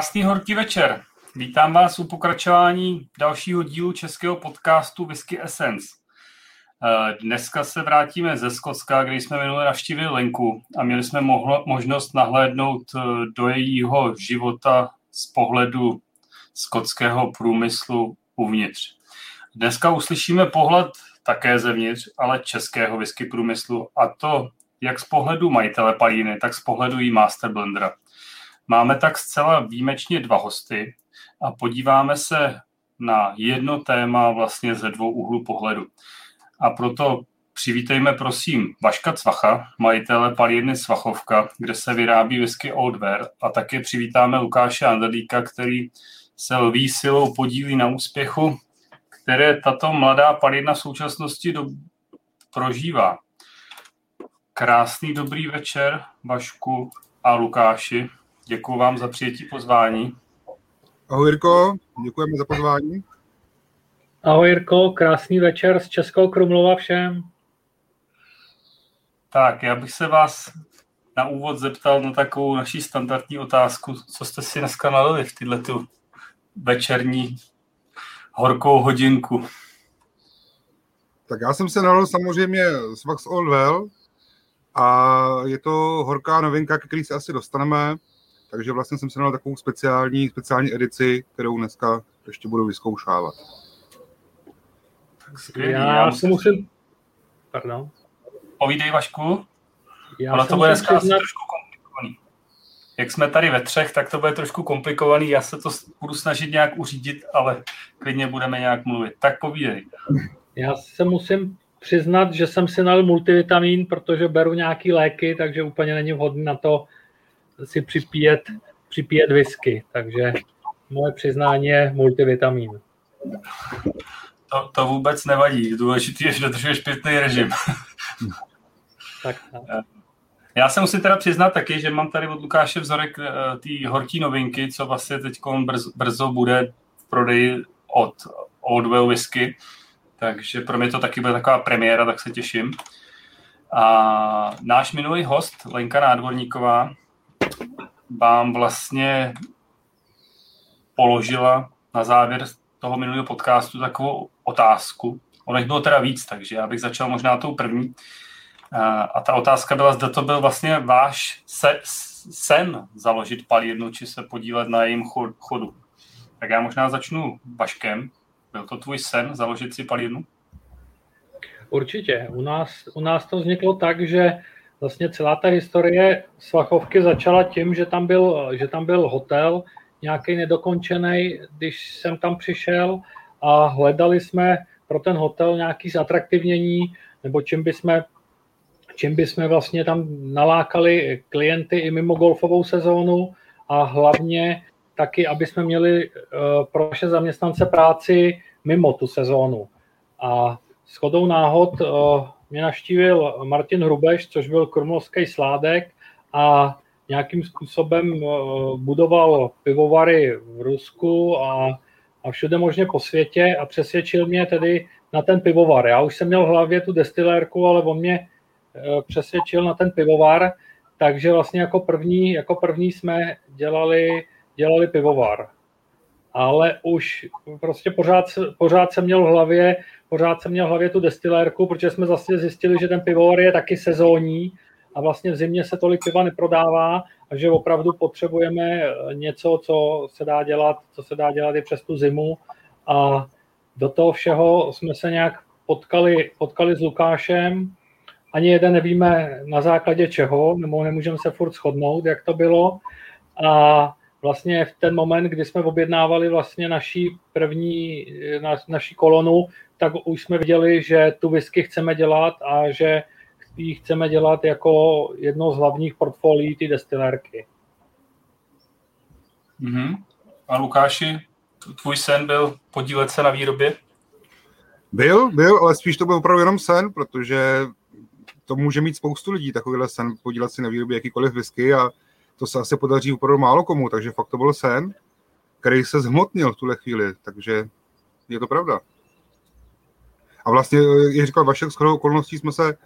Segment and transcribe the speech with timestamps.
[0.00, 1.02] Krásný horký večer.
[1.36, 5.86] Vítám vás u pokračování dalšího dílu českého podcastu Whisky Essence.
[6.84, 11.64] Eh, dneska se vrátíme ze Skotska, kde jsme minule navštívili Lenku a měli jsme mohlo,
[11.66, 13.00] možnost nahlédnout eh,
[13.36, 16.00] do jejího života z pohledu
[16.54, 18.96] skotského průmyslu uvnitř.
[19.54, 20.90] Dneska uslyšíme pohled
[21.22, 24.48] také zevnitř, ale českého whisky průmyslu a to
[24.80, 27.92] jak z pohledu majitele palíny, tak z pohledu jí master blendera.
[28.70, 30.94] Máme tak zcela výjimečně dva hosty
[31.42, 32.60] a podíváme se
[32.98, 35.86] na jedno téma vlastně ze dvou úhlů pohledu.
[36.60, 37.20] A proto
[37.52, 43.80] přivítejme prosím Vaška Cvacha, majitele palírny Svachovka, kde se vyrábí whisky Old Wear a také
[43.80, 45.90] přivítáme Lukáše Andalíka, který
[46.36, 48.58] se lví silou podílí na úspěchu,
[49.08, 51.66] které tato mladá palírna v současnosti do,
[52.54, 53.18] prožívá.
[54.52, 56.90] Krásný dobrý večer, Vašku
[57.24, 58.10] a Lukáši.
[58.50, 60.16] Děkuji vám za přijetí pozvání.
[61.08, 63.04] Ahoj Jirko, děkujeme za pozvání.
[64.22, 67.22] Ahoj Jirko, krásný večer z Českou Krumlova všem.
[69.32, 70.52] Tak, já bych se vás
[71.16, 73.94] na úvod zeptal na takovou naší standardní otázku.
[73.94, 75.88] Co jste si dneska nalili v tyhle tu
[76.56, 77.36] večerní
[78.32, 79.46] horkou hodinku?
[81.28, 82.64] Tak já jsem se nalil samozřejmě
[82.94, 83.88] z Vax All Well
[84.74, 85.16] a
[85.46, 85.70] je to
[86.06, 87.96] horká novinka, ke který se asi dostaneme.
[88.50, 93.34] Takže vlastně jsem si nalil takovou speciální, speciální edici, kterou dneska ještě budu vyzkoušávat.
[95.56, 96.68] Já, já si musím...
[97.50, 97.90] Pardon.
[98.58, 99.46] Povídej, Vašku.
[100.20, 101.16] Já Ale to bude dneska přiznat...
[101.16, 102.18] trošku komplikovaný.
[102.96, 105.28] Jak jsme tady ve třech, tak to bude trošku komplikovaný.
[105.28, 105.70] Já se to
[106.00, 107.64] budu snažit nějak uřídit, ale
[107.98, 109.14] klidně budeme nějak mluvit.
[109.18, 109.86] Tak povídej.
[110.56, 115.94] Já se musím přiznat, že jsem si nalil multivitamin, protože beru nějaký léky, takže úplně
[115.94, 116.86] není vhodný na to
[117.64, 118.40] si připíjet,
[118.88, 119.84] připíjet whisky.
[119.92, 120.32] Takže
[120.90, 122.80] moje přiznání je multivitamin.
[124.52, 125.76] To, to vůbec nevadí.
[125.76, 127.50] Důležitý je, že dodržuješ pětný režim.
[129.22, 129.84] tak, tak.
[130.54, 133.24] Já se musím teda přiznat taky, že mám tady od Lukáše vzorek uh,
[133.58, 137.62] té horké novinky, co vlastně teď brzo, brzo bude v prodeji
[137.94, 138.14] od
[138.60, 139.56] Old Well Whisky.
[140.16, 142.72] Takže pro mě to taky bude taková premiéra, tak se těším.
[143.72, 146.94] A náš minulý host, Lenka Nádvorníková,
[148.18, 149.34] vám vlastně
[150.94, 152.44] položila na závěr
[152.78, 155.20] toho minulého podcastu takovou otázku.
[155.44, 157.94] Ono jich bylo teda víc, takže já bych začal možná tou první.
[159.14, 161.80] A ta otázka byla, zda to byl vlastně váš se,
[162.30, 165.04] sen založit palírnu, či se podílet na jejím
[165.38, 165.74] chodu.
[166.38, 168.10] Tak já možná začnu Vaškem.
[168.52, 170.24] Byl to tvůj sen založit si palírnu?
[171.70, 172.28] Určitě.
[172.30, 174.42] U nás, u nás to vzniklo tak, že
[174.80, 179.62] vlastně celá ta historie Svachovky začala tím, že tam byl, že tam byl hotel,
[180.02, 183.00] nějaký nedokončený, když jsem tam přišel
[183.42, 186.80] a hledali jsme pro ten hotel nějaký zatraktivnění,
[187.24, 188.04] nebo čím by jsme,
[188.96, 193.32] čím by jsme vlastně tam nalákali klienty i mimo golfovou sezónu
[193.68, 194.62] a hlavně
[194.96, 196.10] taky, aby jsme měli eh,
[196.72, 199.68] pro naše zaměstnance práci mimo tu sezónu.
[200.20, 201.84] A shodou náhod eh,
[202.50, 205.90] mě navštívil Martin Hrubeš, což byl krumlovský sládek
[206.32, 208.26] a nějakým způsobem eh,
[208.76, 211.78] budoval pivovary v Rusku a,
[212.24, 215.86] a všude možně po světě a přesvědčil mě tedy na ten pivovar.
[215.86, 218.28] Já už jsem měl v hlavě tu destilérku, ale on mě
[219.06, 220.52] přesvědčil na ten pivovar,
[220.98, 224.24] takže vlastně jako první, jako první jsme dělali
[224.56, 225.48] dělali pivovar.
[226.32, 227.26] Ale už
[227.60, 228.24] prostě pořád,
[228.58, 229.76] pořád jsem měl v hlavě,
[230.08, 233.52] pořád jsem měl v hlavě tu destilérku, protože jsme zase zjistili, že ten pivovar je
[233.52, 234.52] taky sezónní
[234.94, 238.82] a vlastně v zimě se tolik piva neprodává a že opravdu potřebujeme
[239.12, 242.38] něco, co se dá dělat, co se dá dělat i přes tu zimu
[242.86, 243.26] a
[243.76, 247.72] do toho všeho jsme se nějak potkali, potkali s Lukášem,
[248.32, 252.78] ani jeden nevíme na základě čeho, nebo nemůžeme se furt shodnout, jak to bylo.
[253.44, 258.06] A vlastně v ten moment, kdy jsme objednávali vlastně naší první,
[258.40, 259.46] na, naší kolonu,
[259.78, 263.02] tak už jsme viděli, že tu whisky chceme dělat a že
[263.56, 267.46] ji chceme dělat jako jedno z hlavních portfolií ty destilérky.
[269.60, 270.02] Mm-hmm.
[270.48, 271.18] A Lukáši,
[271.82, 273.74] tvůj sen byl podílet se na výrobě?
[274.92, 277.60] Byl, byl, ale spíš to byl opravdu jenom sen, protože
[278.44, 281.90] to může mít spoustu lidí, takovýhle sen, podílet se na výrobě jakýkoliv whisky a
[282.40, 284.94] to se asi podaří opravdu málo komu, takže fakt to byl sen,
[285.60, 287.68] který se zhmotnil v tuhle chvíli, takže
[288.28, 288.80] je to pravda.
[290.44, 290.78] A vlastně,
[291.12, 292.76] jak říkal Vašek, s okolností jsme se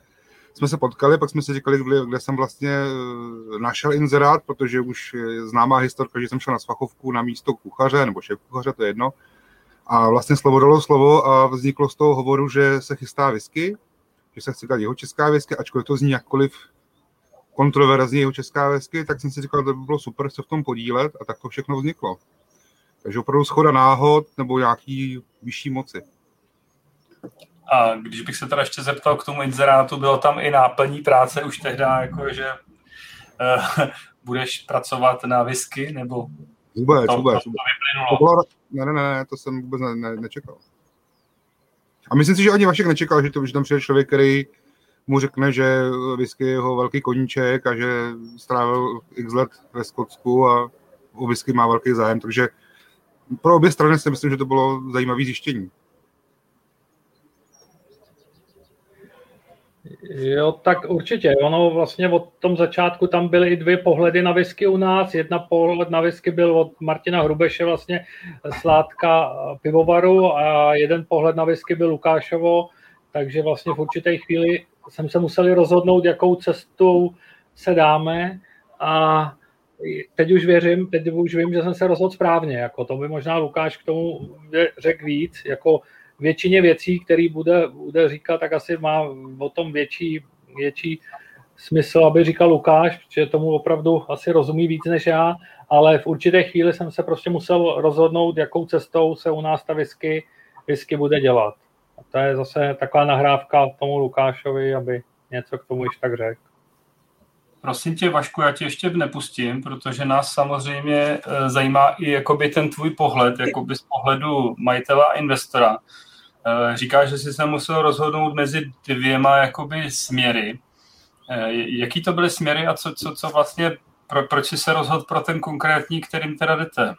[0.54, 4.80] jsme se potkali, pak jsme si říkali, kde, kde jsem vlastně eh, našel inzerát, protože
[4.80, 8.72] už je známá historka, že jsem šel na svachovku na místo kuchaře, nebo šéf kuchaře,
[8.72, 9.12] to je jedno.
[9.86, 13.76] A vlastně slovo dalo slovo a vzniklo z toho hovoru, že se chystá whisky,
[14.34, 16.52] že se chce dělat jeho česká whisky, ačkoliv to zní jakkoliv
[17.54, 20.64] kontroverzní jeho česká whisky, tak jsem si říkal, že by bylo super se v tom
[20.64, 22.16] podílet a tak to všechno vzniklo.
[23.02, 26.02] Takže opravdu schoda náhod nebo nějaký vyšší moci.
[27.72, 31.44] A když bych se teda ještě zeptal k tomu inzerátu, bylo tam i náplní práce
[31.44, 33.86] už tehdy, jako že uh,
[34.24, 36.26] budeš pracovat na whisky, nebo
[36.74, 37.44] Vůbec, to, vůbec.
[37.44, 40.56] To, to, to bylo, ne, ne, ne, to jsem vůbec ne, ne, nečekal.
[42.10, 44.46] A myslím si, že ani Vašek nečekal, že, to, že tam přijde člověk, který
[45.06, 45.82] mu řekne, že
[46.16, 47.86] whisky je jeho velký koníček a že
[48.36, 50.70] strávil x let ve Skotsku a
[51.14, 52.48] o whisky má velký zájem, takže
[53.42, 55.70] pro obě strany si myslím, že to bylo zajímavé zjištění.
[60.10, 61.34] Jo, tak určitě.
[61.42, 65.14] Ono vlastně od tom začátku tam byly i dvě pohledy na whisky u nás.
[65.14, 68.06] Jedna pohled na whisky byl od Martina Hrubeše vlastně
[68.60, 72.68] sládka pivovaru a jeden pohled na whisky byl Lukášovo,
[73.12, 77.10] takže vlastně v určité chvíli jsem se museli rozhodnout, jakou cestou
[77.54, 78.40] se dáme
[78.80, 79.34] a
[80.14, 82.56] teď už věřím, teď už vím, že jsem se rozhodl správně.
[82.56, 84.20] Jako to by možná Lukáš k tomu
[84.78, 85.42] řekl víc.
[85.46, 85.80] Jako
[86.20, 90.24] většině věcí, který bude, bude říkat, tak asi má o tom větší,
[90.56, 91.00] větší
[91.56, 95.36] smysl, aby říkal Lukáš, protože tomu opravdu asi rozumí víc než já,
[95.68, 99.72] ale v určité chvíli jsem se prostě musel rozhodnout, jakou cestou se u nás ta
[99.72, 100.24] whisky,
[100.66, 101.54] whisky bude dělat.
[102.14, 106.40] To je zase taková nahrávka tomu Lukášovi, aby něco k tomu již tak řekl.
[107.60, 112.70] Prosím tě, Vašku, já tě ještě nepustím, protože nás samozřejmě eh, zajímá i jakoby ten
[112.70, 115.78] tvůj pohled, jakoby z pohledu majitele a investora.
[116.46, 120.58] Eh, říkáš, že jsi se musel rozhodnout mezi dvěma jakoby směry.
[121.30, 125.04] Eh, jaký to byly směry a co, co, co vlastně, pro, proč jsi se rozhodl
[125.04, 126.94] pro ten konkrétní, kterým teda jdete?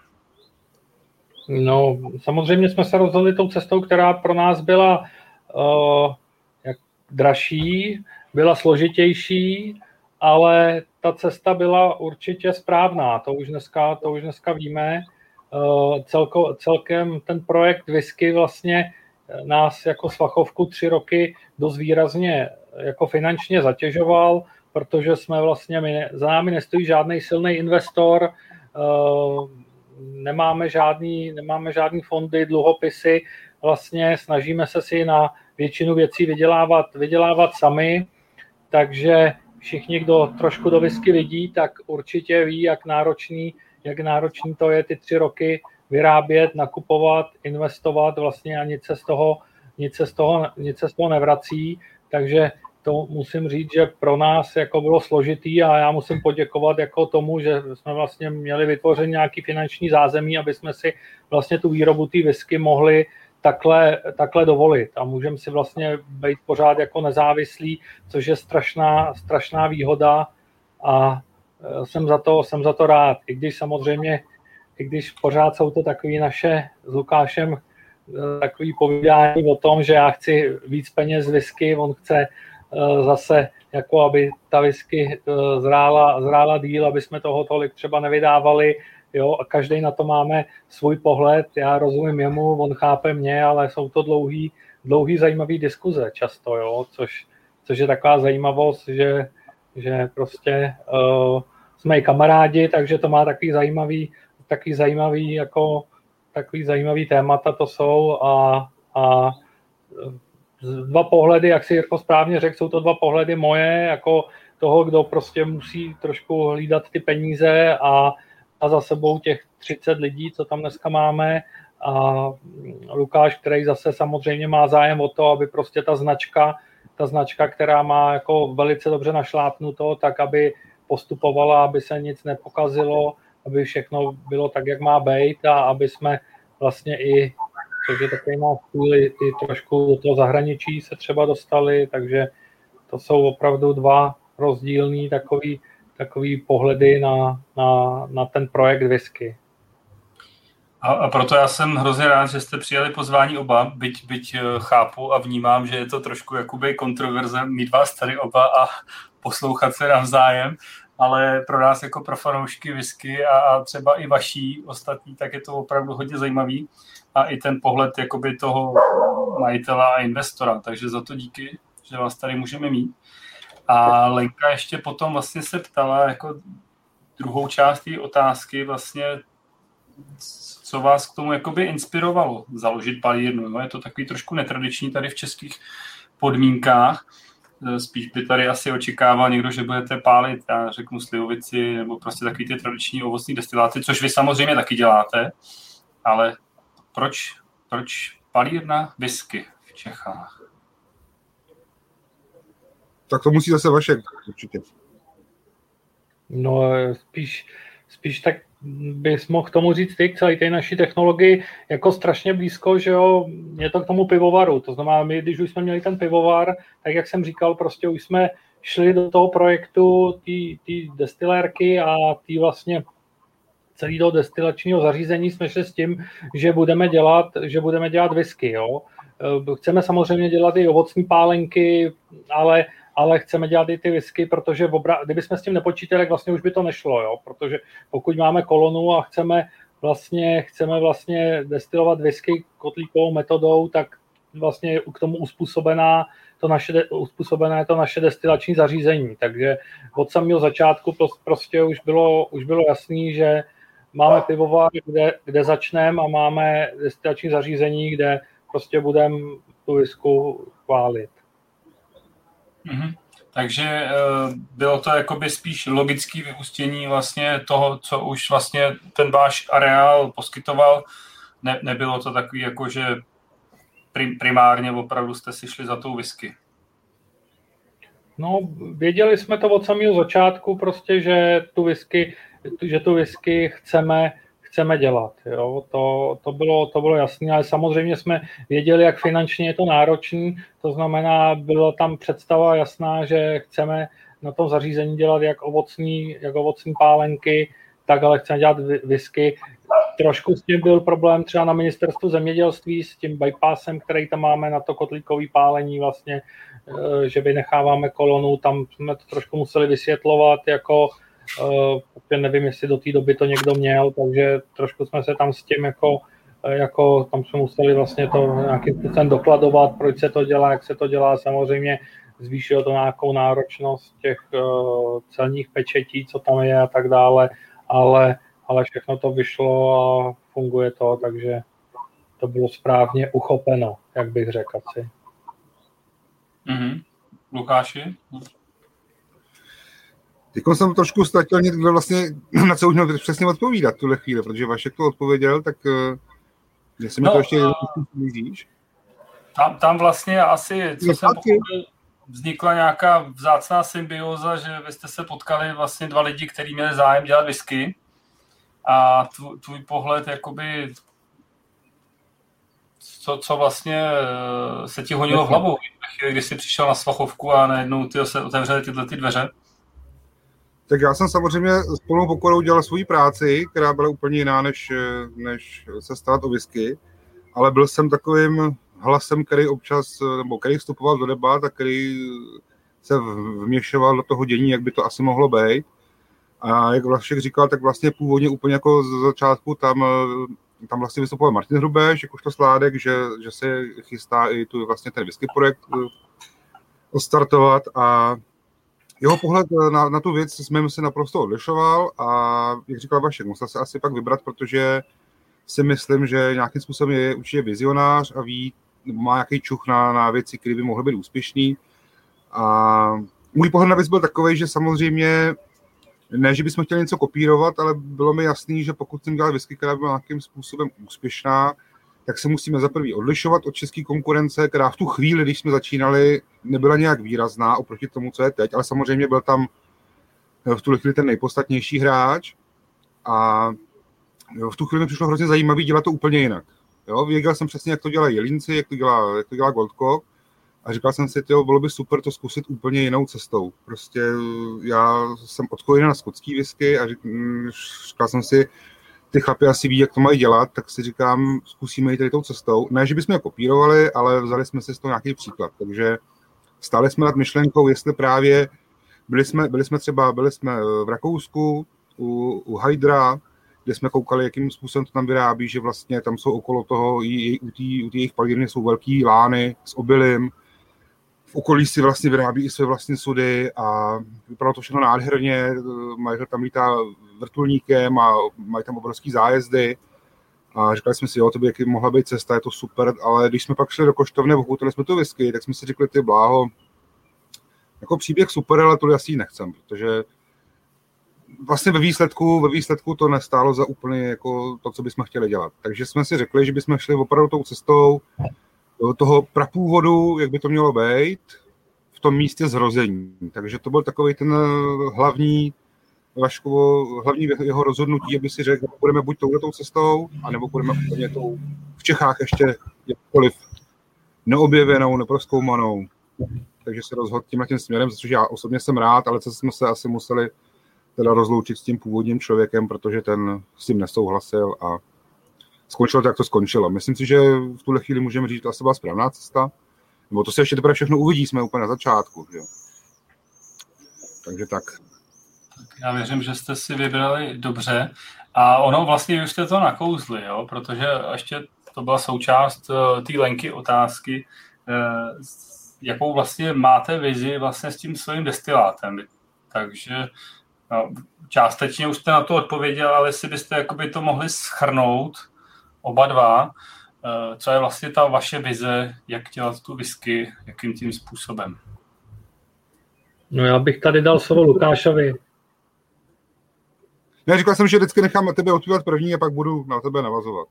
[1.49, 5.05] No, samozřejmě jsme se rozhodli tou cestou, která pro nás byla
[5.55, 6.13] uh,
[6.63, 6.77] jak
[7.11, 9.79] dražší, byla složitější,
[10.21, 15.01] ale ta cesta byla určitě správná, to už dneska, to už dneska víme.
[15.53, 18.93] Uh, celko, celkem ten projekt Whisky vlastně
[19.43, 22.49] nás jako svachovku tři roky dost výrazně
[22.83, 28.29] jako finančně zatěžoval, protože jsme vlastně, my, za námi nestojí žádný silný investor,
[28.77, 29.49] uh,
[29.99, 33.21] nemáme žádný, nemáme žádný fondy, dluhopisy,
[33.61, 38.07] vlastně snažíme se si na většinu věcí vydělávat, vydělávat sami,
[38.69, 44.69] takže všichni, kdo trošku do whisky vidí, tak určitě ví, jak náročný, jak náročný to
[44.69, 48.19] je ty tři roky vyrábět, nakupovat, investovat.
[48.19, 49.37] Vlastně a nic se z toho,
[49.77, 51.79] nic se z toho, nic se z toho nevrací,
[52.11, 52.51] takže
[52.85, 57.39] to musím říct, že pro nás jako bylo složitý a já musím poděkovat jako tomu,
[57.39, 60.93] že jsme vlastně měli vytvořit nějaký finanční zázemí, aby jsme si
[61.29, 63.05] vlastně tu výrobu té whisky mohli
[63.41, 69.67] takhle, takhle dovolit a můžeme si vlastně být pořád jako nezávislí, což je strašná, strašná
[69.67, 70.27] výhoda
[70.83, 71.21] a
[71.81, 73.17] e, jsem za, to, jsem za to rád.
[73.27, 74.23] I když samozřejmě,
[74.77, 77.59] i když pořád jsou to takové naše s Lukášem e,
[78.39, 82.27] takový povídání o tom, že já chci víc peněz z whisky, on chce
[83.01, 85.19] zase jako aby ta whisky
[85.59, 88.75] zrála, zrála díl, aby jsme toho tolik třeba nevydávali,
[89.13, 93.69] jo, a každý na to máme svůj pohled, já rozumím jemu, on chápe mě, ale
[93.69, 94.51] jsou to dlouhý,
[94.85, 97.27] dlouhý zajímavý diskuze často, jo, což,
[97.63, 99.29] což je taková zajímavost, že,
[99.75, 101.41] že prostě uh,
[101.77, 104.11] jsme i kamarádi, takže to má takový zajímavý,
[104.47, 105.83] takový zajímavý, jako
[106.33, 109.31] takový zajímavý témata to jsou a, a
[110.85, 114.25] dva pohledy, jak si Jirko správně řekl, jsou to dva pohledy moje, jako
[114.59, 118.13] toho, kdo prostě musí trošku hlídat ty peníze a
[118.61, 121.41] a za sebou těch 30 lidí, co tam dneska máme.
[121.85, 122.13] A
[122.93, 126.55] Lukáš, který zase samozřejmě má zájem o to, aby prostě ta značka,
[126.95, 130.53] ta značka, která má jako velice dobře našlápnuto, tak aby
[130.87, 133.13] postupovala, aby se nic nepokazilo,
[133.45, 136.19] aby všechno bylo tak, jak má být a aby jsme
[136.59, 137.33] vlastně i,
[138.01, 142.27] je takový má chvíli, i trošku do toho zahraničí se třeba dostali, takže
[142.89, 145.59] to jsou opravdu dva rozdílný takový
[145.97, 149.37] takový pohledy na, na, na ten projekt Whisky.
[150.81, 154.41] A, a proto já jsem hrozně rád, že jste přijali pozvání oba, byť, byť eh,
[154.59, 158.67] chápu a vnímám, že je to trošku jakoby kontroverze mít vás tady oba a
[159.19, 160.55] poslouchat se navzájem,
[160.97, 165.41] ale pro nás jako pro fanoušky whisky a, a třeba i vaší ostatní, tak je
[165.41, 166.67] to opravdu hodně zajímavý
[167.15, 168.73] a i ten pohled jakoby toho
[169.39, 172.95] majitele a investora, takže za to díky, že vás tady můžeme mít.
[173.67, 176.35] A Lenka ještě potom vlastně se ptala jako
[177.17, 179.05] druhou část té otázky vlastně,
[180.63, 183.49] co vás k tomu jakoby inspirovalo založit palírnu.
[183.49, 185.59] No, je to takový trošku netradiční tady v českých
[186.19, 187.05] podmínkách.
[187.77, 192.47] Spíš by tady asi očekával někdo, že budete pálit, já řeknu slivovici, nebo prostě takový
[192.47, 195.31] ty tradiční ovocní destiláty, což vy samozřejmě taky děláte,
[196.03, 196.37] ale
[196.95, 197.35] proč,
[197.69, 200.41] proč palírna whisky v Čechách?
[203.07, 204.59] Tak to musí zase Vašek určitě.
[206.29, 206.61] No
[206.93, 207.47] spíš,
[207.87, 208.35] spíš tak
[208.91, 213.25] bys mohl tomu říct ty k celé té naší technologii jako strašně blízko, že jo,
[213.57, 214.59] je to k tomu pivovaru.
[214.59, 218.03] To znamená, my, když už jsme měli ten pivovar, tak jak jsem říkal, prostě už
[218.03, 218.29] jsme
[218.61, 220.13] šli do toho projektu
[220.65, 221.95] té destilérky a
[222.27, 222.83] té vlastně
[223.75, 226.05] celý toho destilačního zařízení jsme šli s tím,
[226.35, 228.81] že budeme dělat, že budeme dělat whisky, jo.
[229.57, 231.93] Chceme samozřejmě dělat i ovocní pálenky,
[232.29, 232.65] ale
[232.95, 236.33] ale chceme dělat i ty whisky, protože obra- kdyby jsme s tím nepočítali, tak vlastně
[236.33, 237.17] už by to nešlo, jo?
[237.23, 237.59] protože
[237.91, 239.47] pokud máme kolonu a chceme
[239.81, 243.87] vlastně, chceme vlastně destilovat whisky kotlíkovou metodou, tak
[244.33, 246.05] vlastně k tomu uspůsobená
[246.39, 249.15] to naše, uspůsobené to naše destilační zařízení.
[249.19, 249.57] Takže
[249.95, 253.43] od samého začátku prostě už bylo, už bylo jasný, že
[253.95, 258.21] máme pivovar, kde, kde začneme a máme destilační zařízení, kde
[258.51, 259.17] prostě budeme
[259.65, 261.09] tu whisku chválit.
[262.65, 262.93] Mm-hmm.
[263.33, 269.47] Takže uh, bylo to jakoby spíš logické vyústění vlastně toho, co už vlastně ten váš
[269.51, 270.83] areál poskytoval.
[271.43, 272.85] Ne, nebylo to takový jako, že
[273.91, 276.35] prim, primárně opravdu jste si šli za tou whisky.
[278.17, 278.39] No,
[278.73, 282.15] věděli jsme to od samého začátku prostě, že tu whisky,
[282.61, 284.13] že tu whisky chceme
[284.55, 285.13] chceme dělat.
[285.25, 285.63] Jo?
[285.71, 290.35] To, to, bylo, to bylo jasné, ale samozřejmě jsme věděli, jak finančně je to náročný,
[290.61, 293.87] to znamená, byla tam představa jasná, že chceme
[294.21, 297.53] na tom zařízení dělat jak ovocní, jak ovocní pálenky,
[297.85, 299.37] tak ale chceme dělat whisky.
[299.97, 304.49] Trošku s tím byl problém třeba na ministerstvu zemědělství s tím bypassem, který tam máme
[304.49, 306.21] na to kotlíkový pálení vlastně,
[306.67, 310.89] eh, že vynecháváme kolonu, tam jsme to trošku museli vysvětlovat jako
[311.41, 311.79] Uh,
[312.17, 315.65] nevím, jestli do té doby to někdo měl, takže trošku jsme se tam s tím
[315.65, 315.99] jako,
[316.43, 320.63] eh, jako tam jsme museli vlastně to nějakým způsobem dokladovat, proč se to dělá, jak
[320.63, 321.17] se to dělá.
[321.17, 321.79] Samozřejmě
[322.19, 327.29] zvýšilo to nějakou náročnost těch uh, celních pečetí, co tam je a tak dále,
[327.69, 331.41] ale, ale všechno to vyšlo a funguje to, takže
[332.19, 334.89] to bylo správně uchopeno, jak bych řekl asi.
[336.47, 336.83] Mm-hmm.
[337.33, 337.95] Lukáši?
[340.35, 342.15] Teď jsem trošku ztratil někdo vlastně,
[342.47, 345.97] na co už měl přesně odpovídat tuhle chvíli, protože Vašek to odpověděl, tak uh,
[346.79, 347.53] jestli mi no, to ještě uh,
[349.35, 351.65] tam, tam vlastně asi, co jsem pochopil,
[352.07, 357.05] vznikla nějaká vzácná symbioza, že vy jste se potkali vlastně dva lidi, kteří měli zájem
[357.05, 357.75] dělat whisky.
[358.65, 360.73] A tvůj, tvůj pohled jakoby
[362.79, 365.57] co, co vlastně eh, se ti honilo v hlavou,
[366.11, 369.29] když jsi přišel na Svachovku a najednou ty se otevřely tyhle ty dveře?
[370.67, 374.71] Tak já jsem samozřejmě s plnou pokorou dělal svoji práci, která byla úplně jiná, než,
[375.15, 376.77] než se starat o whisky,
[377.33, 382.09] ale byl jsem takovým hlasem, který občas, nebo který vstupoval do debat a který
[382.81, 382.97] se
[383.43, 385.65] vměšoval do toho dění, jak by to asi mohlo být.
[386.41, 389.85] A jak Vlašek říkal, tak vlastně původně úplně jako z začátku tam,
[390.69, 395.03] tam vlastně vystupoval Martin Hrubeš, jakožto sládek, že, že se chystá i tu vlastně ten
[395.03, 395.87] whisky projekt eh,
[396.91, 398.15] ostartovat a
[399.05, 402.07] jeho pohled eh, na, na tu věc jsme se naprosto odlišoval a
[402.67, 404.81] jak říkal Vašek, musel se asi pak vybrat, protože
[405.47, 408.53] si myslím, že nějakým způsobem je určitě vizionář a ví,
[408.85, 411.57] má nějaký čuch na, na věci, které by mohly být úspěšný.
[412.31, 415.35] A můj pohled na věc byl takový, že samozřejmě
[416.11, 419.55] ne, že bychom chtěli něco kopírovat, ale bylo mi jasný, že pokud jsem dělal whisky,
[419.55, 421.53] která byla nějakým způsobem úspěšná,
[422.05, 425.51] tak se musíme za prvý odlišovat od české konkurence, která v tu chvíli, když jsme
[425.51, 429.47] začínali, nebyla nějak výrazná oproti tomu, co je teď, ale samozřejmě byl tam
[430.55, 432.33] v tu chvíli ten nejpodstatnější hráč
[433.05, 433.49] a
[434.51, 436.45] v tu chvíli mi přišlo hrozně zajímavé dělat to úplně jinak.
[436.87, 440.01] Jo, věděl jsem přesně, jak to dělají Jelinci, jak to dělá, jak to dělá Goldco
[440.63, 443.53] a říkal jsem si, tyjo, bylo by super to zkusit úplně jinou cestou.
[443.65, 444.01] Prostě
[444.61, 448.49] já jsem odkojený na skotský whisky a říkal jsem si,
[449.15, 452.21] ty chlapi asi ví, jak to mají dělat, tak si říkám, zkusíme jít tady tou
[452.21, 452.67] cestou.
[452.71, 455.51] Ne, že bychom je kopírovali, ale vzali jsme si z toho nějaký příklad.
[455.59, 455.97] Takže
[456.59, 458.49] stále jsme nad myšlenkou, jestli právě
[459.07, 461.65] byli jsme, byli jsme třeba byli jsme v Rakousku
[461.97, 463.19] u, u Hydra,
[463.63, 467.39] kde jsme koukali, jakým způsobem to tam vyrábí, že vlastně tam jsou okolo toho, i,
[467.85, 470.31] u té jejich palírny jsou velký lány s obilím.
[471.35, 475.49] Okolí si vlastně vyrábí i své vlastní sudy a vypadalo to všechno nádherně,
[475.97, 476.75] mají tam lítá
[477.19, 479.77] vrtulníkem a mají tam obrovský zájezdy
[480.55, 483.29] a říkali jsme si, jo, to by jaký mohla být cesta, je to super, ale
[483.29, 486.01] když jsme pak šli do koštovny, ochutnali jsme tu whisky, tak jsme si řekli, ty
[486.01, 486.47] bláho,
[487.81, 490.03] jako příběh super, ale to asi nechcem, protože
[491.47, 495.53] vlastně ve výsledku, ve výsledku to nestálo za úplně jako to, co bychom chtěli dělat.
[495.61, 498.01] Takže jsme si řekli, že bychom šli opravdu tou cestou
[498.97, 501.19] toho prapůvodu, jak by to mělo být,
[501.91, 503.17] v tom místě zrození.
[503.31, 504.33] Takže to byl takový ten
[504.95, 505.53] hlavní
[506.17, 511.37] Vaškovo, hlavní jeho rozhodnutí, aby si řekl, budeme buď touhletou cestou, anebo budeme úplně tou
[511.77, 512.55] v Čechách ještě
[512.87, 513.33] jakkoliv
[514.25, 515.85] neobjevenou, neproskoumanou.
[516.63, 519.67] Takže se rozhodl tímhle tím směrem, což já osobně jsem rád, ale co jsme se
[519.67, 520.29] asi museli
[520.95, 524.77] teda rozloučit s tím původním člověkem, protože ten s tím nesouhlasil a
[525.67, 526.69] skončilo to, jak to skončilo.
[526.69, 529.51] Myslím si, že v tuhle chvíli můžeme říct, že to asi byla správná cesta.
[530.11, 532.27] Nebo to se ještě teprve všechno uvidí, jsme úplně na začátku.
[532.31, 532.39] Že?
[534.25, 534.63] Takže tak.
[535.81, 537.91] Já věřím, že jste si vybrali dobře.
[538.33, 540.45] A ono vlastně už jste to nakouzli, jo?
[540.49, 544.27] protože ještě to byla součást uh, té lenky otázky,
[544.67, 545.21] uh,
[545.81, 548.99] jakou vlastně máte vizi vlastně s tím svým destilátem.
[549.53, 550.07] Takže
[550.71, 550.89] no,
[551.29, 555.17] částečně už jste na to odpověděl, ale jestli byste jakoby to mohli schrnout
[555.85, 556.51] oba dva, uh,
[557.37, 561.57] co je vlastně ta vaše vize, jak dělat tu whisky, jakým tím způsobem.
[563.31, 565.13] No já bych tady dal slovo Lukášovi.
[567.27, 570.01] Ne, říkal jsem, že vždycky nechám na tebe odpovědět první a pak budu na tebe
[570.01, 570.47] navazovat.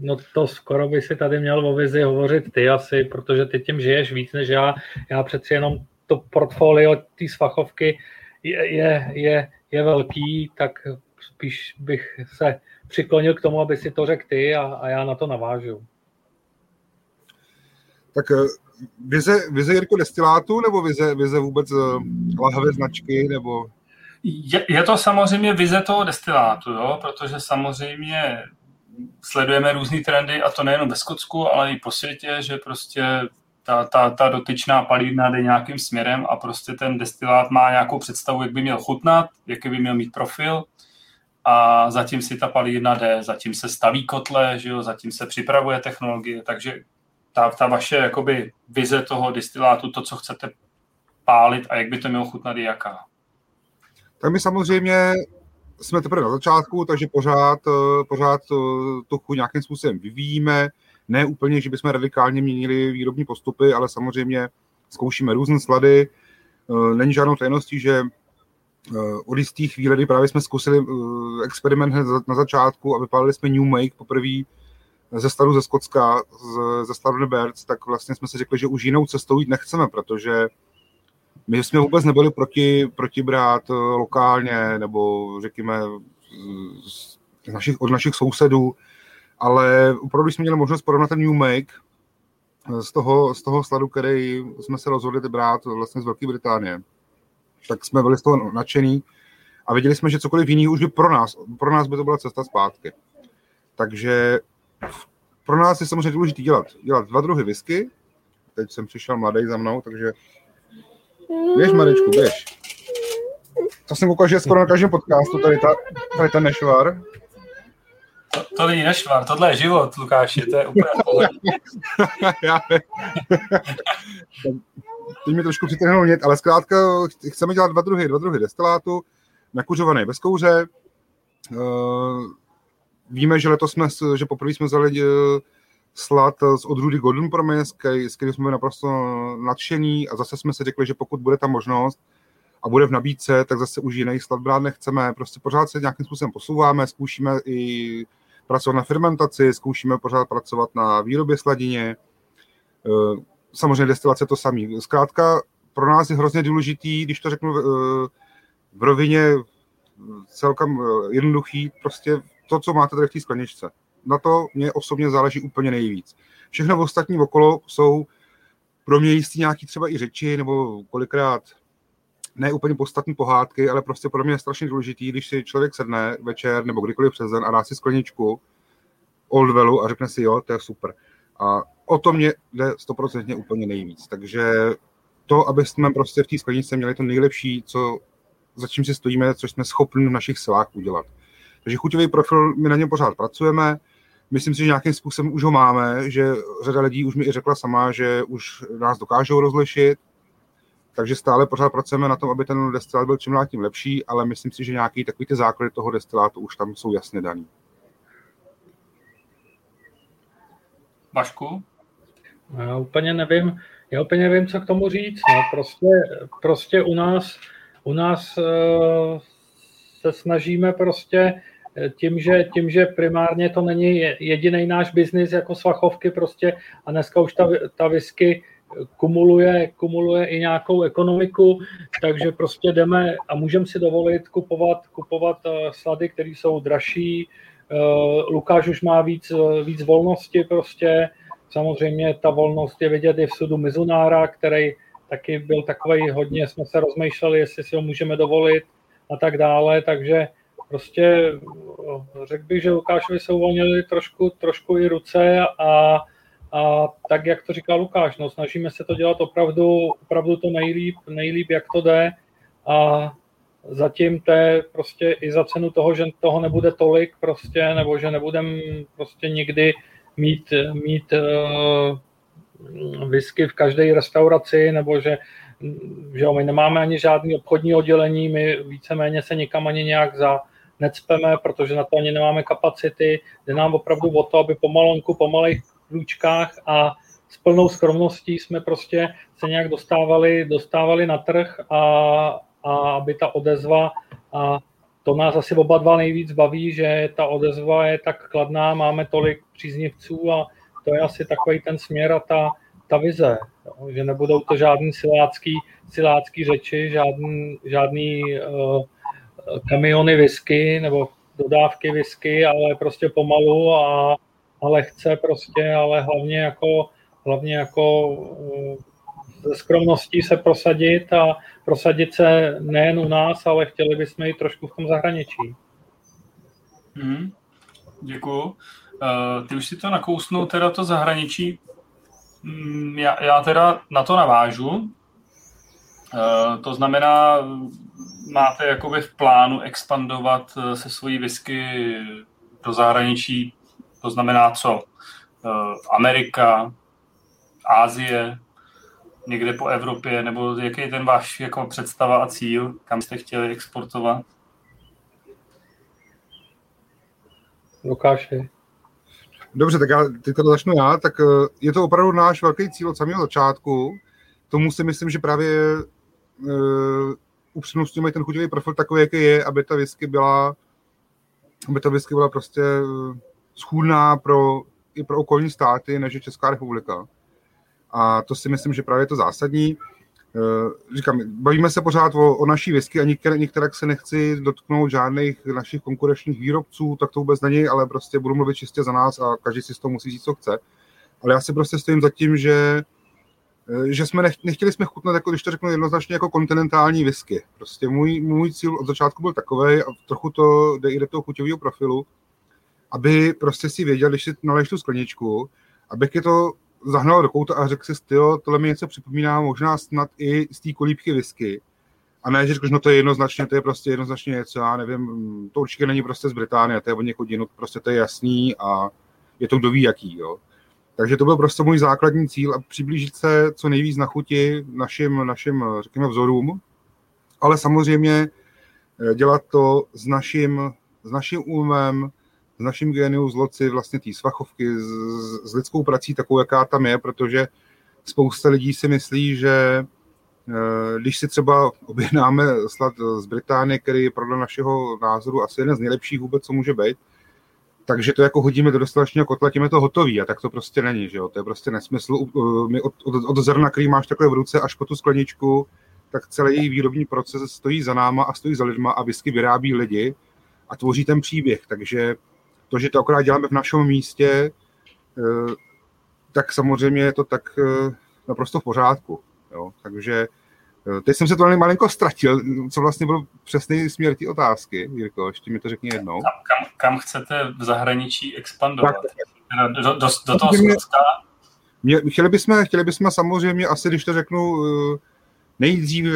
[0.00, 3.80] No to skoro by si tady měl o vizi hovořit ty asi, protože ty tím
[3.80, 4.74] žiješ víc než já.
[5.10, 7.98] Já přeci jenom to portfolio té svachovky
[8.42, 10.72] je, je, je, je velký, tak
[11.20, 15.14] spíš bych se přiklonil k tomu, aby si to řekl ty a, a já na
[15.14, 15.82] to navážu.
[18.14, 18.46] Tak eh,
[19.08, 21.74] vize, vize Jirko destilátu nebo vize, vize vůbec eh,
[22.40, 23.66] lahve značky nebo
[24.28, 26.98] je, je to samozřejmě vize toho destilátu, jo?
[27.00, 28.42] protože samozřejmě
[29.22, 33.04] sledujeme různé trendy a to nejen ve Skotsku, ale i po světě, že prostě
[33.62, 38.42] ta, ta, ta dotyčná palírna jde nějakým směrem a prostě ten destilát má nějakou představu,
[38.42, 40.64] jak by měl chutnat, jaký by měl mít profil
[41.48, 45.80] a zatím si ta palírna jde, zatím se staví kotle, že jo, zatím se připravuje
[45.80, 46.80] technologie, takže
[47.32, 50.50] ta, ta vaše jakoby vize toho destilátu, to, co chcete
[51.24, 52.98] pálit a jak by to mělo chutnat, je jaká?
[54.18, 55.12] Tak my samozřejmě
[55.80, 58.54] jsme teprve na začátku, takže pořád, eh, pořád eh,
[59.08, 60.68] tu chuť nějakým způsobem vyvíjíme.
[61.08, 64.48] Ne úplně, že bychom radikálně měnili výrobní postupy, ale samozřejmě
[64.90, 66.08] zkoušíme různé slady.
[66.70, 68.02] Eh, není žádnou tajností, že
[69.26, 70.86] od jistých chvíle, kdy právě jsme zkusili
[71.44, 71.94] experiment
[72.26, 74.42] na začátku a vypálili jsme New Make poprvé
[75.12, 76.22] ze stadu ze Skotska,
[76.82, 80.48] ze stadu Birds, tak vlastně jsme si řekli, že už jinou cestou jít nechceme, protože
[81.48, 85.80] my jsme vůbec nebyli proti, proti brát eh, lokálně, nebo řekněme
[86.86, 87.18] z
[87.52, 88.74] našich, od našich sousedů,
[89.38, 91.74] ale opravdu jsme měli možnost porovnat ten New Make
[92.68, 96.82] eh, z toho, z toho sladu, který jsme se rozhodli brát vlastně z Velké Británie.
[97.68, 99.02] Tak jsme byli z toho nadšený
[99.66, 102.18] a viděli jsme, že cokoliv jiného už by pro nás, pro nás by to byla
[102.18, 102.92] cesta zpátky.
[103.74, 104.40] Takže
[105.46, 107.90] pro nás je samozřejmě důležité dělat, dělat dva druhy whisky.
[108.54, 110.12] Teď jsem přišel mladý za mnou, takže
[111.56, 112.44] Běž, Marečku, běž.
[113.88, 115.68] To jsem koukal, že skoro na každém podcastu tady, ta,
[116.16, 117.02] tady ten nešvar.
[118.34, 120.84] To, to není nešvar, tohle je život, Lukáši, to je úplně
[125.24, 126.76] Teď mi trošku přitrhnul nět, ale zkrátka
[127.28, 129.02] chceme dělat dva druhy, dva druhy destilátu,
[129.54, 130.66] nakuřovaný bez kouře.
[131.50, 132.26] Uh,
[133.10, 135.06] víme, že letos jsme, že poprvé jsme vzali uh,
[135.94, 137.72] slad z odrůdy Golden Promise,
[138.08, 138.88] s kterým jsme byli naprosto
[139.36, 142.00] nadšení a zase jsme si řekli, že pokud bude ta možnost
[142.62, 145.12] a bude v nabídce, tak zase už jiný slad brát nechceme.
[145.12, 148.06] Prostě pořád se nějakým způsobem posouváme, zkoušíme i
[148.46, 151.96] pracovat na fermentaci, zkoušíme pořád pracovat na výrobě sladině.
[153.56, 154.80] Samozřejmě destilace to samý.
[154.80, 155.42] Zkrátka
[155.74, 157.62] pro nás je hrozně důležitý, když to řeknu eh,
[158.72, 159.34] v rovině
[160.26, 163.70] celkem eh, jednoduchý, prostě to, co máte tady v té skleničce
[164.06, 166.16] na to mě osobně záleží úplně nejvíc.
[166.50, 168.06] Všechno ostatní okolo jsou
[168.84, 171.42] pro mě jistý nějaký třeba i řeči, nebo kolikrát
[172.34, 176.16] ne úplně podstatné pohádky, ale prostě pro mě je strašně důležitý, když si člověk sedne
[176.22, 178.40] večer nebo kdykoliv přes den a dá si skleničku
[179.28, 180.94] Old a řekne si, jo, to je super.
[181.40, 184.06] A o to mě jde stoprocentně úplně nejvíc.
[184.06, 184.52] Takže
[185.26, 187.98] to, aby jsme prostě v té skleničce měli to nejlepší, co,
[188.56, 191.06] za čím si stojíme, což jsme schopni v našich silách udělat.
[191.64, 193.78] Takže chuťový profil, my na něm pořád pracujeme,
[194.30, 197.54] Myslím si, že nějakým způsobem už ho máme, že řada lidí už mi i řekla
[197.54, 199.98] sama, že už nás dokážou rozlišit.
[200.94, 204.26] takže stále pořád pracujeme na tom, aby ten destilát byl čím dál tím lepší, ale
[204.26, 207.46] myslím si, že nějaký takový ty základy toho destilátu už tam jsou jasně daný.
[211.12, 211.62] Vašku?
[212.58, 215.20] Já úplně nevím, já úplně nevím, co k tomu říct.
[215.34, 215.86] No, prostě,
[216.42, 217.38] prostě u nás,
[217.84, 219.18] u nás uh,
[220.00, 221.42] se snažíme prostě
[221.76, 226.56] eh, tím že, tím, že primárně to není jediný náš biznis jako svachovky prostě
[226.86, 228.42] a dneska už ta, ta whisky
[228.96, 231.58] kumuluje, kumuluje i nějakou ekonomiku,
[232.00, 237.28] takže prostě jdeme a můžeme si dovolit kupovat, kupovat eh, slady, které jsou dražší.
[238.30, 239.32] Lukáš už má víc,
[239.64, 241.08] víc volnosti prostě,
[241.50, 244.72] Samozřejmě ta volnost je vidět i v sudu Mizunára, který
[245.10, 248.64] taky byl takový hodně, jsme se rozmýšleli, jestli si ho můžeme dovolit
[249.10, 250.28] a tak dále, takže
[250.68, 251.32] prostě
[252.24, 256.00] řekl bych, že Lukášovi se uvolnili trošku, trošku i ruce a,
[256.52, 260.96] a tak, jak to říká Lukáš, no, snažíme se to dělat opravdu, opravdu to nejlíp,
[261.08, 262.10] nejlíp, jak to jde
[262.66, 263.12] a
[263.68, 268.10] zatím to je prostě i za cenu toho, že toho nebude tolik prostě, nebo že
[268.10, 268.60] nebudem
[268.96, 269.74] prostě nikdy
[270.16, 271.98] mít, mít uh,
[273.08, 275.18] whisky v každé restauraci, nebo že,
[276.14, 280.40] že jo, my nemáme ani žádný obchodní oddělení, my víceméně se nikam ani nějak za,
[280.80, 283.20] necpeme, protože na to ani nemáme kapacity.
[283.46, 286.94] Jde nám opravdu o to, aby pomalonku, po malých krůčkách a
[287.28, 291.80] s plnou skromností jsme prostě se nějak dostávali, dostávali na trh a,
[292.64, 293.90] a aby ta odezva
[294.32, 294.58] a
[295.06, 299.38] to nás asi oba dva nejvíc baví, že ta odezva je tak kladná, máme tolik
[299.52, 300.46] příznivců a
[300.84, 302.50] to je asi takový ten směr a ta,
[302.88, 305.54] ta vize, jo, že nebudou to žádný silácký,
[305.90, 308.82] silácký řeči, žádný, žádný uh,
[309.68, 314.16] kamiony whisky nebo dodávky whisky, ale prostě pomalu a,
[314.62, 316.90] a lehce prostě, ale hlavně jako,
[317.26, 318.76] hlavně jako uh,
[319.42, 324.66] ze skromností se prosadit a prosadit se nejen u nás, ale chtěli bychom i trošku
[324.66, 325.56] v tom zahraničí.
[326.94, 327.32] Hmm,
[328.02, 328.42] děkuju.
[328.42, 331.58] Uh, ty už si to nakousnul, teda to zahraničí.
[332.42, 334.68] Mm, já, já teda na to navážu.
[334.68, 334.90] Uh,
[336.62, 337.38] to znamená,
[338.32, 341.94] máte jakoby v plánu expandovat eh, se svojí whisky
[342.64, 343.52] do zahraničí,
[344.02, 344.82] to znamená co?
[345.90, 346.72] Amerika,
[347.66, 348.38] Ázie,
[349.26, 353.48] někde po Evropě, nebo jaký je ten váš jako představa a cíl, kam jste chtěli
[353.48, 354.22] exportovat?
[357.84, 358.48] Lukáši.
[359.54, 362.88] Dobře, tak já teď to začnu já, tak eh, je to opravdu náš velký cíl
[362.88, 363.98] od samého začátku.
[364.48, 365.74] Tomu si myslím, že právě
[366.38, 367.14] uh,
[367.54, 370.56] upřednostňujeme ten chuťový profil takový, jaký je, aby ta whisky byla
[371.68, 373.18] aby ta whisky byla prostě eh,
[373.54, 374.62] schůdná pro,
[374.94, 377.08] i pro okolní státy, než je Česká republika.
[377.90, 379.76] A to si myslím, že právě to zásadní.
[380.36, 384.90] Eh, říkám, bavíme se pořád o, o naší whisky a některé, některé se nechci dotknout
[384.90, 389.18] žádných našich konkurenčních výrobců, tak to vůbec není, ale prostě budu mluvit čistě za nás
[389.18, 390.58] a každý si z toho musí říct, co chce.
[391.22, 392.82] Ale já si prostě stojím za tím, že
[393.68, 397.44] eh, že jsme nech, nechtěli jsme chutnat, jako když to řeknu jednoznačně, jako kontinentální whisky.
[397.56, 401.22] Prostě můj, můj cíl od začátku byl takový, a trochu to jde i do toho
[401.22, 402.06] chuťového profilu,
[402.90, 405.50] aby prostě si věděl, když si naleješ tu skleničku,
[405.90, 406.52] aby je to
[406.86, 410.60] zahnal do kouta a řekl si, tyjo, tohle mi něco připomíná, možná snad i z
[410.60, 411.60] té kolípky whisky.
[412.22, 415.50] A ne, že řekl, no to je jednoznačně, to je prostě jednoznačně něco, já nevím,
[415.52, 418.56] to určitě není prostě z Británie, to je od někud jinut, prostě to je jasný
[418.56, 418.90] a
[419.40, 420.36] je to kdo ví jaký, jo.
[420.96, 425.26] Takže to byl prostě můj základní cíl a přiblížit se co nejvíc na chuti našim,
[425.26, 426.60] našim řekněme, vzorům,
[427.40, 428.28] ale samozřejmě
[429.10, 430.72] eh, dělat to s naším,
[431.02, 432.10] s naším umem,
[432.58, 434.88] s naším genius loci vlastně té svachovky, s,
[435.44, 437.48] s lidskou prací takovou, jaká tam je, protože
[438.04, 439.86] spousta lidí si myslí, že
[440.48, 445.76] eh, když si třeba objednáme slad z Británie, který je podle našeho názoru asi jeden
[445.76, 446.98] z nejlepších vůbec, co může být,
[447.84, 450.82] takže to jako hodíme do dostatečného kotla, tím je to hotový a tak to prostě
[450.82, 451.28] není, že jo?
[451.28, 452.26] to je prostě nesmysl.
[452.68, 455.66] My od, od, od zrna, který máš takhle v ruce, až po tu skleničku,
[456.10, 460.14] tak celý výrobní proces stojí za náma a stojí za lidma a whisky vyrábí lidi
[460.68, 462.16] a tvoří ten příběh, takže
[462.68, 464.52] to, že to akorát děláme v našem místě,
[465.18, 465.54] eh,
[466.32, 467.94] tak samozřejmě je to tak eh,
[468.28, 469.20] naprosto v pořádku.
[469.52, 469.72] Jo?
[469.82, 470.28] Takže
[470.86, 474.90] eh, teď jsem se to malinko ztratil, co vlastně byl přesný směr té otázky.
[474.94, 476.22] Jirko, ještě mi to řekni jednou.
[476.22, 478.94] Kam, kam, kam chcete v zahraničí expandovat?
[478.94, 480.98] Tak, do, do, do toho Skotska?
[481.82, 484.56] Mě, chtěli, bychom, chtěli bychom samozřejmě, asi když to řeknu,
[485.58, 486.06] nejdřív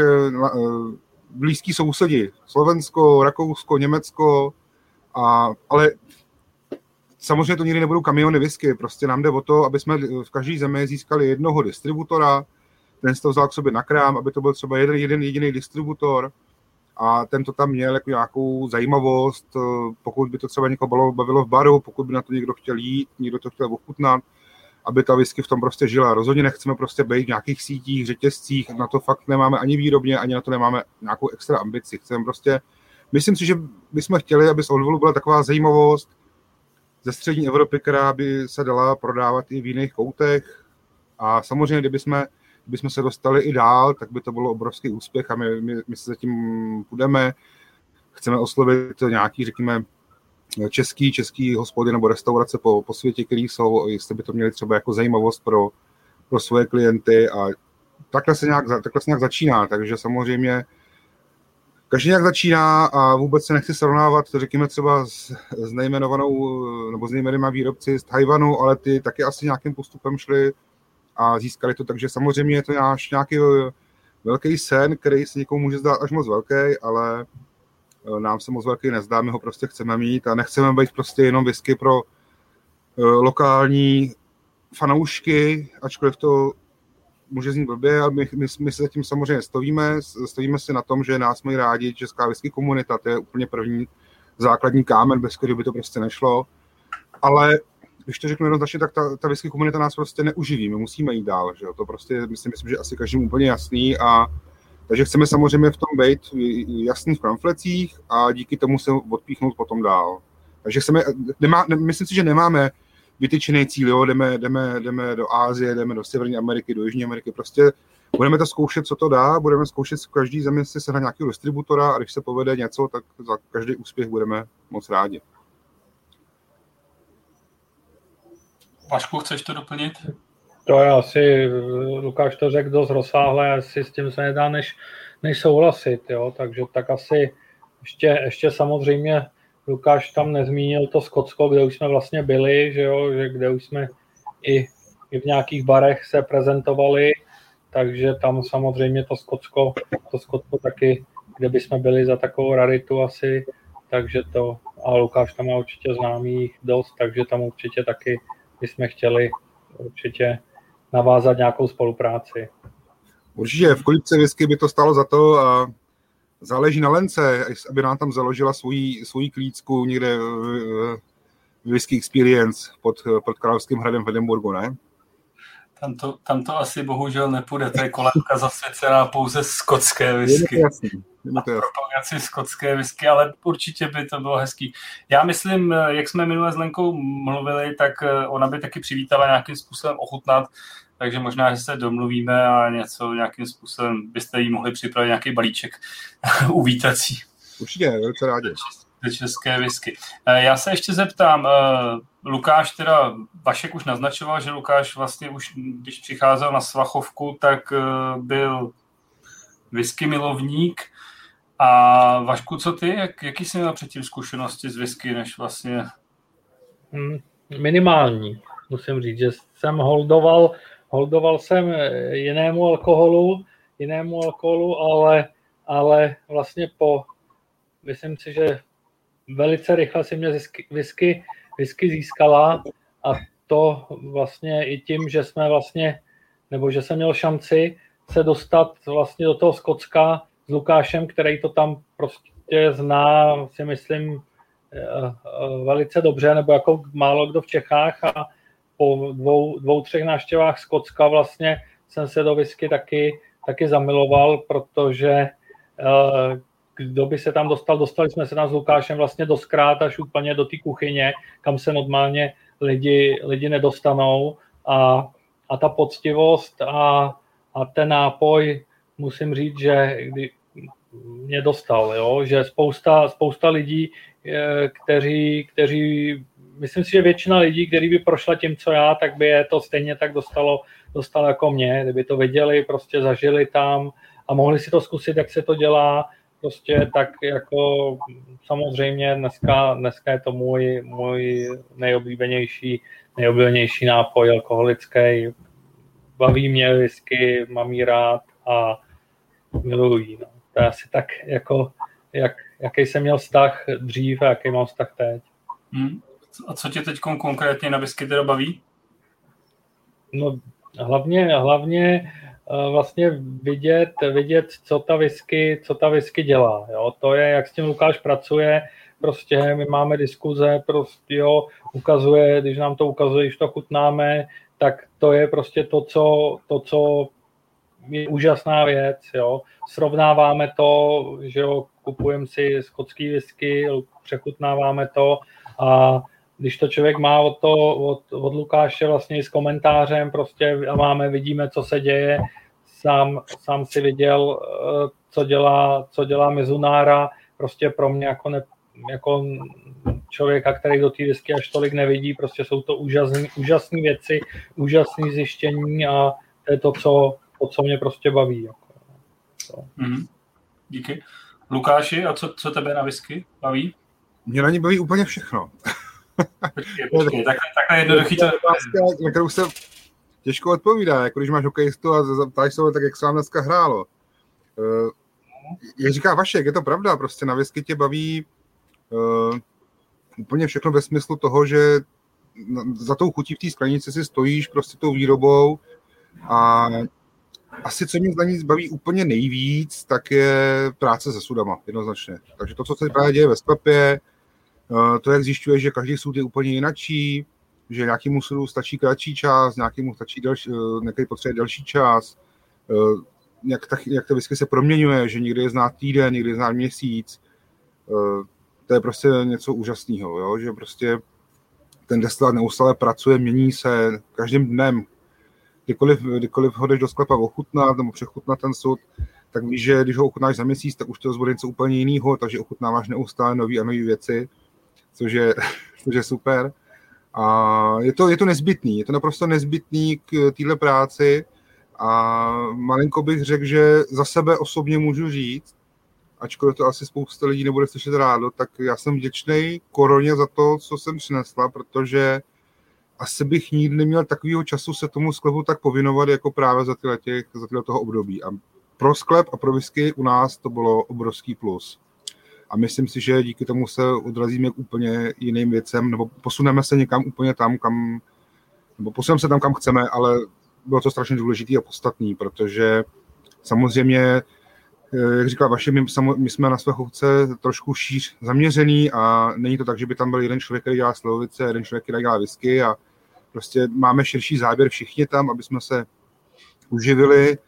[1.31, 2.33] blízký sousedi.
[2.47, 4.53] Slovensko, Rakousko, Německo,
[5.15, 5.91] a, ale
[7.21, 10.59] samozřejmě to nikdy nebudou kamiony whisky, prostě nám jde o to, aby jsme v každé
[10.59, 12.45] zemi získali jednoho distributora,
[13.03, 15.53] ten si to vzal k sobě na krám, aby to byl třeba jeden, jeden jediný
[15.53, 16.33] distributor
[16.97, 19.61] a ten to tam měl jako nějakou zajímavost, eh,
[20.03, 23.09] pokud by to třeba někoho bavilo v baru, pokud by na to někdo chtěl jít,
[23.19, 24.21] někdo to chtěl ochutnat,
[24.85, 26.15] aby ta whisky v tom prostě žila.
[26.15, 30.35] Rozhodně nechceme prostě být v nějakých sítích, řetězcích, na to fakt nemáme ani výrobně, ani
[30.35, 31.99] na to nemáme nějakou extra ambici.
[31.99, 32.61] Chceme prostě,
[33.13, 33.55] myslím si, že
[33.93, 36.20] bychom chtěli, aby z Oldvolu byla taková zajímavost
[37.03, 40.65] ze střední Evropy, která by se dala prodávat i v jiných koutech.
[41.19, 42.27] A samozřejmě, kdyby jsme,
[42.89, 46.11] se dostali i dál, tak by to bylo obrovský úspěch a my, my, my se
[46.11, 47.35] zatím půjdeme.
[48.13, 49.85] Chceme oslovit nějaký, řekněme,
[50.71, 54.75] český, český hospody nebo restaurace po, po světě, který jsou, jestli by to měli třeba
[54.75, 55.69] jako zajímavost pro,
[56.29, 57.47] pro svoje klienty a
[58.11, 60.65] takhle se, nějak, takhle se nějak začíná, takže samozřejmě
[61.91, 67.11] každý nějak začíná a vůbec se nechci srovnávat, řekněme třeba s, s nejmenovanou nebo s
[67.11, 70.53] nejmenovanými výrobci z Tajvanu, ale ty taky asi nějakým postupem šli
[71.17, 73.37] a získali to, takže samozřejmě je to náš nějaký
[74.25, 77.27] velký sen, který se někomu může zdát až moc velký, ale
[78.07, 81.23] Eh, nám se moc velký nezdá, my ho prostě chceme mít a nechceme být prostě
[81.23, 82.01] jenom whisky pro
[82.99, 84.13] eh, lokální
[84.75, 86.53] fanoušky, ačkoliv to
[87.31, 91.05] může znít blbě, ale my, my, my se zatím samozřejmě stovíme, stovíme si na tom,
[91.05, 93.89] že nás mají rádi česká whisky komunita, to je úplně první
[94.39, 96.47] základní kámen, bez kterého by to prostě nešlo.
[97.23, 97.59] Ale
[98.05, 101.25] když to řeknu jednoznačně, tak ta, ta whisky komunita nás prostě neuživí, my musíme jít
[101.25, 101.73] dál, že jo?
[101.73, 104.27] to prostě myslím, myslím, že asi každému úplně jasný a
[104.91, 106.21] takže chceme samozřejmě v tom být
[106.67, 110.19] jasný v pamflecích a díky tomu se odpíchnout potom dál.
[110.63, 111.03] Takže chceme,
[111.41, 112.71] nemá, ne, myslím si, že nemáme
[113.21, 117.33] vytyčený cíl, jo, jdeme, jdeme, jdeme do Ázie, jdeme do Severní Ameriky, do Jižní Ameriky,
[117.33, 117.73] prostě
[118.17, 121.93] budeme to zkoušet, co to dá, budeme zkoušet v každý zemi si sehnat nějakého distributora
[121.93, 125.21] a když se povede něco, tak za každý úspěch budeme moc rádi.
[128.93, 129.93] Vašku, chceš to doplnit?
[130.65, 131.47] To je asi,
[132.01, 134.77] Lukáš to řekl dost rozsáhle, asi s tím se nedá než,
[135.23, 136.35] než souhlasit, jo?
[136.37, 137.35] takže tak asi
[137.83, 139.27] ještě, ještě samozřejmě
[139.67, 143.65] Lukáš tam nezmínil to Skotsko, kde už jsme vlastně byli, že jo, že kde už
[143.65, 143.89] jsme
[144.43, 144.67] i,
[145.11, 147.13] i v nějakých barech se prezentovali,
[147.71, 149.73] takže tam samozřejmě to Skotsko,
[150.11, 151.05] to Skotsko taky,
[151.39, 153.47] kde by jsme byli za takovou raritu asi,
[153.91, 158.21] takže to, a Lukáš tam má určitě známý dost, takže tam určitě taky
[158.61, 159.31] bychom chtěli
[159.79, 160.39] určitě
[160.93, 162.49] navázat nějakou spolupráci.
[163.35, 165.73] Určitě, v kolípce whisky by to stalo za to a
[166.41, 171.01] záleží na Lence, aby nám tam založila svoji, svoji klícku někde v
[171.65, 174.77] Whisky Experience pod, pod Královským hradem v Edinburgu, ne?
[175.81, 180.57] Tam to, tam to asi bohužel nepůjde, to je kolébka zasvěcená pouze skotské whisky.
[180.57, 180.91] Je to jasný.
[181.45, 184.73] propagaci skotské whisky, ale určitě by to bylo hezký.
[185.09, 189.57] Já myslím, jak jsme minule s Lenkou mluvili, tak eh, ona by taky přivítala nějakým
[189.57, 190.49] způsobem ochutnat,
[191.01, 195.81] takže možná, že se domluvíme a něco nějakým způsobem byste jí mohli připravit nějaký balíček
[196.53, 197.19] uvítací.
[197.61, 198.49] Určitě, velice rádi
[199.19, 199.97] české whisky.
[200.27, 201.51] Eh, já se ještě zeptám, eh,
[202.25, 207.79] Lukáš teda, Vašek už naznačoval, že Lukáš vlastně už, když přicházel na Svachovku, tak eh,
[208.19, 208.73] byl
[209.73, 210.83] whisky milovník.
[211.59, 212.89] A Vašku, co ty?
[212.89, 215.85] Jak, jaký jsi měl předtím zkušenosti z whisky, než vlastně...
[216.93, 217.19] Hmm,
[217.59, 220.55] minimální, musím říct, že jsem holdoval,
[220.91, 221.75] holdoval jsem
[222.13, 223.45] jinému alkoholu,
[223.79, 225.29] jinému alkoholu, ale,
[225.67, 227.05] ale vlastně po,
[227.83, 228.61] myslím si, že
[229.37, 230.29] velice rychle si mě
[230.71, 231.25] whisky,
[231.59, 232.63] whisky získala
[233.05, 233.13] a
[233.47, 236.01] to vlastně i tím, že jsme vlastně,
[236.51, 237.77] nebo že jsem měl šanci
[238.11, 244.23] se dostat vlastně do toho Skocka s Lukášem, který to tam prostě zná, si myslím,
[244.73, 248.29] eh, eh, velice dobře, nebo jako málo kdo v Čechách a
[248.81, 251.57] po dvou, dvou třech návštěvách Skocka vlastně
[251.89, 256.41] jsem se do whisky taky, taky zamiloval, protože eh,
[256.77, 260.35] kdo by se tam dostal, dostali jsme se tam s Lukášem vlastně doskrát až úplně
[260.35, 265.09] do té kuchyně, kam se normálně lidi, lidi nedostanou a,
[265.49, 267.17] a ta poctivost a,
[267.55, 268.65] a ten nápoj,
[268.99, 270.31] musím říct, že kdy
[270.93, 272.25] mě dostal, jo?
[272.25, 273.93] že spousta, spousta lidí,
[274.27, 276.25] eh, kteří, kteří,
[276.61, 279.61] myslím si, že většina lidí, kteří by prošla tím, co já, tak by je to
[279.61, 280.61] stejně tak dostalo,
[280.95, 283.91] dostalo jako mě, kdyby to viděli, prostě zažili tam
[284.29, 287.99] a mohli si to zkusit, jak se to dělá, prostě tak jako
[288.45, 292.83] samozřejmě dneska, dneska je to můj, můj nejoblíbenější,
[293.17, 295.35] nejoblíbenější nápoj alkoholický.
[296.17, 298.81] Baví mě whisky, mám jí rád a
[299.63, 300.19] miluji.
[300.21, 300.27] No.
[300.55, 301.73] To je asi tak jako,
[302.13, 305.23] jak, jaký jsem měl vztah dřív a jaký mám vztah teď.
[305.73, 306.01] Hmm.
[306.47, 308.61] A co tě teď konkrétně na whisky teda baví?
[310.13, 310.39] No
[310.79, 312.13] hlavně, hlavně
[312.71, 313.11] vlastně
[313.43, 316.67] vidět, vidět co ta whisky, co ta whisky dělá.
[316.73, 316.93] Jo?
[317.01, 318.63] To je, jak s tím Lukáš pracuje,
[319.01, 324.27] prostě my máme diskuze, prostě jo, ukazuje, když nám to ukazuje, když to chutnáme,
[324.59, 327.09] tak to je prostě to, co, to, co
[327.89, 329.43] je úžasná věc, jo.
[329.69, 333.69] Srovnáváme to, že jo, kupujeme si skotský whisky,
[334.03, 335.19] přechutnáváme to
[335.59, 336.03] a
[336.41, 341.09] když to člověk má od, to, od, od Lukáše vlastně s komentářem prostě a máme,
[341.09, 342.19] vidíme, co se děje,
[342.67, 348.43] sám, sám si viděl, eh, co dělá, co dělá Mizunára, prostě pro mě jako, ne,
[348.91, 349.25] jako
[350.11, 352.77] člověka, který do té whisky až tolik nevidí, prostě jsou to
[353.37, 354.21] úžasné věci,
[354.57, 356.13] úžasné zjištění a
[356.47, 358.43] to je to, co, to, co mě prostě baví.
[358.43, 358.67] Jako.
[359.79, 360.07] Mm-hmm.
[360.69, 361.03] Díky.
[361.51, 363.75] Lukáši, a co, co tebe na whisky baví?
[364.27, 365.51] Mě na ní baví úplně všechno.
[366.55, 368.27] Počkej, počkej, takhle, takhle jednoduchý to...
[369.05, 369.43] Na kterou se
[370.23, 373.87] těžko odpovídá, jako když máš hokejistu a ptáš se tak jak se vám dneska hrálo.
[374.57, 374.91] Uh,
[375.79, 378.27] jak říká Vašek, je to pravda, prostě na whisky tě baví
[378.91, 379.39] uh,
[380.19, 381.81] úplně všechno ve smyslu toho, že
[382.75, 385.59] za tou chutí v té sklenici si stojíš prostě tou výrobou
[386.23, 386.69] a
[387.65, 390.35] asi, co mě ní baví úplně nejvíc, tak je
[390.79, 392.15] práce se sudama, jednoznačně.
[392.39, 394.10] Takže to, co se právě děje ve sklepě, eh,
[395.01, 397.27] to, jak zjišťuje, že každý sud je úplně jinačí,
[397.71, 402.19] že nějakému sudu stačí kratší čas, nějakému stačí delší, eh, nějaký potřebuje delší čas,
[402.71, 403.03] eh,
[403.45, 406.53] jak, ta, jak ta whisky se proměňuje, že někdy je znát týden, někdy je znát
[406.53, 407.21] měsíc.
[408.67, 410.39] To je prostě něco úžasného, jo?
[410.39, 410.99] že prostě
[411.87, 414.85] ten destilát neustále pracuje, mění se každým dnem,
[415.65, 418.79] kdykoliv, kdykoliv ho jdeš do sklepa ochutnat nebo přechutnat ten sud,
[419.31, 422.17] tak víš, že když ho ochutnáš za měsíc, tak už to bude něco úplně jiného,
[422.17, 424.29] takže ochutnáváš neustále nové a nové věci,
[424.93, 425.35] což je,
[425.85, 426.53] což je super.
[427.15, 431.25] A je to, je to nezbytný, je to naprosto nezbytný k téhle práci
[431.79, 435.55] a malinko bych řekl, že za sebe osobně můžu říct,
[436.21, 440.59] ačkoliv to asi spousta lidí nebude slyšet rádo, tak já jsem vděčný koroně za to,
[440.59, 442.23] co jsem přinesla, protože
[442.99, 446.99] asi bych nikdy neměl takového času se tomu sklepu tak povinovat, jako právě za tyhle,
[446.99, 448.23] těch, za tyhle toho období.
[448.23, 448.31] A
[448.77, 451.81] pro sklep a pro whisky u nás to bylo obrovský plus.
[452.51, 456.77] A myslím si, že díky tomu se odrazíme k úplně jiným věcem, nebo posuneme se
[456.77, 458.01] někam úplně tam, kam,
[458.79, 460.19] nebo posuneme se tam, kam chceme, ale
[460.67, 462.85] bylo to strašně důležité a podstatný, protože
[463.43, 465.85] samozřejmě, eh, jak říkala vaše, my,
[466.17, 467.07] my jsme na své chovce
[467.41, 470.95] trošku šíř zaměřený a není to tak, že by tam byl jeden člověk, který dělá
[470.95, 472.77] slovice, jeden člověk, který dělá whisky a
[473.33, 475.87] Prostě máme širší záběr všichni tam, aby jsme se
[476.69, 477.39] uživili.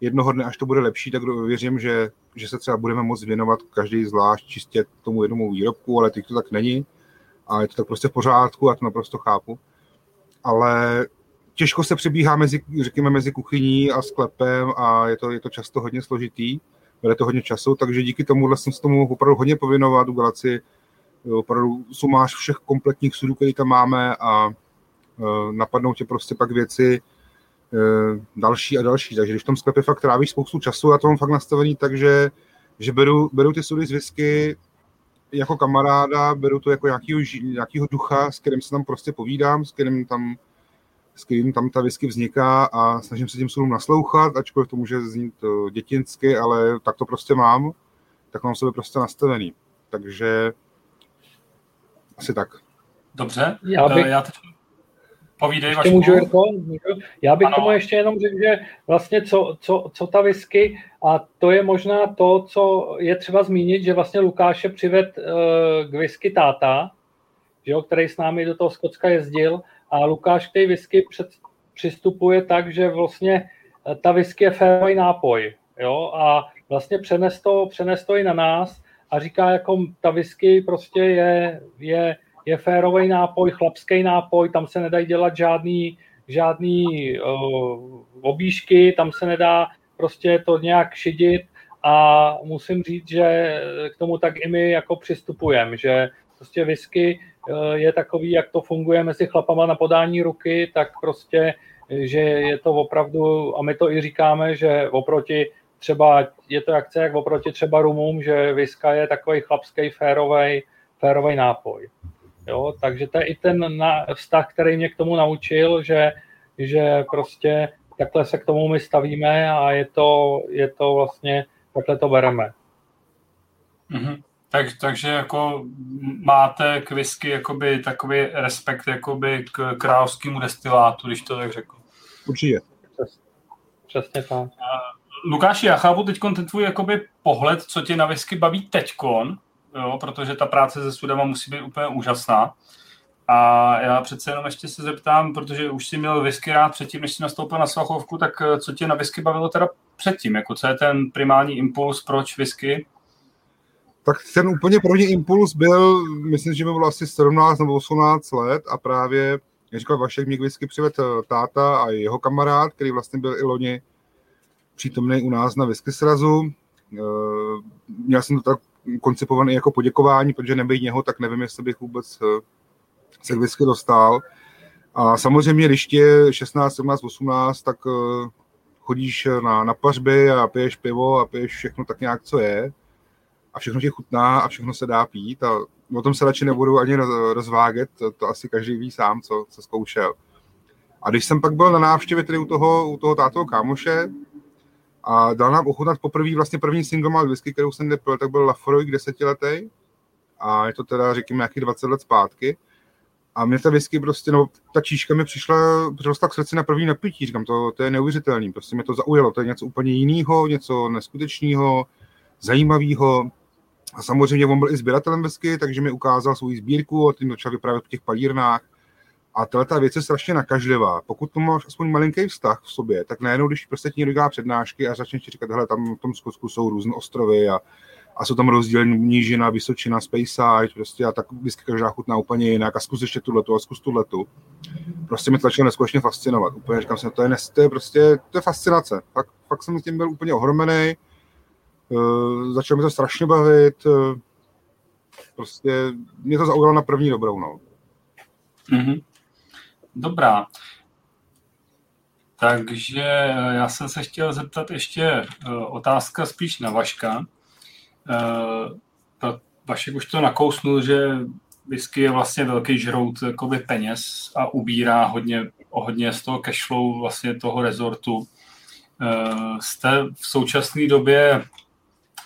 [0.00, 3.62] Jednoho dne, až to bude lepší, tak věřím, že, že se třeba budeme moct věnovat
[3.62, 6.86] každý zvlášť čistě tomu jednomu výrobku, ale teď to tak není.
[7.46, 9.58] A je to tak prostě v pořádku a to naprosto chápu.
[10.44, 11.06] Ale
[11.54, 15.80] těžko se přebíhá mezi, řekněme, mezi kuchyní a sklepem a je to, je to často
[15.80, 16.60] hodně složitý,
[17.02, 20.60] bude to hodně času, takže díky tomu jsem se tomu opravdu hodně povinovat, udělat si
[21.32, 24.50] opravdu sumář všech kompletních sudů, které tam máme a
[25.20, 27.02] Eh, napadnou tě prostě pak věci eh,
[28.36, 29.16] další a další.
[29.16, 31.96] Takže když v tom sklepě fakt trávíš spoustu času, a to mám fakt nastavený tak,
[31.96, 32.30] že,
[32.78, 34.56] že beru, beru ty sudy z whisky
[35.32, 39.72] jako kamaráda, beru to jako nějakýho, nějakýho ducha, s kterým se tam prostě povídám, s
[39.72, 40.36] kterým tam,
[41.14, 45.00] s kterým tam ta whisky vzniká a snažím se tím sudům naslouchat, ačkoliv to může
[45.00, 47.72] znít eh, dětinsky, ale tak to prostě mám,
[48.30, 49.54] tak mám sebe prostě nastavený.
[49.90, 50.52] Takže
[52.18, 52.48] asi tak.
[53.14, 54.06] Dobře, já, bych...
[54.06, 54.34] já teď
[55.40, 56.42] Povídej, ještě můžu, Jirko?
[57.22, 57.56] Já bych ano.
[57.56, 62.06] tomu ještě jenom řekl, že vlastně co, co, co ta whisky, a to je možná
[62.06, 66.90] to, co je třeba zmínit, že vlastně Lukáše přived uh, k whisky táta,
[67.66, 69.60] že jo, který s námi do toho Skotska jezdil
[69.90, 71.28] a Lukáš k té whisky před,
[71.74, 73.50] přistupuje tak, že vlastně
[73.86, 78.32] eh, ta whisky je férový nápoj, jo, a vlastně přenes to, přenes to i na
[78.32, 82.16] nás a říká, jako ta whisky prostě je, je
[82.46, 89.26] je férový nápoj, chlapský nápoj, tam se nedají dělat žádný, žádný uh, obíšky, tam se
[89.26, 89.66] nedá
[89.96, 91.42] prostě to nějak šidit
[91.82, 93.60] a musím říct, že
[93.94, 98.60] k tomu tak i my jako přistupujeme, že prostě whisky uh, je takový, jak to
[98.60, 101.54] funguje mezi chlapama na podání ruky, tak prostě,
[101.90, 107.02] že je to opravdu, a my to i říkáme, že oproti třeba, je to akce
[107.02, 110.62] jak oproti třeba rumům, že viska je takový chlapský férový,
[110.98, 111.88] férový nápoj.
[112.50, 112.74] Jo?
[112.80, 116.12] Takže to je i ten na, vztah, který mě k tomu naučil, že,
[116.58, 121.98] že prostě takhle se k tomu my stavíme a je to, je to vlastně, takhle
[121.98, 122.52] to bereme.
[123.90, 124.22] Mm-hmm.
[124.48, 125.64] Tak, takže jako
[126.24, 131.76] máte k whisky jakoby takový respekt jakoby k královskému destilátu, když to tak řekl.
[132.28, 132.60] Určitě.
[133.86, 134.48] přesně tak.
[135.24, 139.38] Lukáši, já chápu teď ten tvůj jakoby pohled, co tě na whisky baví teďkon,
[139.74, 142.54] jo, protože ta práce se sudama musí být úplně úžasná.
[143.28, 147.12] A já přece jenom ještě se zeptám, protože už jsi měl whisky rád předtím, než
[147.14, 150.34] jsi nastoupil na Svachovku, tak eh, co tě na whisky bavilo teda předtím?
[150.34, 152.86] Jako co je ten primální impuls, proč whisky?
[154.02, 158.62] Tak ten úplně první impuls byl, myslím, že mi bylo asi 17 nebo 18 let
[158.70, 159.38] a právě,
[159.72, 163.82] jak říkal Vašek, mě whisky přivedl táta a jeho kamarád, který vlastně byl i loni
[164.74, 166.52] přítomný u nás na whisky srazu.
[166.92, 166.98] Eh,
[168.06, 168.60] měl jsem to tak
[169.00, 172.18] koncipovaný jako poděkování, protože nebej něho, tak nevím, jestli bych vůbec
[173.22, 174.20] se whisky dostal.
[174.94, 178.28] A samozřejmě, když tě 16, 17, 18, tak uh,
[178.80, 182.72] chodíš na, na pařby a piješ pivo a piješ všechno tak nějak, co je.
[183.54, 185.42] A všechno ti chutná a všechno se dá pít.
[185.42, 185.58] A
[185.94, 186.96] o tom se radši nebudu ani
[187.32, 190.12] rozváget, to, to asi každý ví sám, co, co zkoušel.
[191.02, 194.08] A když jsem pak byl na návštěvě tedy u toho, u toho tátoho kámoše
[195.04, 198.44] a dal nám ochutnat poprvé vlastně první single malt whisky, kterou jsem nepil, tak byl
[198.44, 199.70] Lafroy desetiletý.
[200.40, 202.56] A je to teda, řekněme, nějakých 20 let zpátky.
[203.34, 205.56] A mě ta whisky prostě, no, ta číška mi přišla,
[205.96, 209.30] přišla k srdci na první napití, říkám, to, to je neuvěřitelný, prostě mě to zaujalo,
[209.30, 211.86] to je něco úplně jiného, něco neskutečného,
[212.40, 213.30] zajímavého.
[213.94, 217.52] A samozřejmě on byl i sběratelem whisky, takže mi ukázal svou sbírku a tím začal
[217.52, 218.62] vyprávět v těch palírnách.
[219.34, 221.00] A tahle ta věc je strašně nakažlivá.
[221.06, 224.28] Pokud to máš aspoň malinký vztah v sobě, tak najednou, když prostě ti někdo dělá
[224.28, 227.60] přednášky a začneš ti říkat, hele, tam v tom Skotsku jsou různé ostrovy a
[228.16, 232.76] a jsou tam rozdílní nížina, vysočina, Speyside, prostě a tak vždycky každá chutná úplně jinak
[232.76, 234.04] a zkus ještě tuhle a zkus tuhle
[235.08, 236.54] Prostě mi to začalo neskutečně fascinovat.
[236.56, 239.02] Úplně říkám si, to je, to je prostě, to je fascinace.
[239.12, 240.96] Fakt, fakt jsem tím byl úplně ohromený.
[241.88, 243.86] Uh, začalo mi to strašně bavit.
[243.86, 244.18] Uh,
[245.36, 247.60] prostě mě to zaujalo na první dobrou, no.
[248.72, 249.02] Mm-hmm.
[249.94, 250.46] Dobrá.
[252.36, 255.26] Takže eh, já jsem se chtěl zeptat ještě
[255.68, 257.18] otázka spíš na Vaška.
[258.08, 258.76] Uh,
[259.66, 261.08] Vašek už to nakousnul, že
[261.66, 267.34] whisky je vlastně velký žrout jakoby peněz a ubírá hodně, hodně z toho cashflow vlastně
[267.34, 268.26] toho rezortu.
[269.60, 271.44] Jste v současné době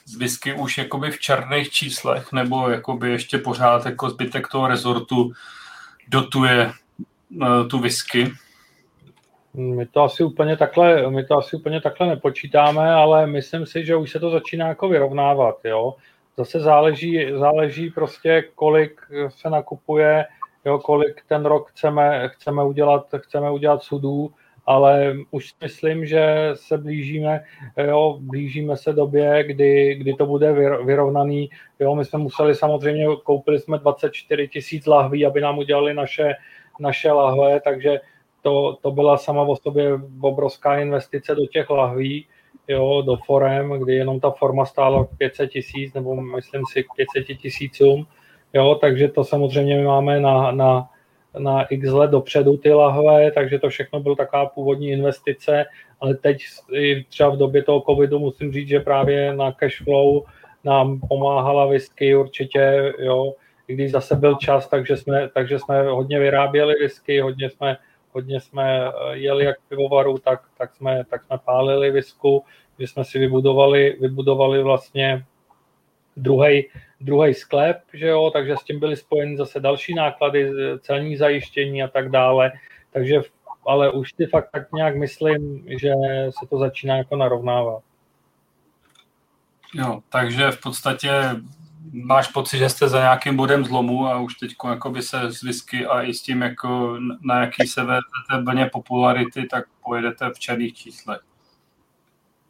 [0.05, 5.33] z whisky už jakoby v černých číslech, nebo jakoby ještě pořád jako zbytek toho rezortu
[6.09, 6.73] dotuje
[7.71, 8.27] tu whisky?
[9.55, 13.97] My to asi úplně takhle, my to asi úplně takhle nepočítáme, ale myslím si, že
[13.97, 15.95] už se to začíná jako vyrovnávat, jo.
[16.37, 20.25] Zase záleží, záleží prostě, kolik se nakupuje,
[20.65, 24.31] jo, kolik ten rok chceme, chceme udělat, chceme udělat sudů,
[24.67, 27.45] ale už myslím, že se blížíme,
[27.87, 30.53] jo, blížíme se době, kdy, kdy to bude
[30.85, 31.51] vyrovnaný.
[31.81, 36.35] Jo, my jsme museli samozřejmě, koupili jsme 24 tisíc lahví, aby nám udělali naše,
[36.81, 38.01] naše lahve, takže
[38.43, 42.27] to, to byla sama o sobě obrovská investice do těch lahví,
[42.69, 47.39] jo, do forem, kdy jenom ta forma stála 500 tisíc, nebo myslím si k 500
[47.39, 48.07] tisícům,
[48.53, 50.89] jo, takže to samozřejmě my máme na, na,
[51.39, 55.65] na x let dopředu ty lahve, takže to všechno byl taková původní investice,
[56.01, 56.39] ale teď
[57.09, 60.25] třeba v době toho covidu musím říct, že právě na cash flow
[60.65, 63.33] nám pomáhala whisky určitě, jo,
[63.69, 67.77] i když zase byl čas, takže jsme, takže jsme hodně vyráběli whisky, hodně jsme
[68.15, 72.45] hodně jsme eh, jeli jak pivovaru, tak, tak, jsme, tak jsme pálili visku,
[72.79, 75.25] že jsme si vybudovali, vybudovali vlastně
[77.01, 80.51] druhý sklep, že jo, takže s tím byly spojeny zase další náklady,
[80.81, 82.53] celní zajištění a tak dále,
[82.93, 83.21] takže
[83.67, 85.93] ale už si fakt tak nějak myslím, že
[86.41, 87.83] se to začíná jako narovnávat.
[89.75, 91.11] Jo, takže v podstatě
[91.93, 94.55] máš pocit, že jste za nějakým bodem zlomu a už teď
[95.01, 99.65] se z whisky a i s tím, jako na jaký se vezete vlně popularity, tak
[99.85, 101.21] pojedete v černých číslech.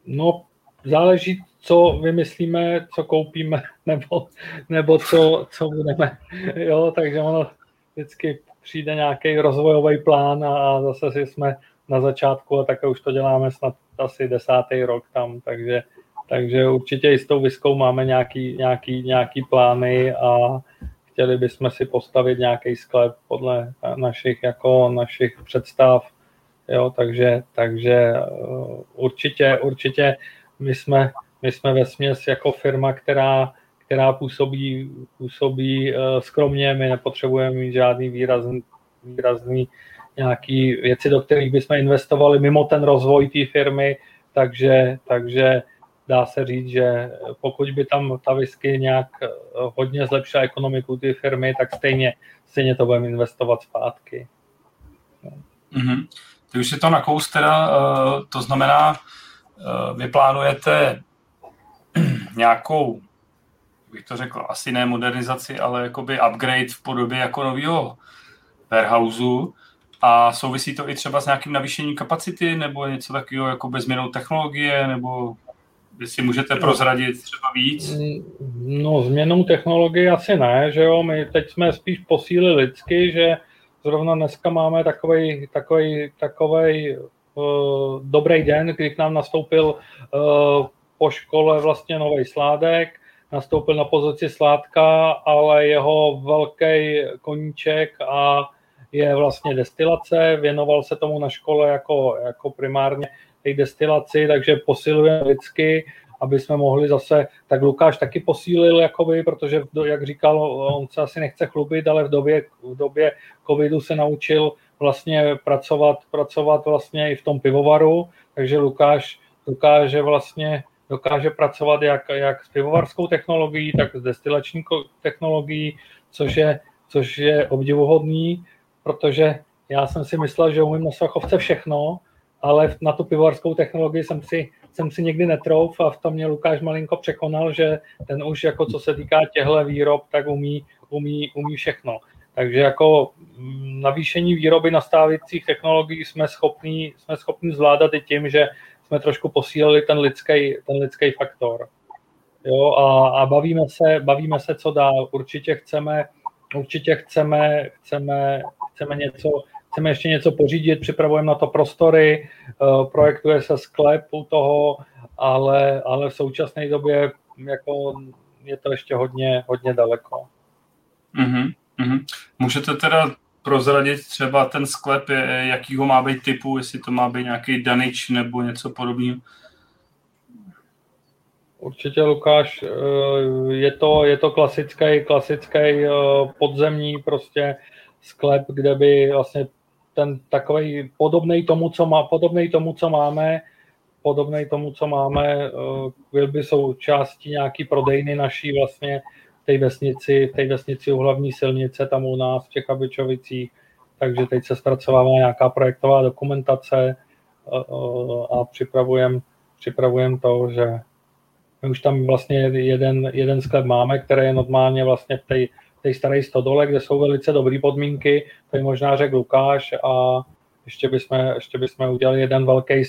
[0.05, 0.45] No,
[0.83, 4.27] záleží, co vymyslíme, co koupíme, nebo,
[4.69, 6.17] nebo co, co budeme.
[6.55, 7.51] Jo, takže ono
[7.95, 11.55] vždycky přijde nějaký rozvojový plán a zase si jsme
[11.89, 15.83] na začátku a také už to děláme snad asi desátý rok tam, takže
[16.29, 20.59] takže určitě i s tou viskou máme nějaký, nějaký, nějaký plány a
[21.05, 26.07] chtěli bychom si postavit nějaký sklep podle našich, jako našich představ.
[26.67, 28.13] Jo, takže, takže
[28.47, 30.17] uh, určitě, určitě
[30.59, 31.11] my jsme,
[31.41, 33.53] my jsme ve směs jako firma, která,
[33.85, 38.63] která působí, působí uh, skromně, my nepotřebujeme mít žádný výrazný,
[39.03, 39.67] výrazný
[40.17, 43.97] nějaký věci, do kterých bychom investovali mimo ten rozvoj té firmy,
[44.33, 45.63] takže, takže
[46.07, 51.13] dá se říct, že pokud by tam ta whisky nějak eh, hodně zlepšila ekonomiku ty
[51.13, 52.13] firmy, tak stejně,
[52.45, 54.27] stejně to budeme investovat zpátky.
[55.73, 56.07] Mm-hmm.
[56.51, 57.69] Ty už si to nakous teda,
[58.29, 58.95] to znamená,
[59.95, 61.03] vy plánujete
[62.35, 63.01] nějakou,
[63.91, 67.97] bych to řekl, asi ne modernizaci, ale jakoby upgrade v podobě jako nového
[68.71, 69.53] warehouseu
[70.01, 74.87] a souvisí to i třeba s nějakým navýšením kapacity nebo něco takového jako změnou technologie
[74.87, 75.35] nebo
[76.05, 77.97] si můžete prozradit třeba víc?
[78.65, 83.37] No, změnou technologie asi ne, že jo, my teď jsme spíš posílili lidsky, že
[83.83, 90.67] zrovna dneska máme takový takový, takový uh, dobrý den, kdy k nám nastoupil uh,
[90.97, 92.89] po škole vlastně nový sládek,
[93.31, 98.49] nastoupil na pozici sládka, ale jeho velký koníček a
[98.91, 103.07] je vlastně destilace, věnoval se tomu na škole jako, jako primárně
[103.45, 105.85] i destilaci, takže posilujeme lidsky,
[106.21, 110.41] aby jsme mohli zase, tak Lukáš taky posílil, jakoby, protože, jak říkal,
[110.77, 113.11] on se asi nechce chlubit, ale v době, v době
[113.47, 120.63] covidu se naučil vlastně pracovat, pracovat vlastně i v tom pivovaru, takže Lukáš dokáže vlastně
[120.89, 124.63] dokáže pracovat jak, jak s pivovarskou technologií, tak s destilační
[125.01, 125.77] technologií,
[126.11, 128.45] což je, což je obdivuhodný,
[128.83, 129.39] protože
[129.69, 131.99] já jsem si myslel, že umím na Svachovce všechno,
[132.45, 136.27] ale na tu pivovarskou technologii jsem si, jsem si nikdy netrouf a v tom mě
[136.27, 141.31] Lukáš malinko překonal, že ten už jako co se týká těchto výrob, tak umí, umí,
[141.35, 141.99] umí všechno.
[142.33, 148.29] Takže jako mm, navýšení výroby na stávajících technologií jsme schopní, jsme schopni zvládat i tím,
[148.29, 148.47] že
[148.83, 151.67] jsme trošku posílili ten lidský, ten lidský faktor.
[152.45, 155.09] Jo, a, a bavíme, se, bavíme se, co dál.
[155.11, 156.05] Určitě chceme,
[156.55, 158.41] určitě chceme, chceme,
[158.73, 159.29] chceme něco,
[159.75, 162.29] chceme ještě něco pořídit, připravujeme na to prostory,
[162.61, 164.77] uh, projektuje se sklep u toho,
[165.17, 167.93] ale, ale v současné době jako
[168.43, 170.27] je to ještě hodně, hodně daleko.
[171.15, 171.53] Mm-hmm.
[171.79, 172.05] Mm-hmm.
[172.39, 173.11] Můžete teda
[173.41, 175.09] prozradit třeba ten sklep,
[175.41, 179.17] jakýho má být typu, jestli to má být nějaký danič nebo něco podobného?
[181.59, 185.89] Určitě, Lukáš, eh, je to, je to klasický, klasický eh,
[186.39, 187.55] podzemní prostě
[188.01, 189.47] sklep, kde by vlastně
[189.95, 193.41] ten takový podobný tomu, co má, podobný tomu, co máme,
[194.01, 195.51] podobný tomu, co máme,
[196.11, 199.01] byl by součástí nějaký prodejny naší vlastně
[199.45, 203.51] té vesnici, v té vesnici u hlavní silnice, tam u nás v těch Abičovicích,
[203.99, 206.95] takže teď se zpracovává nějaká projektová dokumentace
[208.31, 209.21] a připravujeme
[209.59, 210.79] připravujem to, že
[211.61, 215.53] my už tam vlastně jeden, jeden sklep máme, který je normálně vlastně v té
[215.85, 220.21] té staré stodole, kde jsou velice dobré podmínky, to je možná řekl Lukáš a
[220.65, 222.83] ještě bychom, ještě bychom udělali jeden velký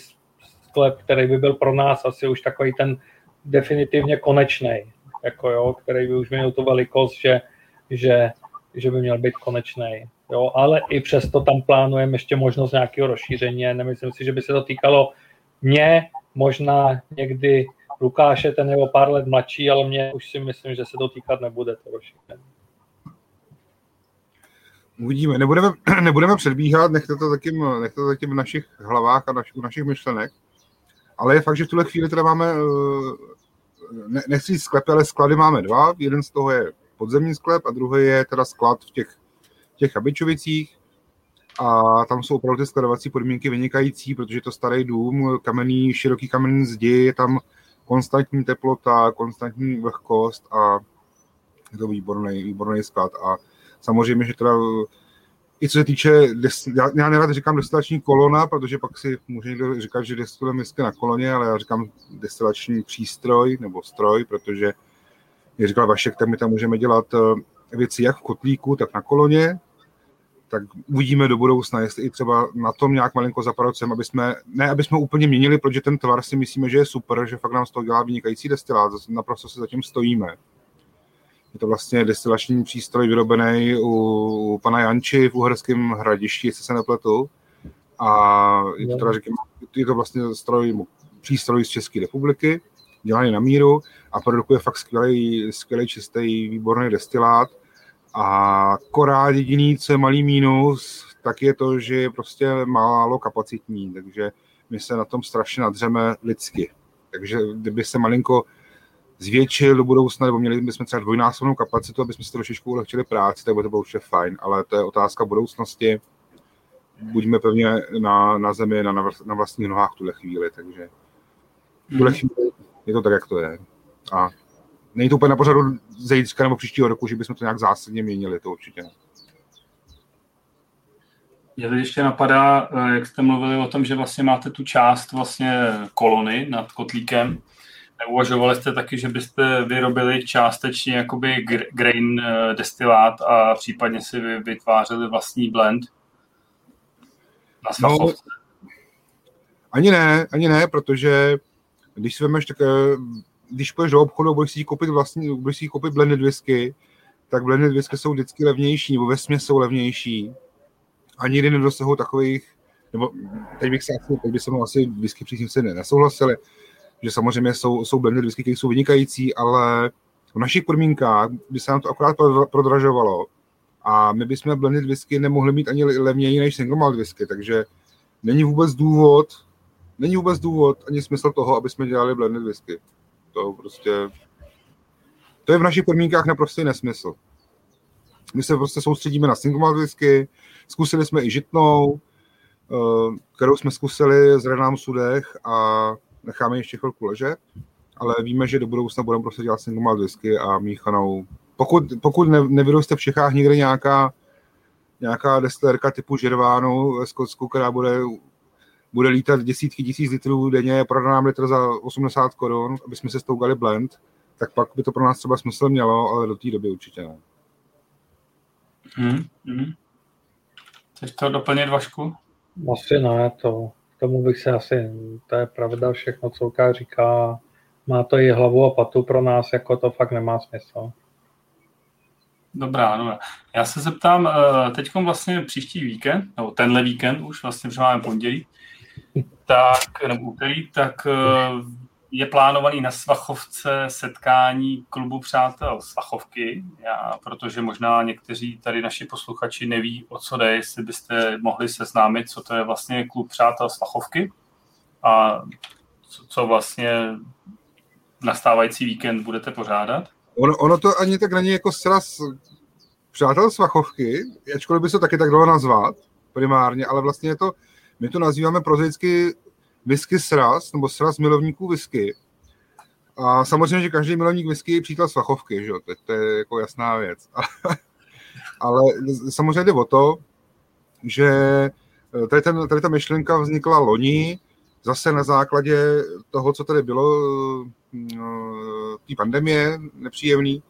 [0.68, 2.96] sklep, který by byl pro nás asi už takový ten
[3.44, 4.82] definitivně konečný,
[5.24, 7.40] jako jo, který by už měl tu velikost, že,
[7.90, 8.30] že,
[8.74, 10.04] že by měl být konečný.
[10.32, 13.74] Jo, ale i přesto tam plánujeme ještě možnost nějakého rozšíření.
[13.74, 15.12] Nemyslím si, že by se to týkalo
[15.62, 17.66] mě, možná někdy
[18.00, 21.08] Lukáše, ten je o pár let mladší, ale mě už si myslím, že se to
[21.08, 22.55] týkat nebude to rozšíření.
[25.00, 25.38] Uvidíme.
[25.38, 29.62] Nebudeme, nebudeme předbíhat, nechte to taky, nechte to taky v našich hlavách a naš, u
[29.62, 30.32] našich myšlenek.
[31.18, 33.36] Ale je fakt, že v tuhle chvíli teda máme eh,
[34.08, 35.94] ne, nechci sklepy, ale sklady máme dva.
[35.98, 39.08] Jeden z toho je podzemní sklep a druhý je teda sklad v těch,
[39.76, 40.76] těch Chabičovicích.
[41.60, 46.66] A tam jsou opravdu ty skladovací podmínky vynikající, protože to starý dům, kamenný, široký kamenný
[46.66, 47.38] zdi, je tam
[47.84, 50.78] konstantní teplota, konstantní vlhkost a
[51.72, 53.12] je to výborný, výborný sklad.
[53.24, 53.36] A
[53.80, 54.52] samozřejmě, že teda
[55.60, 56.28] i co se týče,
[56.74, 60.82] já, já nerad říkám destilační kolona, protože pak si může někdo říkat, že destilujeme whisky
[60.82, 64.72] na koloně, ale já říkám destilační přístroj nebo stroj, protože,
[65.58, 69.02] jak říkal Vašek, tak my tam můžeme dělat eh, věci jak v kotlíku, tak na
[69.02, 69.58] koloně,
[70.48, 74.70] tak uvidíme do budoucna, jestli i třeba na tom nějak malinko zapracujeme, aby jsme, ne
[74.70, 77.66] aby jsme úplně měnili, protože ten tvar si myslíme, že je super, že fakt nám
[77.66, 80.26] z toho dělá vynikající destilát, naprosto se zatím stojíme.
[81.56, 83.88] Je to vlastně destilační přístroj vyrobený u,
[84.54, 87.30] u pana Janči v Uherském hradišti, jestli se nepletu.
[87.98, 89.34] A je to, teda, říkám,
[89.76, 90.86] je to vlastně stroj,
[91.20, 92.60] přístroj z České republiky,
[93.02, 93.80] dělaný na míru
[94.12, 97.48] a produkuje fakt skvělý, skvělý čistý, výborný destilát.
[98.14, 103.92] A korát jediný, co je malý mínus, tak je to, že je prostě málo kapacitní,
[103.92, 104.32] takže
[104.70, 106.70] my se na tom strašně nadřeme lidsky.
[107.10, 108.44] Takže kdyby se malinko
[109.18, 113.44] zvětšil do budoucna, nebo měli bychom třeba dvojnásobnou kapacitu, aby jsme si trošičku ulehčili práci,
[113.44, 116.00] tak by to bylo určitě fajn, ale to je otázka budoucnosti.
[117.02, 118.92] Buďme pevně na, na zemi, na,
[119.24, 120.88] na vlastních nohách v tuhle chvíli, takže
[121.88, 122.18] v tuhle hmm.
[122.18, 122.50] chvíli
[122.86, 123.58] je to tak, jak to je.
[124.12, 124.28] A
[124.94, 125.60] není to úplně na pořadu
[125.98, 128.90] zítřka nebo příštího roku, že bychom to nějak zásadně měnili, to určitě ne.
[131.56, 135.12] Mě teď ještě napadá, eh, jak jste mluvili o tom, že vlastně máte tu část
[135.12, 135.62] vlastně
[135.94, 137.38] kolony nad kotlíkem.
[137.98, 145.08] Neuvažovali jste taky, že byste vyrobili částečně jakoby grain eh, destilát a případně si vytvářeli
[145.08, 145.86] vlastní blend
[147.82, 148.12] na no,
[149.72, 151.36] ani ne, ani ne, protože
[151.94, 152.96] když si vemeš, tak eh,
[153.50, 156.74] když půjdeš do obchodu a budeš si koupit vlastní, budeš si koupit blended whisky,
[157.28, 160.34] tak blended whisky jsou vždycky levnější, nebo ve jsou levnější.
[161.18, 162.50] A nikdy nedosahují takových,
[162.92, 163.10] nebo
[163.60, 166.36] teď bych se asi, teď by se mnou asi whisky příznivci nesouhlasili,
[167.02, 169.90] že samozřejmě jsou, jsou blended whisky, které jsou vynikající, ale
[170.34, 172.16] v našich podmínkách by se nám to akorát
[172.50, 173.26] prodražovalo
[173.88, 177.64] a my bychom blended whisky nemohli mít ani levněji než single malt whisky, takže
[178.22, 179.28] není vůbec důvod,
[179.98, 182.80] není vůbec důvod ani smysl toho, aby jsme dělali blended whisky.
[183.32, 184.08] To prostě,
[185.44, 187.14] to je v našich podmínkách naprosto nesmysl.
[188.34, 190.28] My se prostě soustředíme na single malt whisky,
[190.68, 192.00] zkusili jsme i žitnou,
[192.70, 195.90] eh, kterou jsme zkusili z Renám Sudech a
[196.26, 197.38] necháme ještě chvilku ležet,
[197.96, 201.26] ale víme, že do budoucna budeme prostě dělat single malt whisky a míchanou.
[201.56, 204.12] Pokud, pokud ne, nevyroste v Čechách někde nějaká,
[205.00, 208.00] nějaká destilerka typu Žervánu ve Skotsku, která bude
[208.92, 213.20] bude lítat desítky tisíc litrů denně, prodá nám litr za 80 korun, aby jsme se
[213.20, 214.00] stoukali blend,
[214.38, 217.16] tak pak by to pro nás třeba smysl mělo, ale do té doby určitě ne.
[218.94, 219.72] Hmm, hmm.
[220.94, 222.14] Chceš to doplnit, Vašku?
[222.72, 223.72] Asi ne, to,
[224.06, 224.90] tomu bych se asi,
[225.26, 227.38] to je pravda všechno, co Lukáš říká,
[227.86, 230.92] má to i hlavu a patu pro nás, jako to fakt nemá smysl.
[232.54, 233.18] Dobrá, no.
[233.54, 238.02] Já se zeptám, eh, teď vlastně příští víkend, nebo tenhle víkend už, vlastně, že máme
[238.02, 238.46] pondělí,
[239.46, 241.50] tak, nebo úterý, tak eh,
[242.18, 249.66] je plánovaný na Svachovce setkání klubu přátel Svachovky, já, protože možná někteří tady naši posluchači
[249.66, 254.32] neví, o co jde, jestli byste mohli seznámit, co to je vlastně klub přátel Svachovky
[255.02, 255.42] a
[256.08, 256.90] co, co vlastně
[258.22, 260.08] nastávající víkend budete pořádat.
[260.38, 262.18] Ono, ono to ani tak není jako sraz
[263.10, 264.22] přátel Svachovky,
[264.54, 265.96] ačkoliv by se taky tak dalo nazvat
[266.32, 267.52] primárně, ale vlastně je to
[268.00, 269.34] my to nazýváme prozaicky
[269.86, 272.14] whisky sraz, nebo sraz milovníků whisky.
[273.16, 275.80] A samozřejmě, že každý milovník whisky je přítel svachovky, že jo?
[275.84, 277.28] To, to je jako jasná věc.
[278.60, 278.82] Ale
[279.30, 280.16] samozřejmě jde o to,
[281.02, 281.28] že
[282.24, 284.40] eh, tady, ten, tady ta myšlenka vznikla loni,
[284.82, 287.14] zase na základě toho, co tady bylo,
[287.64, 288.16] eh,
[289.08, 290.62] té pandemie nepříjemný.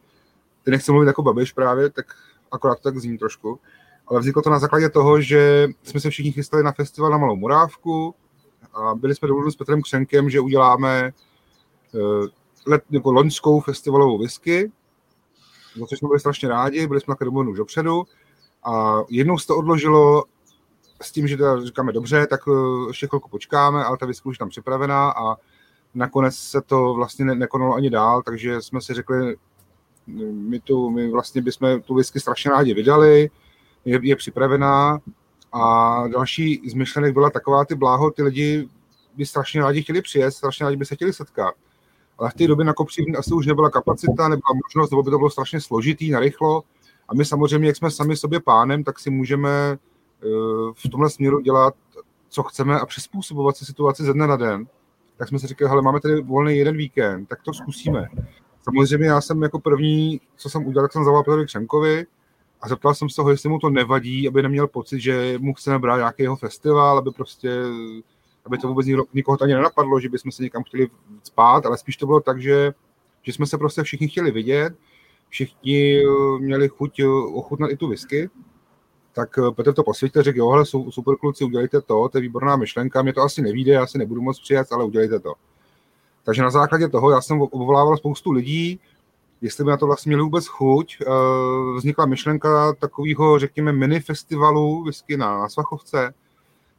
[0.64, 2.06] Ty nechci mluvit jako babiš právě, tak
[2.52, 3.60] akorát tak zní trošku
[4.06, 7.36] ale vzniklo to na základě toho, že jsme se všichni chystali na festival na Malou
[7.36, 8.14] Morávku
[8.76, 11.12] a byli jsme domluveni s Petrem Křenkem, že uděláme
[11.92, 12.26] uh,
[12.66, 14.72] let, jako loňskou festivalovou whisky,
[15.80, 18.04] za což jsme byli strašně rádi, byli jsme také domluveni už dopředu.
[18.64, 20.24] A jednou se to odložilo
[21.02, 24.38] s tím, že teda říkáme dobře, tak uh, ještě chvilku počkáme, ale ta whisky už
[24.38, 25.36] tam připravená a
[25.94, 29.36] nakonec se to vlastně ne- nekonalo ani dál, takže jsme si řekli,
[30.32, 33.30] my, tu, my vlastně bychom tu whisky strašně rádi vydali,
[33.84, 34.98] je, je připravená
[35.56, 38.68] a další z myšlenek byla taková, ty bláho, ty lidi
[39.16, 41.54] by strašně rádi chtěli přijet, strašně rádi by se chtěli setkat.
[42.18, 45.18] Ale v té době na Kopřivní asi už nebyla kapacita, nebyla možnost, nebo by to
[45.18, 46.62] bylo strašně složitý, narychlo.
[47.08, 50.26] A my samozřejmě, jak jsme sami sobě pánem, tak si můžeme eh,
[50.74, 51.74] v tomhle směru dělat,
[52.28, 54.66] co chceme a přizpůsobovat si situaci ze dne na den.
[55.16, 58.08] Tak jsme si říkali, hele, máme tady volný jeden víkend, tak to zkusíme.
[58.62, 62.06] Samozřejmě já jsem jako první, co jsem udělal, tak jsem zavolal Petrovi Křenkovi,
[62.60, 65.78] a zeptal jsem se ho, jestli mu to nevadí, aby neměl pocit, že mu chceme
[65.78, 67.50] brát nějaký jeho festival, aby prostě,
[68.44, 70.88] aby to vůbec nikoho ani nenapadlo, že bychom se někam chtěli
[71.22, 72.72] spát, ale spíš to bylo tak, že,
[73.22, 74.74] že jsme se prostě všichni chtěli vidět,
[75.28, 78.30] všichni eh, měli chuť eh, ochutnat i tu whisky,
[79.12, 82.56] tak eh, Petr to posvětil, řekl, jo, hele, super kluci, udělejte to, to je výborná
[82.56, 85.34] myšlenka, mě to asi nevíde, já si nebudu moc přijet, ale udělejte to.
[86.24, 88.80] Takže na základě toho já jsem obvolával spoustu lidí,
[89.40, 90.96] jestli by na to vlastně měli vůbec chuť.
[91.00, 91.06] Eh,
[91.76, 96.14] vznikla myšlenka takového, řekněme, mini festivalu whisky na, na Svachovce,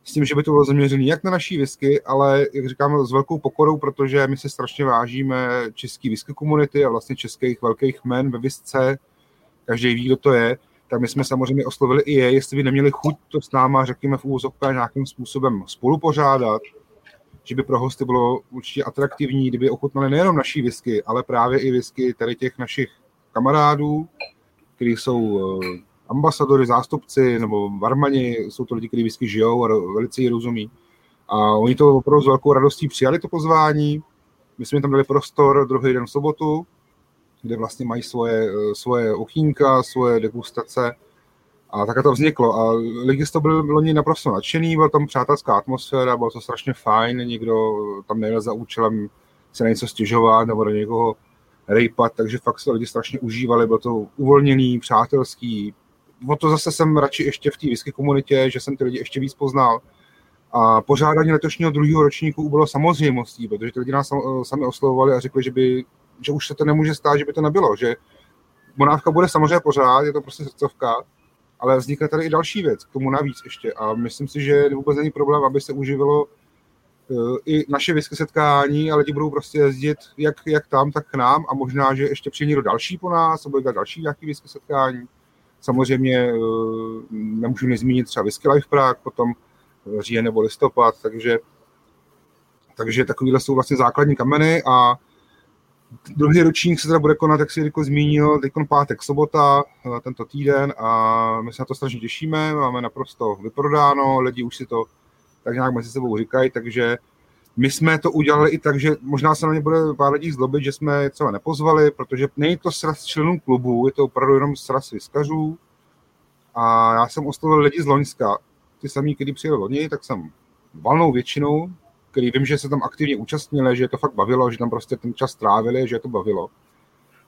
[0.03, 3.11] s tím, že by to bylo zaměřené jak na naší whisky, ale, jak říkám, s
[3.11, 8.31] velkou pokorou, protože my se strašně vážíme český whisky komunity a vlastně českých velkých men
[8.31, 8.99] ve visce.
[9.65, 10.57] Každý ví, kdo to je.
[10.89, 14.17] Tak my jsme samozřejmě oslovili i je, jestli by neměli chuť to s náma, řekněme,
[14.17, 16.61] v úvozovkách nějakým způsobem spolupořádat,
[17.47, 21.71] že by pro hosty bylo určitě atraktivní, kdyby ochutnali nejenom naší whisky, ale právě i
[21.71, 22.89] whisky tady těch našich
[23.31, 24.07] kamarádů,
[24.75, 25.67] kteří jsou eh,
[26.09, 30.71] ambasadory, zástupci nebo varmani, jsou to lidi, kteří whisky žijou a velice ji rozumí.
[31.27, 34.03] A oni to opravdu s velkou radostí přijali to pozvání.
[34.57, 36.67] My jsme tam dali prostor druhý den v sobotu,
[37.41, 40.95] kde vlastně mají svoje, eh, svoje okýnka, svoje degustace
[41.69, 42.71] A takhle to vzniklo a
[43.05, 47.17] lidi z toho byli loni naprosto nadšený, byla tam přátelská atmosféra, bylo to strašně fajn,
[47.17, 47.73] nikdo
[48.07, 49.09] tam nejel za účelem
[49.53, 51.15] se na něco stěžovat nebo do někoho
[51.67, 55.73] rejpat, takže fakt se lidi strašně užívali, bylo to uvolněný, přátelský.
[56.29, 59.19] O to zase jsem radši ještě v té whisky komunitě, že jsem ty lidi ještě
[59.19, 59.79] víc poznal.
[60.51, 64.09] A pořádání letošního druhého ročníku bylo samozřejmostí, protože ty lidi nás
[64.43, 65.85] sami oslovovali a řekli, že, by,
[66.21, 67.95] že už se to nemůže stát, že by to nebylo, že
[68.77, 70.95] Monávka bude samozřejmě pořád, je to prostě srdcovka,
[71.59, 73.73] ale vznikne tady i další věc, k tomu navíc ještě.
[73.73, 76.25] A myslím si, že vůbec není problém, aby se uživilo
[77.07, 81.15] uh, i naše whisky setkání a lidi budou prostě jezdit jak, jak tam, tak k
[81.15, 84.25] nám a možná, že ještě přijde někdo další po nás a bude dělat další nějaký
[84.25, 85.07] whisky setkání.
[85.61, 89.33] Samozřejmě uh, nemůžu nezmínit třeba Whisky Life Prague, potom
[89.99, 91.39] říjen nebo listopad, takže,
[92.75, 94.95] takže takovýhle jsou vlastně základní kameny a
[96.15, 100.25] Druhý ročník se teda bude konat, jak si Jirko zmínil, teď pátek, sobota, eh, tento
[100.25, 104.83] týden a my se na to strašně těšíme, máme naprosto vyprodáno, lidi už si to
[105.43, 106.97] tak nějak mezi sebou říkají, takže
[107.57, 110.63] my jsme to udělali i tak, že možná se na ně bude pár lidí zlobit,
[110.63, 114.55] že jsme je třeba nepozvali, protože není to sraz členů klubu, je to opravdu jenom
[114.55, 115.57] sraz vyskařů.
[116.55, 118.37] A já jsem oslovil lidi z Loňska,
[118.81, 120.31] ty samý, kdy přijeli loni, tak jsem
[120.73, 121.69] valnou většinou
[122.11, 124.97] který vím, že se tam aktivně účastnili, že je to fakt bavilo, že tam prostě
[124.97, 126.49] ten čas trávili, že je to bavilo.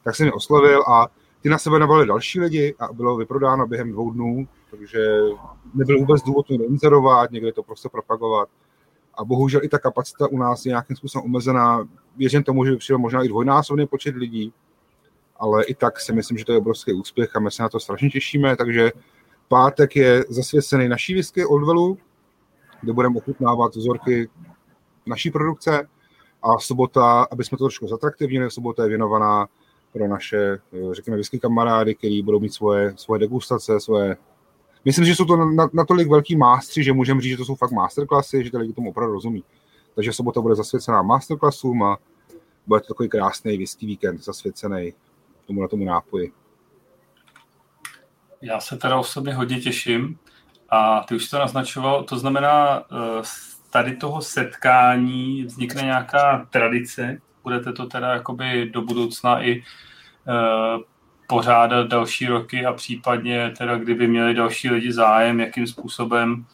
[0.03, 1.07] Tak jsem je oslovil a
[1.41, 4.99] ty na sebe navalili další lidi a bylo vyprodáno během dvou dnů, takže
[5.73, 8.49] nebyl vůbec důvod to inzerovat, někde to prostě propagovat.
[9.13, 11.87] A bohužel i ta kapacita u nás je nějakým způsobem omezená.
[12.17, 14.53] Věřím tomu, že by přijel možná i dvojnásobný počet lidí,
[15.37, 17.79] ale i tak si myslím, že to je obrovský úspěch a my se na to
[17.79, 18.91] strašně těšíme, takže
[19.47, 21.97] pátek je zasvěcený naší whisky Oldwellu,
[22.81, 24.29] kde budeme ochutnávat vzorky
[25.09, 25.87] naší produkce
[26.43, 29.47] a sobota, aby jsme to trošku zatraktivnili, sobota je věnovaná
[29.93, 34.17] pro naše, eh, řekněme, whisky kamarády, kteří budou mít svoje, svoje degustace, svoje...
[34.85, 35.37] Myslím, že jsou to
[35.73, 38.89] natolik velký mástři, že můžeme říct, že to jsou fakt masterklasy, že ty lidi tomu
[38.89, 39.43] opravdu rozumí.
[39.95, 41.97] Takže sobota bude zasvěcená masterclassům a
[42.67, 44.93] bude to takový krásný whisky víkend zasvěcený
[45.47, 46.31] tomu na tomu nápoji.
[48.41, 50.19] Já se teda o sobě hodně těším
[50.69, 53.21] a ty už to naznačoval, to znamená, eh,
[53.69, 57.17] tady toho setkání vznikne nějaká tradice?
[57.43, 60.83] Budete to teda jakoby do budoucna i uh,
[61.27, 66.45] pořádat další roky a případně teda kdyby měli další lidi zájem, jakým způsobem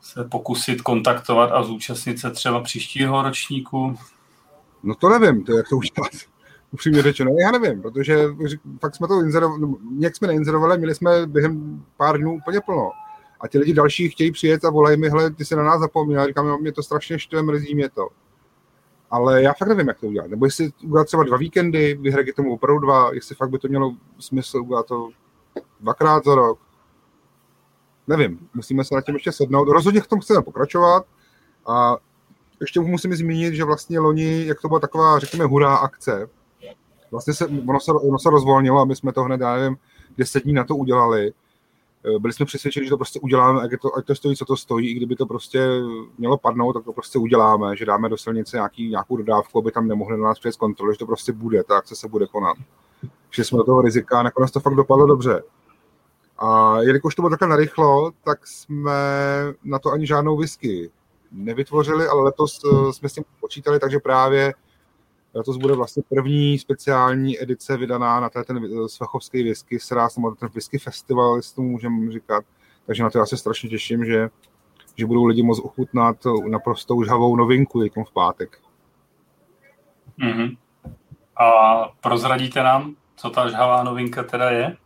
[0.00, 3.98] se pokusit kontaktovat a zúčastnit se třeba příštího ročníku?
[4.82, 6.10] No to nevím, to jak to udělat.
[6.70, 8.18] Upřímně řečeno, já nevím, protože
[8.80, 12.90] fakt jsme to inzerovali, no, nějak jsme neinzerovali, měli jsme během pár dnů úplně plno
[13.40, 16.26] a ti lidi další chtějí přijet a volají mi, hele, ty se na nás zapomněl.
[16.26, 18.08] Říkám, no, mě to strašně štve, mrzí mě to.
[19.10, 20.30] Ale já fakt nevím, jak to udělat.
[20.30, 23.94] Nebo jestli udělat třeba dva víkendy, vyhrát tomu opravdu dva, jestli fakt by to mělo
[24.18, 25.10] smysl udělat to
[25.80, 26.58] dvakrát za rok.
[28.06, 29.68] Nevím, musíme se na tím ještě sednout.
[29.68, 31.06] Rozhodně v tom chceme pokračovat
[31.66, 31.96] a
[32.60, 36.28] ještě musím zmínit, že vlastně loni, jak to byla taková, řekněme, hurá akce,
[37.10, 39.76] vlastně se, ono se, ono se rozvolnilo a my jsme to hned, já nevím,
[40.18, 41.32] deset dní na to udělali,
[42.18, 44.90] byli jsme přesvědčeni, že to prostě uděláme, ať to, ať to stojí, co to stojí,
[44.90, 45.68] i kdyby to prostě
[46.18, 49.88] mělo padnout, tak to prostě uděláme, že dáme do silnice nějaký, nějakou dodávku, aby tam
[49.88, 52.56] nemohli na nás přijet kontroly, že to prostě bude, ta akce se bude konat.
[53.30, 55.42] Že jsme do toho rizika a nakonec to fakt dopadlo dobře.
[56.38, 58.92] A jelikož to bylo takhle narychlo, tak jsme
[59.64, 60.90] na to ani žádnou whisky
[61.32, 64.54] nevytvořili, ale letos eh, jsme s tím počítali, takže právě
[65.38, 70.48] Letos bude vlastně první speciální edice vydaná na ten eh, svachovský whisky sraz, nebo ten
[70.48, 72.44] whisky festival, jestli to můžeme říkat.
[72.86, 74.28] Takže na to já se strašně těším, že,
[74.96, 76.16] že budou lidi moc ochutnat
[76.48, 78.58] naprosto žhavou novinku teď v pátek.
[80.20, 80.56] Mm-hmm.
[81.36, 81.50] A
[82.00, 84.76] prozradíte nám, co ta žhavá novinka teda je?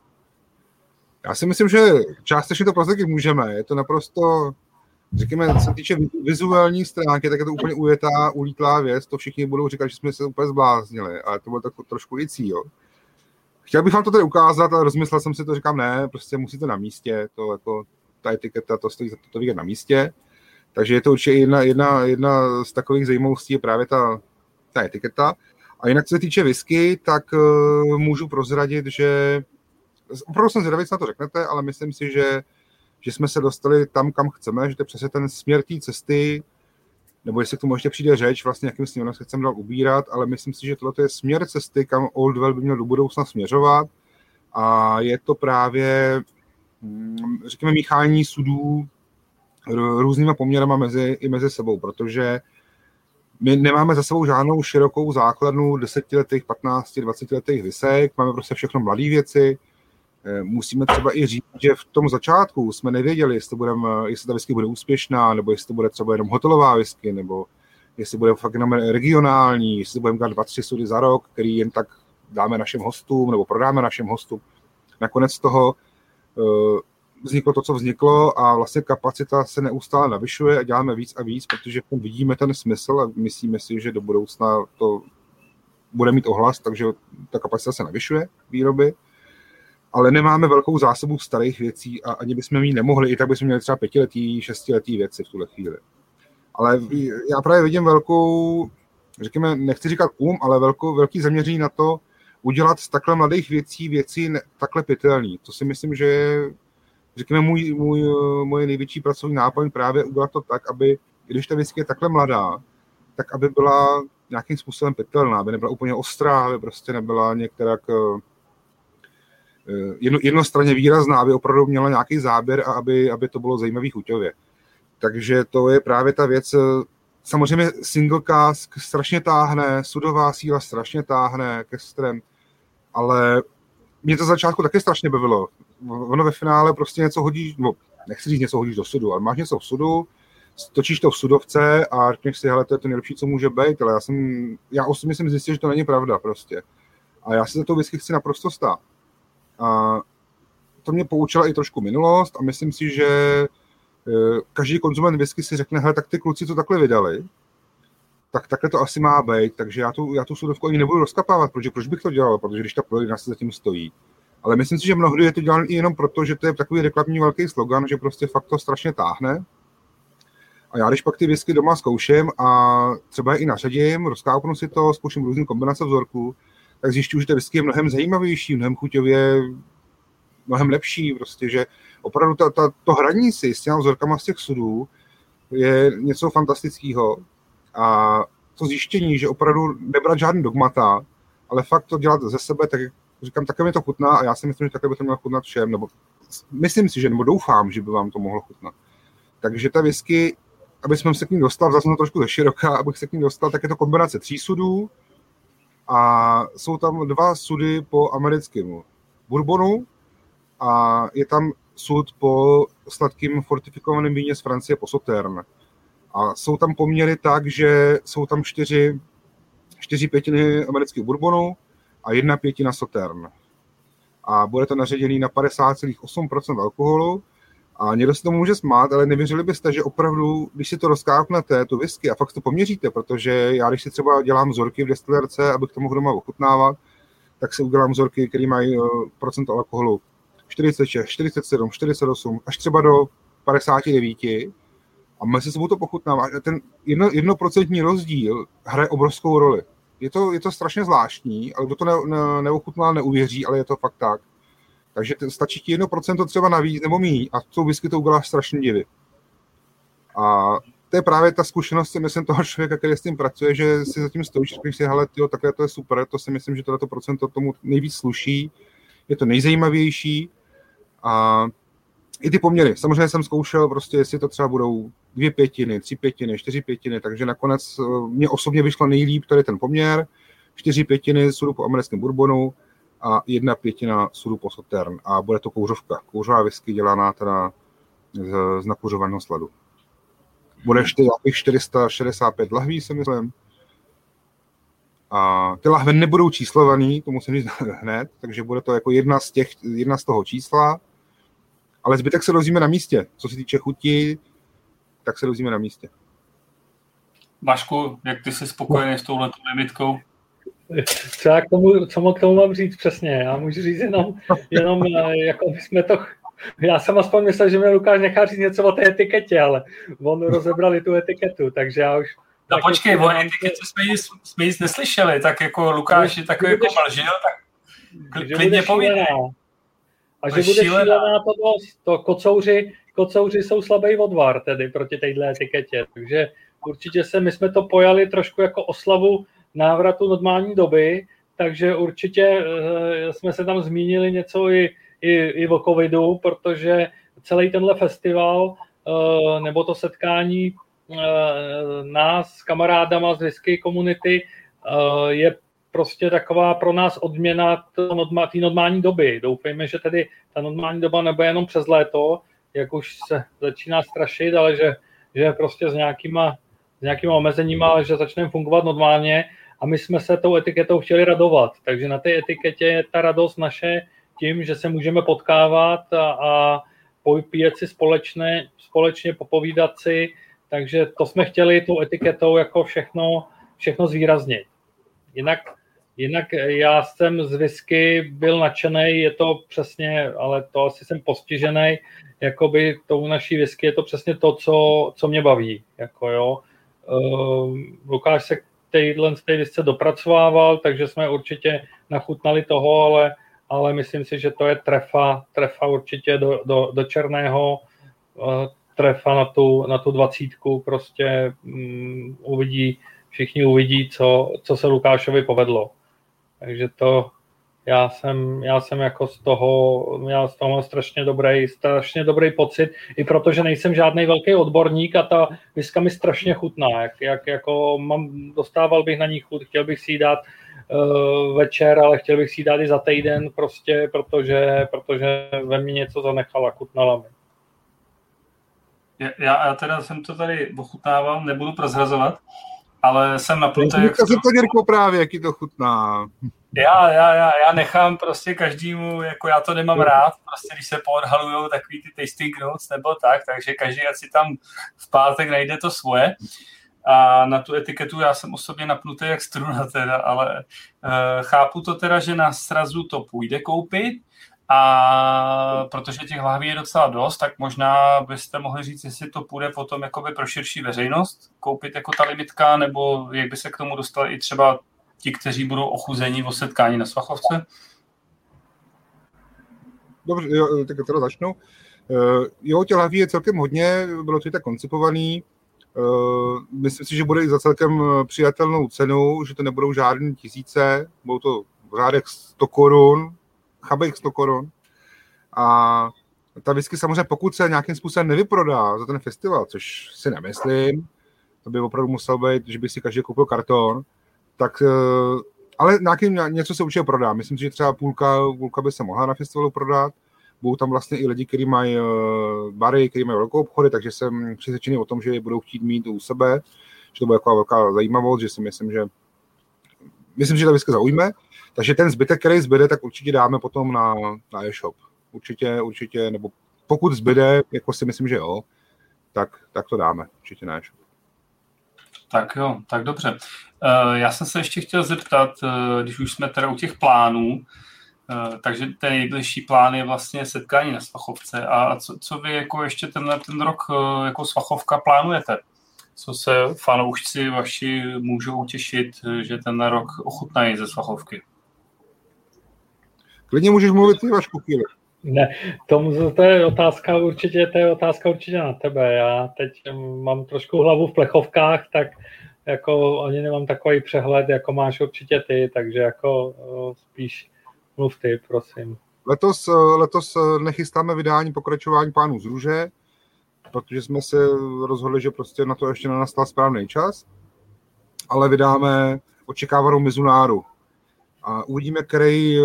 [1.25, 1.79] Já si myslím, že
[2.25, 3.55] částečně to prozradit můžeme.
[3.55, 4.53] Je to naprosto
[5.17, 9.47] řekněme, co se týče vizuální stránky, tak je to úplně ujetá, ulítlá věc, to všichni
[9.47, 12.63] budou říkat, že jsme se úplně zbláznili, ale to byl tak trošku i cíl.
[13.63, 16.67] Chtěl bych vám to tady ukázat, ale rozmyslel jsem si to, říkám, ne, prostě musíte
[16.67, 17.85] na místě, to jako,
[18.21, 20.13] ta etiketa, to stojí za to, to vidět na místě.
[20.73, 24.21] Takže je to určitě jedna, jedna, jedna z takových zajímavostí je právě ta,
[24.73, 25.35] ta etiketa.
[25.81, 29.43] A jinak, co se týče whisky, tak uh, můžu prozradit, že
[30.27, 32.43] opravdu jsem zvědavý, co na to řeknete, ale myslím si, že
[33.03, 36.43] že jsme se dostali tam, kam chceme, že to je přesně ten směr té cesty,
[37.25, 40.27] nebo jestli k tomu ještě přijde řeč, vlastně jakým směrem se chceme dál ubírat, ale
[40.27, 43.89] myslím si, že tohle je směr cesty, kam Oldwell by měl do budoucna směřovat.
[44.53, 46.23] A je to právě,
[46.83, 48.89] mm, řekněme, míchání sudů
[49.99, 52.41] různýma poměrama mezi, i mezi sebou, protože
[53.41, 58.81] my nemáme za sebou žádnou širokou základnu desetiletých, 15, 20 letých vysek, máme prostě všechno
[58.81, 59.59] mladé věci,
[60.43, 64.55] musíme třeba i říct, že v tom začátku jsme nevěděli, jestli, budem, jestli ta whisky
[64.55, 67.47] bude úspěšná, nebo jestli to bude třeba jenom hotelová whisky, nebo
[67.97, 71.71] jestli bude fakt jenom regionální, jestli budeme dát dva, tři sudy za rok, který jen
[71.71, 71.87] tak
[72.31, 74.41] dáme našim hostům nebo prodáme našim hostům.
[75.01, 75.75] Nakonec toho
[76.35, 76.79] uh,
[77.25, 81.47] vzniklo to, co vzniklo a vlastně kapacita se neustále navyšuje a děláme víc a víc,
[81.47, 85.03] protože v tom vidíme ten smysl a myslíme si, že do budoucna to
[85.93, 86.85] bude mít ohlas, takže
[87.31, 88.95] ta kapacita se navyšuje výroby
[89.93, 93.61] ale nemáme velkou zásobu starých věcí a ani bychom mít nemohli, i tak bychom měli
[93.61, 95.77] třeba pětiletý, šestiletý věci v tuhle chvíli.
[96.55, 96.81] Ale
[97.31, 98.71] já právě vidím velkou,
[99.21, 102.01] řekněme, nechci říkat kum, ale velkou, velký zaměření na to,
[102.43, 105.39] udělat z takhle mladých věcí věci ne, takhle pitelný.
[105.47, 106.55] To si myslím, že je,
[107.17, 108.03] řekněme, můj, můj,
[108.45, 112.63] moje největší pracovní náplň právě udělat to tak, aby, když ta věc je takhle mladá,
[113.17, 118.32] tak aby byla nějakým způsobem pitelná, aby nebyla úplně ostrá, aby prostě nebyla některá Eh,
[120.01, 124.33] jedno, jednostranně výrazná, aby opravdu měla nějaký záběr a aby, aby to bylo zajímavý chuťově.
[124.99, 126.55] Takže to je právě ta věc.
[126.55, 126.59] Eh,
[127.25, 132.21] samozřejmě single cask strašně táhne, sudová síla strašně táhne kestrem,
[132.95, 133.43] ale
[134.03, 135.49] mě to začátku taky strašně bavilo.
[135.89, 137.73] Ono ve finále prostě něco hodíš, no,
[138.09, 140.09] nechci říct něco hodíš do sudu, ale máš něco v sudu,
[140.73, 143.83] točíš to v sudovce a řekneš si, hele, to je to nejlepší, co může být,
[143.83, 146.63] ale já jsem, já osobně jsem zjistil, že to není pravda prostě.
[147.23, 148.79] A já si za to whisky chci naprosto stát.
[149.59, 150.01] A
[150.83, 153.47] to mě poučila i trošku minulost a myslím si, že e,
[154.53, 157.25] každý konzument whisky si řekne, hele, tak ty kluci to takhle vydali,
[158.31, 161.53] tak takhle to asi má být, takže já tu, já tu sudovku ani nebudu rozkapávat,
[161.53, 163.93] protože proč bych to dělal, protože když ta prodejna se zatím stojí.
[164.43, 166.83] Ale myslím si, že mnohdy je to dělané i jenom proto, že to je takový
[166.83, 169.45] reklamní velký slogan, že prostě fakt to strašně táhne.
[170.71, 174.69] A já když pak ty whisky doma zkouším a třeba je i nařadím, rozkápnu si
[174.69, 176.35] to, zkouším různé kombinace vzorků,
[176.83, 179.43] tak zjišťuju, že ten whisky je mnohem zajímavější, mnohem chuťově,
[180.47, 181.67] mnohem lepší, prostě, že
[182.03, 184.89] opravdu ta, ta, to hraní si s těmi vzorkama z těch sudů
[185.51, 187.17] je něco fantastického
[187.75, 188.19] a
[188.59, 191.07] to zjištění, že opravdu nebrat žádný dogmata,
[191.49, 192.81] ale fakt to dělat ze sebe, tak
[193.23, 195.45] říkám, také mi to chutná a já si myslím, že také by to mělo chutnat
[195.45, 195.87] všem, nebo
[196.51, 198.75] myslím si, že, nebo doufám, že by vám to mohlo chutnat.
[199.41, 200.37] Takže ta whisky,
[200.83, 203.51] aby jsme se k ní dostal, zase trošku ze široká, abych se k ní dostal,
[203.51, 204.91] tak je to kombinace tří sudů,
[205.89, 208.83] a jsou tam dva sudy po americkém
[209.29, 209.87] bourbonu
[210.61, 215.47] a je tam sud po sladkým fortifikovaném víně z Francie po Sauternes.
[216.15, 219.01] A jsou tam poměry tak, že jsou tam čtyři,
[219.79, 221.57] čtyři pětiny amerického bourbonu
[222.05, 223.33] a jedna pětina Sauternes.
[224.25, 227.23] A bude to naředěný na 50,8% alkoholu
[227.77, 231.65] a někdo se tomu může smát, ale nevěřili byste, že opravdu, když si to rozkáknete,
[231.65, 235.53] tu whisky, a fakt to poměříte, protože já, když si třeba dělám vzorky v destilerce,
[235.53, 236.77] abych to mohl doma ochutnávat,
[237.39, 238.87] tak si udělám vzorky, které mají uh,
[239.19, 240.01] procent alkoholu
[240.49, 243.05] 46, 47, 48, až třeba do
[243.45, 244.19] 59
[245.21, 246.29] a mezi sebou to pochutnává.
[246.43, 249.63] Ten jedno, jednoprocentní rozdíl hraje obrovskou roli.
[250.01, 253.65] Je to, je to strašně zvláštní, ale kdo to ne, ne, neochutnal, neuvěří, ale je
[253.65, 254.21] to fakt tak.
[254.95, 258.85] Takže stačí ti 1% třeba navíc nebo míň a tou whisky to udělá strašně divy.
[260.19, 260.57] A
[260.93, 264.01] to je právě ta zkušenost, si myslím, toho člověka, který s tím pracuje, že si
[264.01, 266.79] zatím stojí, řekneš si, hele, tyjo, takhle to je super, to si myslím, že tohle
[266.89, 268.51] procento tomu nejvíc sluší,
[269.09, 270.31] je to nejzajímavější
[271.03, 271.47] a
[272.21, 272.77] i ty poměry.
[272.77, 277.27] Samozřejmě jsem zkoušel prostě, jestli to třeba budou dvě pětiny, tři pětiny, čtyři pětiny, takže
[277.27, 280.07] nakonec eh, mě osobně vyšlo nejlíp tady ten poměr,
[280.55, 282.55] čtyři pětiny sudu po americkém bourbonu,
[283.03, 286.01] a jedna pětina sudu po Sotern a bude to kouřovka.
[286.07, 287.53] Kouřová whisky dělaná teda
[288.13, 289.51] z, z nakuřovaného sladu.
[290.65, 293.33] Bude nějakých 465 lahví, si myslím.
[295.11, 299.31] A ty lahve nebudou číslovaný, to musím říct hned, takže bude to jako jedna z,
[299.31, 300.81] těch, jedna z toho čísla,
[301.85, 303.07] ale zbytek se dozvíme na místě.
[303.17, 304.19] Co se týče chuti,
[305.05, 305.89] tak se dozvíme na místě.
[307.43, 309.99] Vašku, jak ty jsi spokojený s touhle limitkou?
[311.21, 313.11] Co já k tomu, co mu k tomu mám říct přesně?
[313.11, 314.15] Já můžu říct jenom,
[314.51, 315.99] jenom eh, jako jsme to
[316.61, 319.65] já jsem aspoň myslel, že mi Lukáš nechá říct něco o té etiketě, ale
[320.03, 322.07] on rozebrali tu etiketu, takže já už...
[322.51, 326.67] No počkej, o etiketě jsme nic, jsme nic neslyšeli, tak jako Lukáš je takový jako
[326.83, 327.43] mlžil, tak
[328.37, 329.07] klidně povídej.
[330.23, 331.79] A že bude šílená to dost.
[331.85, 336.29] To kocouři, kocouři jsou slabý odvar tedy proti téhle etiketě, takže
[336.67, 343.13] určitě se, my jsme to pojali trošku jako oslavu návratu normální doby, takže určitě eh,
[343.13, 346.89] jsme se tam zmínili něco i, i, i o covidu, protože
[347.23, 350.55] celý tenhle festival eh, nebo to setkání
[350.93, 350.97] eh,
[351.83, 354.27] nás s kamarádama z whisky komunity
[355.09, 355.37] je
[355.73, 357.65] prostě taková pro nás odměna
[358.33, 359.21] té normální doby.
[359.23, 362.21] Doufejme, že tedy ta normální doba nebude jenom přes léto,
[362.55, 364.77] jak už se začíná strašit, ale že,
[365.15, 366.37] že prostě s nějakýma,
[366.79, 369.25] s nějakýma omezeníma, ale že začneme fungovat normálně
[369.63, 371.53] a my jsme se tou etiketou chtěli radovat.
[371.65, 373.81] Takže na té etiketě je ta radost naše
[374.19, 376.63] tím, že se můžeme potkávat a, a
[377.03, 380.15] popíjet si společně, společně popovídat si,
[380.49, 384.45] takže to jsme chtěli tou etiketou jako všechno, všechno zvýraznit.
[385.15, 385.39] Jinak,
[385.97, 391.79] jinak já jsem z whisky byl nadšený, je to přesně, ale to asi jsem postižený,
[392.21, 395.63] jakoby tou naší whisky je to přesně to, co, co mě baví.
[395.79, 396.39] Jako jo.
[396.89, 398.37] Uh, Lukáš se
[398.73, 403.15] téhle whisky dopracovával, takže jsme určitě nachutnali toho, ale,
[403.49, 407.61] ale myslím si, že to je trefa, trefa určitě do, do, do černého,
[408.15, 412.79] uh, trefa na tu, na tu dvacítku, prostě um, uvidí,
[413.11, 415.71] všichni uvidí, co, co se Lukášovi povedlo.
[416.39, 417.11] Takže to,
[417.67, 422.71] já jsem, já jsem jako z toho, já z toho strašně dobrý, strašně dobrý pocit,
[422.97, 427.79] i protože nejsem žádný velký odborník a ta viska mi strašně chutná, jak, jak jako
[427.79, 430.19] mám, dostával bych na ní chut, chtěl bych si ji dát
[430.69, 435.61] uh, večer, ale chtěl bych si ji dát i za týden prostě, protože, protože ve
[435.61, 437.05] mně něco zanechala, chutnala mi.
[439.19, 442.19] Já, já teda jsem to tady ochutnával, nebudu prozrazovat,
[442.83, 443.83] ale jsem napnutý.
[443.83, 446.07] Jak to, to Jirko právě, jaký to chutná.
[446.57, 450.81] Já, já, já, já nechám prostě každému, jako já to nemám rád, prostě když se
[450.85, 454.37] poodhalují takový ty tasting notes nebo tak, takže každý ať si tam
[454.77, 456.17] v pátek najde to svoje.
[456.85, 460.45] A na tu etiketu já jsem osobně napnutý jak struna teda, ale
[460.85, 464.03] uh, chápu to teda, že na srazu to půjde koupit,
[464.49, 469.49] a protože těch lahví je docela dost, tak možná byste mohli říct, jestli to půjde
[469.49, 473.77] potom jakoby pro širší veřejnost koupit jako ta limitka, nebo jak by se k tomu
[473.77, 474.59] dostali i třeba
[475.03, 477.47] ti, kteří budou ochuzení o setkání na Svachovce?
[480.07, 481.35] Dobře, jo, tak teda začnu.
[481.89, 485.23] Uh, jo, těch je celkem hodně, bylo to i tak koncipovaný.
[485.77, 490.91] Uh, myslím si, že bude i za celkem přijatelnou cenu, že to nebudou žádné tisíce,
[491.05, 493.15] budou to v řádech 100 korun,
[493.63, 494.51] chabých 100 korun.
[495.37, 495.89] A
[496.43, 500.89] ta whisky samozřejmě, pokud se nějakým způsobem nevyprodá za ten festival, což si nemyslím,
[501.45, 503.83] to by opravdu musel být, že by si každý koupil karton,
[504.43, 505.21] tak eh,
[505.59, 507.13] ale nějaký, něco se určitě prodá.
[507.13, 509.95] Myslím si, že třeba půlka, půlka by se mohla na festivalu prodat.
[510.43, 511.81] Budou tam vlastně i lidi, kteří mají eh,
[512.51, 515.87] bary, kteří mají velkou obchody, takže jsem přesvědčený o tom, že je budou chtít mít
[515.87, 516.41] u sebe,
[516.93, 518.87] že to bude jako velká zajímavost, že si myslím, že
[520.17, 521.11] myslím, že ta whisky zaujme.
[521.55, 523.95] Takže ten zbytek, který zbyde, tak určitě dáme potom na,
[524.33, 524.77] na e-shop.
[525.13, 526.31] Určitě, určitě, nebo
[526.67, 528.41] pokud zbyde, jako si myslím, že jo,
[529.13, 530.82] tak, tak to dáme určitě na e-shop.
[532.13, 533.19] Tak jo, tak dobře.
[533.63, 537.41] Eh, já jsem se ještě chtěl zeptat, eh, když už jsme teda u těch plánů,
[538.11, 541.47] eh, takže ten nejbližší plán je vlastně setkání na Svachovce.
[541.47, 543.63] A co, co vy jako ještě tenhle ten rok
[544.05, 545.39] jako Svachovka plánujete?
[545.95, 548.91] Co se fanoušci vaši můžou těšit,
[549.23, 551.23] že ten rok ochutnají ze Svachovky?
[553.27, 554.63] Klidně můžeš mluvit ty, Vašku, chvíli.
[555.05, 555.29] Ne,
[555.67, 558.93] tomu, to je otázka určitě, to je otázka určitě na tebe.
[558.93, 559.53] Já teď
[560.03, 561.89] mám trošku hlavu v plechovkách, tak
[562.47, 566.35] jako ani nemám takový přehled, jako máš určitě ty, takže jako
[566.75, 567.31] spíš
[567.77, 568.77] mluv ty, prosím.
[569.07, 572.69] Letos, letos nechystáme vydání pokračování pánů z růže,
[573.53, 574.17] protože jsme se
[574.67, 577.07] rozhodli, že prostě na to ještě nenastal správný čas,
[578.09, 580.45] ale vydáme očekávanou mizunáru.
[581.23, 582.37] A uvidíme, který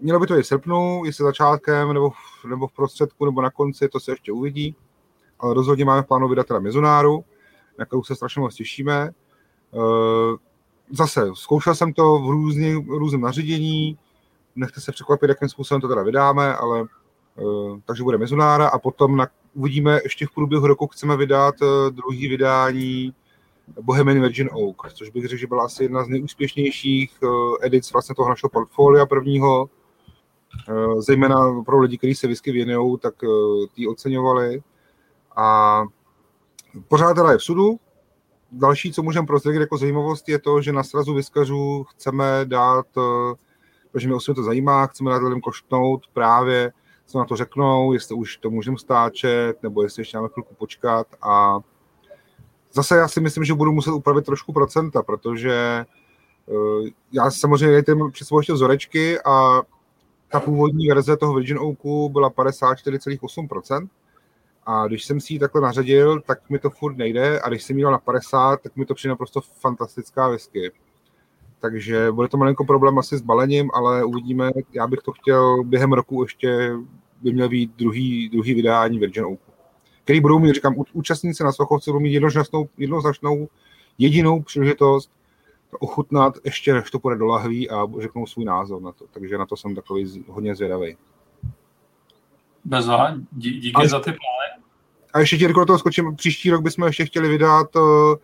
[0.00, 3.50] mělo by to i v srpnu, jestli začátkem, nebo, v, nebo v prostředku, nebo na
[3.50, 4.76] konci, to se ještě uvidí.
[5.38, 7.24] Ale rozhodně máme v plánu vydat teda Mezonáru,
[7.78, 9.10] na kterou se strašně moc těšíme.
[9.74, 10.36] Eh,
[10.90, 13.98] zase, zkoušel jsem to v různý, různém nařízení,
[14.56, 19.16] nechte se překvapit, jakým způsobem to teda vydáme, ale uh, takže bude Mezonára a potom
[19.16, 23.14] na, uvidíme ještě v průběhu roku, chceme vydat uh, druhý vydání
[23.82, 27.18] Bohemian Virgin Oak, což bych řekl, že byla asi jedna z nejúspěšnějších
[27.60, 29.70] edic vlastně toho našeho portfolia prvního,
[30.98, 34.62] zejména pro lidi, kteří se whisky věnují, tak eh, ty oceňovali.
[35.36, 35.82] A
[36.88, 37.80] pořád teda je v sudu.
[38.52, 43.34] Další, co můžeme prozradit jako zajímavost, je to, že na srazu vyskařů chceme dát, eh,
[43.92, 46.72] protože mě osobně to zajímá, chceme dát lidem koštnout právě,
[47.06, 51.06] co na to řeknou, jestli už to můžeme stáčet, nebo jestli ještě máme chvilku počkat.
[51.22, 51.58] A
[52.72, 55.86] zase já si myslím, že budu muset upravit trošku procenta, protože
[57.12, 59.62] já samozřejmě jdem před sebou ještě vzorečky a
[60.30, 63.88] ta původní verze toho Virgin Oaku byla 54,8%.
[64.66, 67.40] A když jsem si ji takhle nařadil, tak mi to furt nejde.
[67.40, 70.72] A když jsem ji na 50, tak mi to přijde naprosto fantastická whisky.
[71.60, 74.50] takže bude to malinko problém asi s balením, ale uvidíme.
[74.72, 76.72] Já bych to chtěl během roku ještě
[77.22, 79.54] by měl být druhý, druhý vydání Virgin Open,
[80.04, 83.48] který budou mít, říkám, účastníci na Svachovce budou mít jednoznačnou, jednoznačnou
[83.98, 85.19] jedinou příležitost to
[85.78, 89.04] ochutnat ještě, než to půjde do lahví a řeknou svůj názor na to.
[89.10, 90.96] Takže na to jsem takový hodně zvědavý.
[92.64, 94.64] Bezva, dí, díky a, za ty plány.
[95.12, 98.16] A ještě ti do toho skočím, příští rok bychom ještě chtěli vydat, eh,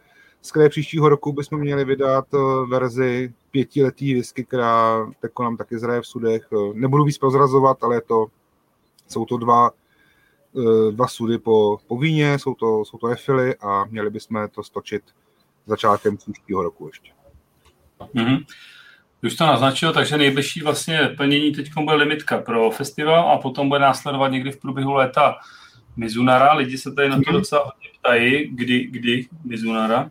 [0.42, 2.38] z které příštího roku bychom měli vydat eh,
[2.70, 6.48] verzi pětiletý whisky, která teko nám taky zraje v sudech.
[6.52, 8.26] Eh, nebudu víc prozrazovat, ale je to,
[9.08, 9.70] jsou to dva,
[10.90, 15.02] dva sudy po, po víně, jsou to, jsou to efily a měli bychom to stočit
[15.66, 17.15] začátkem příštího roku ještě.
[18.00, 18.44] Mm-hmm.
[19.24, 23.80] Už to naznačil, takže nejbližší vlastně plnění teď bude limitka pro festival a potom bude
[23.80, 25.36] následovat někdy v průběhu léta
[25.96, 26.54] Mizunara.
[26.54, 27.32] Lidi se tady na to mhm.
[27.32, 30.10] docela hodně ptají, kdy, kdy Mizunara.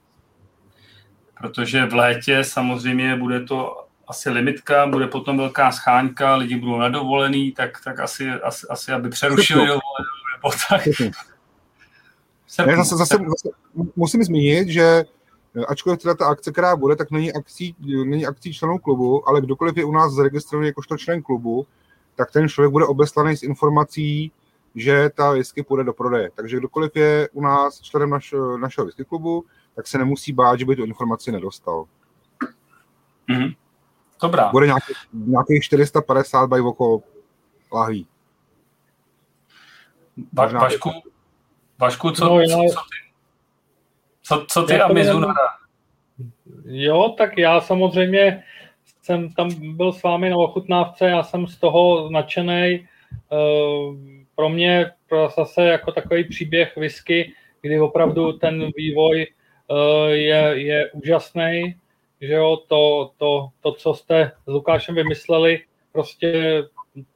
[1.38, 7.52] Protože v létě samozřejmě bude to asi limitka, bude potom velká scháňka, lidi budou nadovolený,
[7.52, 9.82] tak, tak asi, asi, asi aby přerušili dovolenou,
[10.36, 10.88] nebo tak.
[12.48, 13.18] Zase, zase, zase
[13.95, 15.03] musím zmínit, že
[15.68, 19.77] ačkoliv teda ta akce, která bude, tak není akcí, není akcí členů klubu, ale kdokoliv
[19.77, 21.68] je u nás zaregistrovaný jakožto člen klubu,
[22.15, 24.32] tak ten člověk bude obeslaný s informací,
[24.76, 26.30] že ta whisky půjde do prodeje.
[26.36, 29.45] Takže kdokoliv je u nás členem naš, našeho whisky klubu,
[29.76, 31.86] tak se nemusí bát, že by tu informaci nedostal.
[33.30, 33.56] Mm-hmm.
[34.22, 34.49] Dobrá.
[34.52, 37.02] Bude nějaký, nějakých 450 by okolo
[37.72, 38.07] lahví.
[40.34, 40.90] Va, Vašku,
[41.80, 43.05] Vašku, co, no, co, co ty?
[44.26, 45.48] Co, co ty a Mizunara?
[46.66, 48.44] Jo, tak já samozřejmě
[49.02, 52.88] jsem tam byl s vámi na ochutnávce, já jsem z toho nadšený.
[53.32, 53.38] Eh,
[54.36, 60.92] pro mě pro zase jako takový příběh whisky, kdy opravdu ten vývoj eh, je, je
[60.92, 61.76] úžasný,
[62.22, 65.62] že jo, to, to, to, co jste s Lukášem vymysleli,
[65.92, 66.64] prostě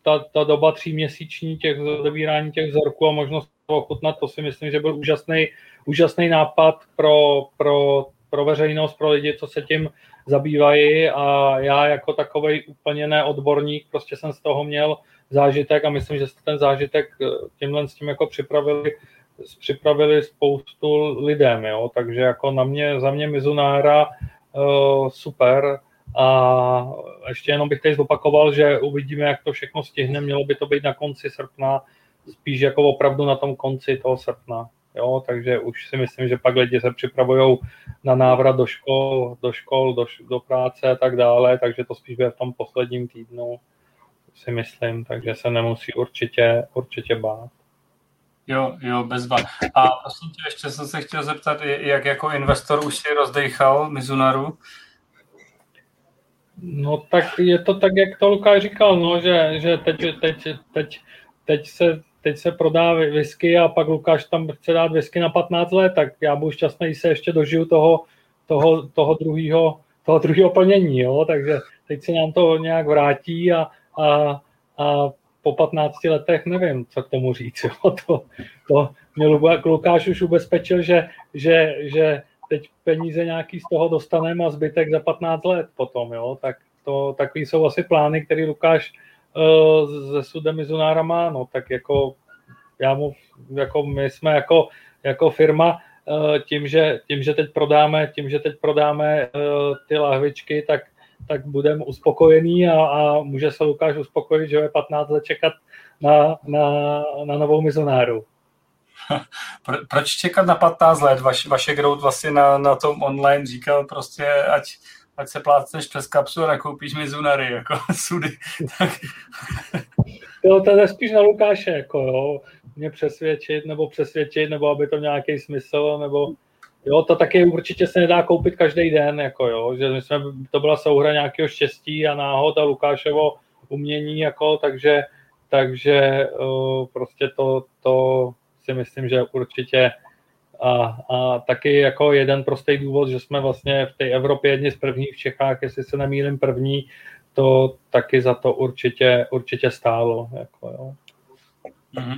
[0.02, 4.80] ta, ta doba tříměsíční těch odebírání těch vzorků a možnost ochutnat, to si myslím, že
[4.80, 5.48] byl úžasný,
[5.86, 9.90] úžasný nápad pro, pro, pro veřejnost, pro lidi, co se tím
[10.28, 11.10] zabývají.
[11.10, 14.98] A já jako takový úplně neodborník prostě jsem z toho měl
[15.30, 17.26] zážitek a myslím, že jste ten zážitek eh,
[17.60, 18.96] tímhle s tím jako připravili,
[19.60, 21.92] připravili spoustu lidem, jo?
[21.94, 24.08] takže jako na mě, za mě Mizunára
[24.52, 25.80] uh, super.
[26.18, 26.92] A
[27.28, 30.84] ještě jenom bych tady zopakoval, že uvidíme, jak to všechno stihne, mělo by to být
[30.84, 31.82] na konci srpna,
[32.32, 34.70] spíš jako opravdu na tom konci toho srpna.
[34.96, 37.58] Jo, takže už si myslím, že pak lidi se připravují
[38.04, 42.16] na návrat do škol, do škol, do, do práce a tak dále, takže to spíš
[42.16, 43.60] bude v tom posledním týdnu,
[44.36, 47.50] si myslím, takže se nemusí určitě, určitě bát.
[48.48, 49.38] Jo, jo, bezva.
[49.76, 54.58] A prosím tě, ještě jsem se chtěl zeptat, jak jako investor už si rozdechal Mizunaru?
[56.62, 61.00] No tak je to tak, jak to Lukáš říkal, no, že, že teď, teď, teď,
[61.46, 65.72] teď se teď se prodá whisky a pak Lukáš tam chce dát whisky na 15
[65.72, 68.04] let, tak já budu šťastný, se ještě dožiju toho,
[68.48, 69.80] toho, toho druhého
[70.10, 71.26] toho druhého plnění, jo?
[71.26, 73.68] takže teď se nám to nějak vrátí a,
[74.02, 74.42] a,
[74.78, 75.10] a
[75.42, 77.64] po 15 letech nevím, co k tomu říct.
[77.64, 77.92] Jo?
[78.06, 78.24] To,
[78.68, 79.28] to mě
[79.66, 85.00] Lukáš už ubezpečil, že, že, že teď peníze nějaký z toho dostaneme a zbytek za
[85.00, 86.38] 15 let potom, jo?
[86.42, 88.94] tak to takový jsou asi plány, které Lukáš
[90.12, 92.16] se Sudem Mizunára má, no tak jako
[92.80, 93.14] já mu,
[93.56, 94.68] jako my jsme jako,
[95.04, 99.30] jako firma eh, tím že, tím, že teď prodáme, tím, že teď prodáme eh,
[99.88, 100.82] ty lahvičky, tak,
[101.28, 105.54] tak budeme uspokojení a, a může se Lukáš uspokojit, že je 15 let čekat
[106.02, 106.70] na, na,
[107.26, 108.26] na novou Mizunáru.
[109.66, 111.20] Pro, proč čekat na 15 let?
[111.20, 114.64] Vaš, vaše Grout vlastně na, na tom online říkal prostě, ať,
[115.20, 118.30] ať se plácneš přes kapsu a nakoupíš Mizunary, jako sudy.
[118.78, 118.90] Tak...
[120.44, 122.42] jo, to je spíš na Lukáše, jako jo,
[122.76, 126.34] mě přesvědčit, nebo přesvědčit, nebo aby to měl nějaký smysl, nebo
[126.86, 130.20] jo, to taky určitě se nedá koupit každý den, jako jo, že my jsme,
[130.52, 133.36] to byla souhra nějakého štěstí a náhod a Lukáševo
[133.70, 135.04] umění, jako, takže,
[135.50, 138.32] takže uh, prostě to, to
[138.64, 139.92] si myslím, že určitě
[140.62, 144.76] a, a taky jako jeden prostý důvod, že jsme vlastně v té Evropě jedni z
[144.76, 146.90] prvních v Čechách, jestli se nemýlím první,
[147.34, 150.30] to taky za to určitě, určitě stálo.
[150.40, 150.96] Jako, jo.
[151.96, 152.18] Mm-hmm.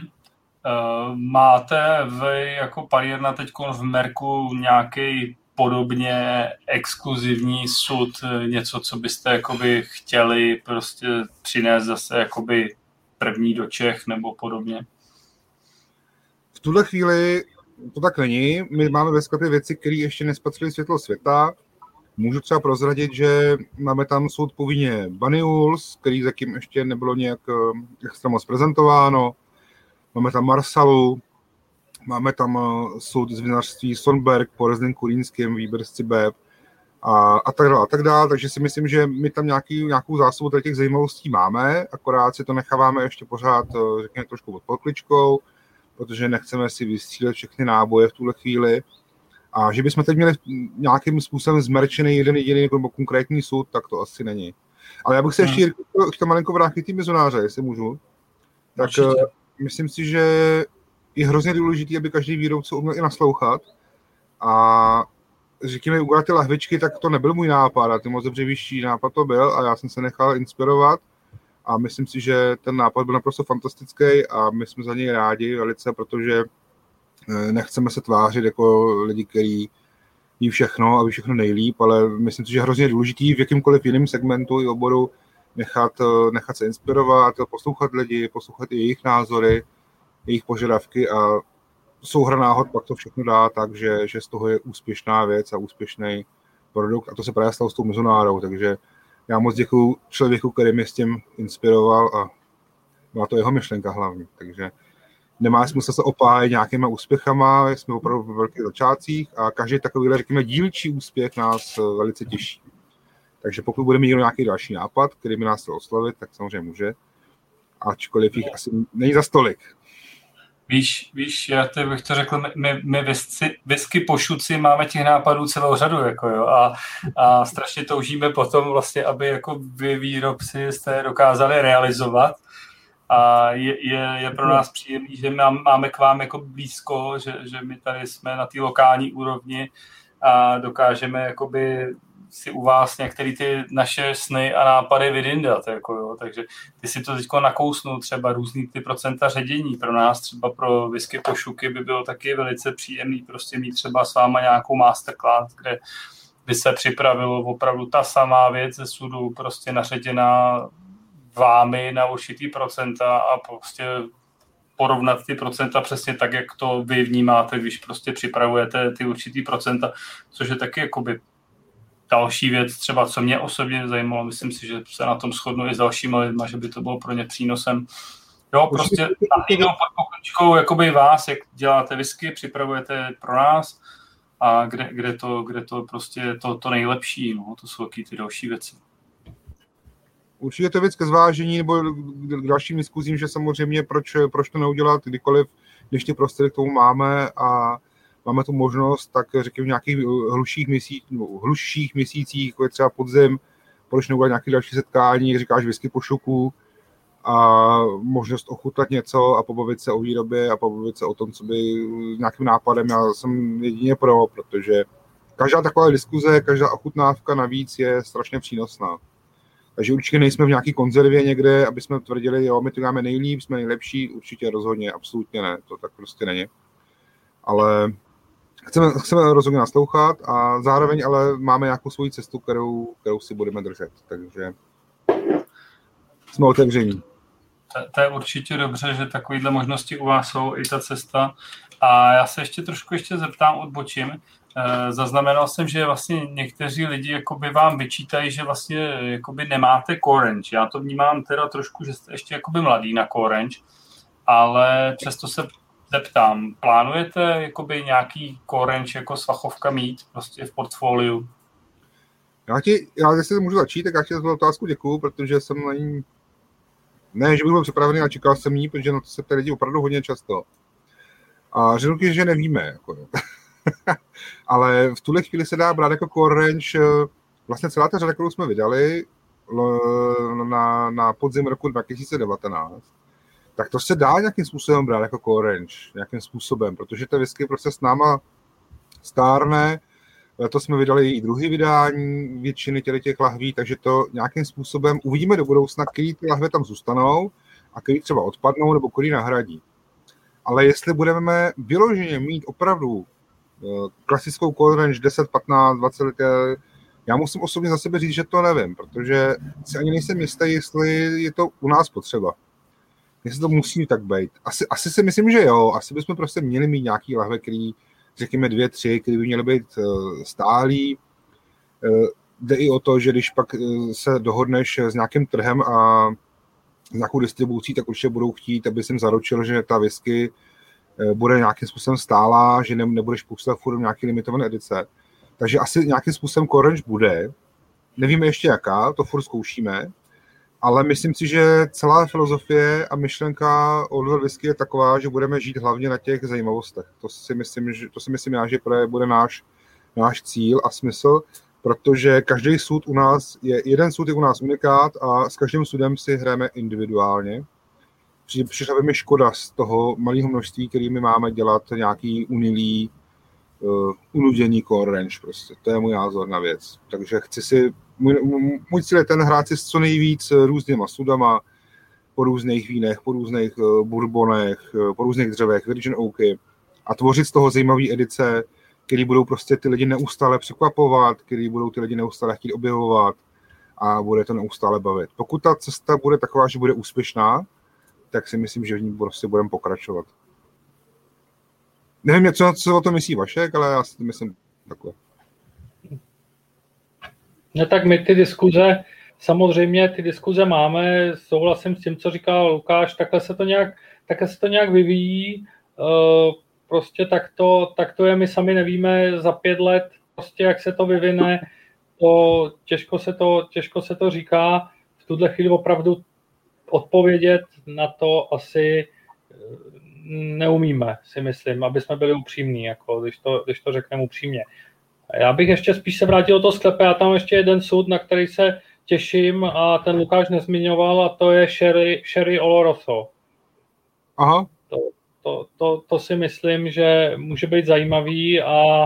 [0.66, 8.10] Uh, máte vy jako parírna teď v Merku nějaký podobně exkluzivní sud,
[8.48, 11.08] něco, co byste jakoby chtěli prostě
[11.42, 12.76] přinést zase jakoby
[13.18, 14.86] první do Čech nebo podobně?
[16.54, 17.44] V tuhle chvíli
[17.94, 18.62] to tak není.
[18.70, 21.54] My máme ve sklepě věci, které ještě nespatřily světlo světa.
[22.18, 27.54] Můžu třeba prozradit, že máme tam soud povinně Baniuls, který zatím ještě nebylo nějak eh,
[28.06, 29.36] extra moc prezentováno.
[30.16, 31.22] Máme tam Marsalu,
[32.06, 36.36] máme tam eh, soud z vinařství Sonberg po Rezden Kurínském, výběr z Cibeb
[37.02, 38.30] a, a tak dále, a tak dále.
[38.30, 42.54] Takže si myslím, že my tam nějaký, nějakou zásobu těch zajímavostí máme, akorát si to
[42.54, 45.40] necháváme ještě pořád, eh, řekněme, trošku pod pokličkou,
[45.98, 48.84] protože nechceme si vystřílet všechny náboje v tuhle chvíli.
[49.54, 50.34] A že bychom teď měli
[50.78, 54.54] nějakým způsobem zmerčený jeden jediný nebo konkrétní soud, tak to asi není.
[55.06, 56.12] Ale já bych se ještě hmm.
[56.14, 58.00] chtěl malinko vrátit tým mizionáře, jestli můžu.
[58.76, 59.08] Tak Určitě.
[59.24, 60.20] Eh, myslím si, že
[61.16, 63.62] je hrozně důležité, aby každý výrobce uměl i naslouchat.
[64.42, 65.04] A
[65.64, 69.14] řekněme, udělat ty lahvičky, tak to nebyl můj nápad, a ty moc dobře vyšší nápad
[69.14, 71.00] to byl a já jsem se nechal inspirovat
[71.66, 75.56] a myslím si, že ten nápad byl naprosto fantastický a my jsme za něj rádi
[75.56, 76.44] velice, protože
[77.30, 79.70] eh, nechceme se tvářit jako lidi, kteří
[80.40, 83.86] ví všechno a ví všechno nejlíp, ale myslím si, že je hrozně důležitý v jakýmkoliv
[83.86, 85.12] jiném segmentu i oboru
[85.56, 89.64] nechat, eh, nechat se inspirovat, poslouchat lidi, poslouchat i jejich názory,
[90.28, 91.40] jejich požadavky a
[92.02, 95.58] souhra náhod pak to všechno dá tak, že, že z toho je úspěšná věc a
[95.58, 96.26] úspěšný
[96.74, 97.10] produkt.
[97.10, 98.78] A to se právě stalo s tou mezonárou, takže
[99.32, 102.30] já moc děkuji člověku, který mě s tím inspiroval a
[103.14, 104.72] byla to jeho myšlenka hlavně, takže
[105.40, 110.44] nemá smysl se opájet nějakýma úspěchama, jsme opravdu v velkých začátcích a každý takový, řekněme,
[110.44, 112.62] dílčí úspěch nás eh, velice těší.
[113.42, 116.94] Takže pokud bude mít nějaký další nápad, který by nás chtěl oslovit, tak samozřejmě může,
[117.82, 119.60] ačkoliv jich asi není za stolik.
[120.72, 123.06] Víš, víš, já to bych to řekl, my, my
[123.66, 126.74] visky pošuci máme těch nápadů celou řadu, jako jo, a,
[127.16, 132.36] a strašně toužíme potom vlastně, aby jako vy výrobci jste dokázali realizovat.
[133.10, 135.30] A je, je, je pro nás příjemný, že
[135.64, 139.70] máme k vám jako blízko, že, že my tady jsme na té lokální úrovni
[140.22, 141.88] a dokážeme jakoby
[142.32, 146.16] si u vás některé ty naše sny a nápady vydindat, jako jo.
[146.20, 146.44] takže
[146.82, 149.78] ty si to teď nakousnul třeba různý ty procenta ředění.
[149.78, 154.16] Pro nás třeba pro whisky pošuky by bylo taky velice příjemný prostě mít třeba s
[154.16, 155.80] váma nějakou masterclass, kde
[156.46, 160.68] by se připravilo opravdu ta samá věc ze sudu prostě naředěná
[161.36, 163.86] vámi na určitý procenta a prostě
[164.76, 169.94] porovnat ty procenta přesně tak, jak to vy vnímáte, když prostě připravujete ty určitý procenta,
[170.30, 171.20] což je taky jakoby
[172.12, 175.76] další věc, třeba co mě osobně zajímalo, myslím si, že se na tom shodnu i
[175.76, 177.86] s dalšími lidmi, že by to bylo pro ně přínosem.
[178.54, 183.82] Jo, prostě nabídnout pod pokličkou jakoby vás, jak děláte whisky, připravujete pro nás
[184.40, 188.18] a kde, kde, to, kde to prostě to, to nejlepší, no, to jsou taky ty
[188.18, 188.76] další věci.
[190.40, 194.58] Určitě to je věc ke zvážení nebo k dalším diskuzím, že samozřejmě proč, proč to
[194.58, 195.48] neudělat kdykoliv,
[195.90, 197.78] když ty prostředky k tomu máme a
[198.26, 199.98] máme tu možnost, tak řekněme v nějakých
[200.32, 203.40] hluších, měsíc, nebo hluších měsících, jako je třeba podzim,
[203.90, 206.54] proč neudělat nějaké další setkání, jak říkáš, whisky po šuku
[207.24, 211.44] a možnost ochutnat něco a pobavit se o výrobě a pobavit se o tom, co
[211.44, 211.56] by
[212.18, 212.88] nějakým nápadem.
[212.90, 214.84] Já jsem jedině pro, protože
[215.36, 218.98] každá taková diskuze, každá ochutnávka navíc je strašně přínosná.
[219.76, 223.42] Takže určitě nejsme v nějaké konzervě někde, aby jsme tvrdili, jo, my to děláme nejlíp,
[223.42, 226.46] jsme nejlepší, určitě rozhodně, absolutně ne, to tak prostě není.
[227.44, 227.94] Ale
[228.68, 233.62] chceme, chceme rozhodně naslouchat a zároveň ale máme nějakou svoji cestu, kterou, kterou si budeme
[233.62, 234.54] držet, takže
[236.32, 237.02] jsme otevření.
[237.74, 241.36] To, to je určitě dobře, že takovéhle možnosti u vás jsou, i ta cesta.
[241.82, 244.12] A já se ještě trošku ještě zeptám, odbočím.
[244.12, 250.36] E, zaznamenal jsem, že vlastně někteří lidi jakoby vám vyčítají, že vlastně jakoby nemáte core
[250.54, 253.48] Já to vnímám teda trošku, že jste ještě jakoby mladý na core
[254.28, 255.48] ale přesto se
[255.92, 261.30] zeptám, plánujete jakoby nějaký korenč jako svachovka mít prostě v portfoliu?
[262.48, 265.74] Já ti, já jestli můžu začít, tak já ti za otázku děkuju, protože jsem na
[265.74, 266.04] ní,
[267.14, 269.52] ne, že bych byl připravený, ale čekal jsem ní, protože na to se ptají lidi
[269.52, 270.44] opravdu hodně často.
[271.52, 272.62] A řeknu ti, že nevíme.
[272.62, 272.98] Jako,
[274.48, 276.80] ale v tuhle chvíli se dá brát jako core range
[277.48, 279.06] vlastně celá ta řada, kterou jsme vydali
[280.44, 282.84] na, na podzim roku 2019,
[283.56, 287.46] tak to se dá nějakým způsobem brát jako core range, nějakým způsobem, protože ta whisky
[287.46, 288.22] prostě s náma
[289.02, 289.80] stárne,
[290.50, 295.38] to jsme vydali i druhý vydání většiny těch, těch lahví, takže to nějakým způsobem uvidíme
[295.38, 297.32] do budoucna, který ty lahve tam zůstanou
[297.74, 299.62] a který třeba odpadnou nebo který nahradí.
[300.46, 303.06] Ale jestli budeme vyloženě mít opravdu
[303.64, 303.68] eh,
[304.06, 306.16] klasickou core range 10, 15, 20 let,
[307.08, 310.90] já musím osobně za sebe říct, že to nevím, protože si ani nejsem jistý, jestli
[311.24, 312.34] je to u nás potřeba
[313.24, 314.32] jestli to musí tak být.
[314.46, 315.72] Asi, asi si myslím, že jo.
[315.72, 317.72] Asi bychom prostě měli mít nějaký lahve, který,
[318.18, 320.98] řekněme dvě, tři, které by měly být uh, stálí.
[322.42, 323.48] Jde i o to, že když pak
[323.92, 326.10] se dohodneš s nějakým trhem a
[326.88, 330.32] s nějakou distribucí, tak určitě budou chtít, aby jsem zaručil, že ta whisky
[331.14, 334.86] bude nějakým způsobem stálá, že ne, nebudeš pustit furt nějaké limitované edice.
[335.38, 337.34] Takže asi nějakým způsobem Core bude.
[337.98, 339.92] Nevíme ještě jaká, to furt zkoušíme,
[340.62, 345.58] ale myslím si, že celá filozofie a myšlenka Old Whisky je taková, že budeme žít
[345.58, 346.86] hlavně na těch zajímavostech.
[347.02, 349.44] To si myslím, že, to si myslím já, že bude náš,
[349.96, 351.22] náš cíl a smysl,
[351.62, 355.66] protože každý sud u nás je, jeden sud je u nás unikát a s každým
[355.66, 357.44] sudem si hrajeme individuálně.
[358.50, 362.90] Přišla by mi škoda z toho malého množství, kterými máme dělat nějaký unilý,
[363.60, 365.54] uh, unudění core range prostě.
[365.62, 366.80] To je můj názor na věc.
[366.92, 371.42] Takže chci si můj, můj cíl je ten hrát si co nejvíc různýma sudama,
[372.16, 376.40] po různých vínech, po různých uh, bourbonech, uh, po různých dřevech, Virgin Oaky
[376.86, 378.44] a tvořit z toho zajímavé edice,
[378.86, 383.16] které budou prostě ty lidi neustále překvapovat, které budou ty lidi neustále chtít objevovat
[383.78, 385.10] a bude to neustále bavit.
[385.16, 387.46] Pokud ta cesta bude taková, že bude úspěšná,
[388.10, 390.06] tak si myslím, že v ní prostě budeme pokračovat.
[392.04, 394.36] Nevím, co, co o to myslí Vašek, ale já si to myslím
[394.68, 394.92] takhle.
[397.54, 398.84] No tak my ty diskuze,
[399.20, 403.74] samozřejmě ty diskuze máme, souhlasím s tím, co říkal Lukáš, takhle se to nějak,
[404.08, 405.48] takhle se to nějak vyvíjí,
[405.80, 406.34] uh,
[406.68, 410.74] prostě tak to, tak to je, my sami nevíme za pět let, prostě jak se
[410.74, 411.42] to vyvine,
[412.00, 416.04] to těžko se to, těžko se to říká, v tuhle chvíli opravdu
[416.70, 418.88] odpovědět na to asi
[419.32, 419.36] eh,
[420.14, 424.44] neumíme, si myslím, aby jsme byli upřímní, jako, když, to, když to řekneme upřímně.
[425.20, 428.00] Já bych ještě spíš se vrátil do toho sklepe, já tam ještě jeden soud, na
[428.00, 433.08] který se těším a ten Lukáš nezmiňoval a to je Sherry, Sherry Oloroso.
[434.18, 434.46] Aha.
[434.70, 434.78] To,
[435.24, 438.86] to, to, to, si myslím, že může být zajímavý a,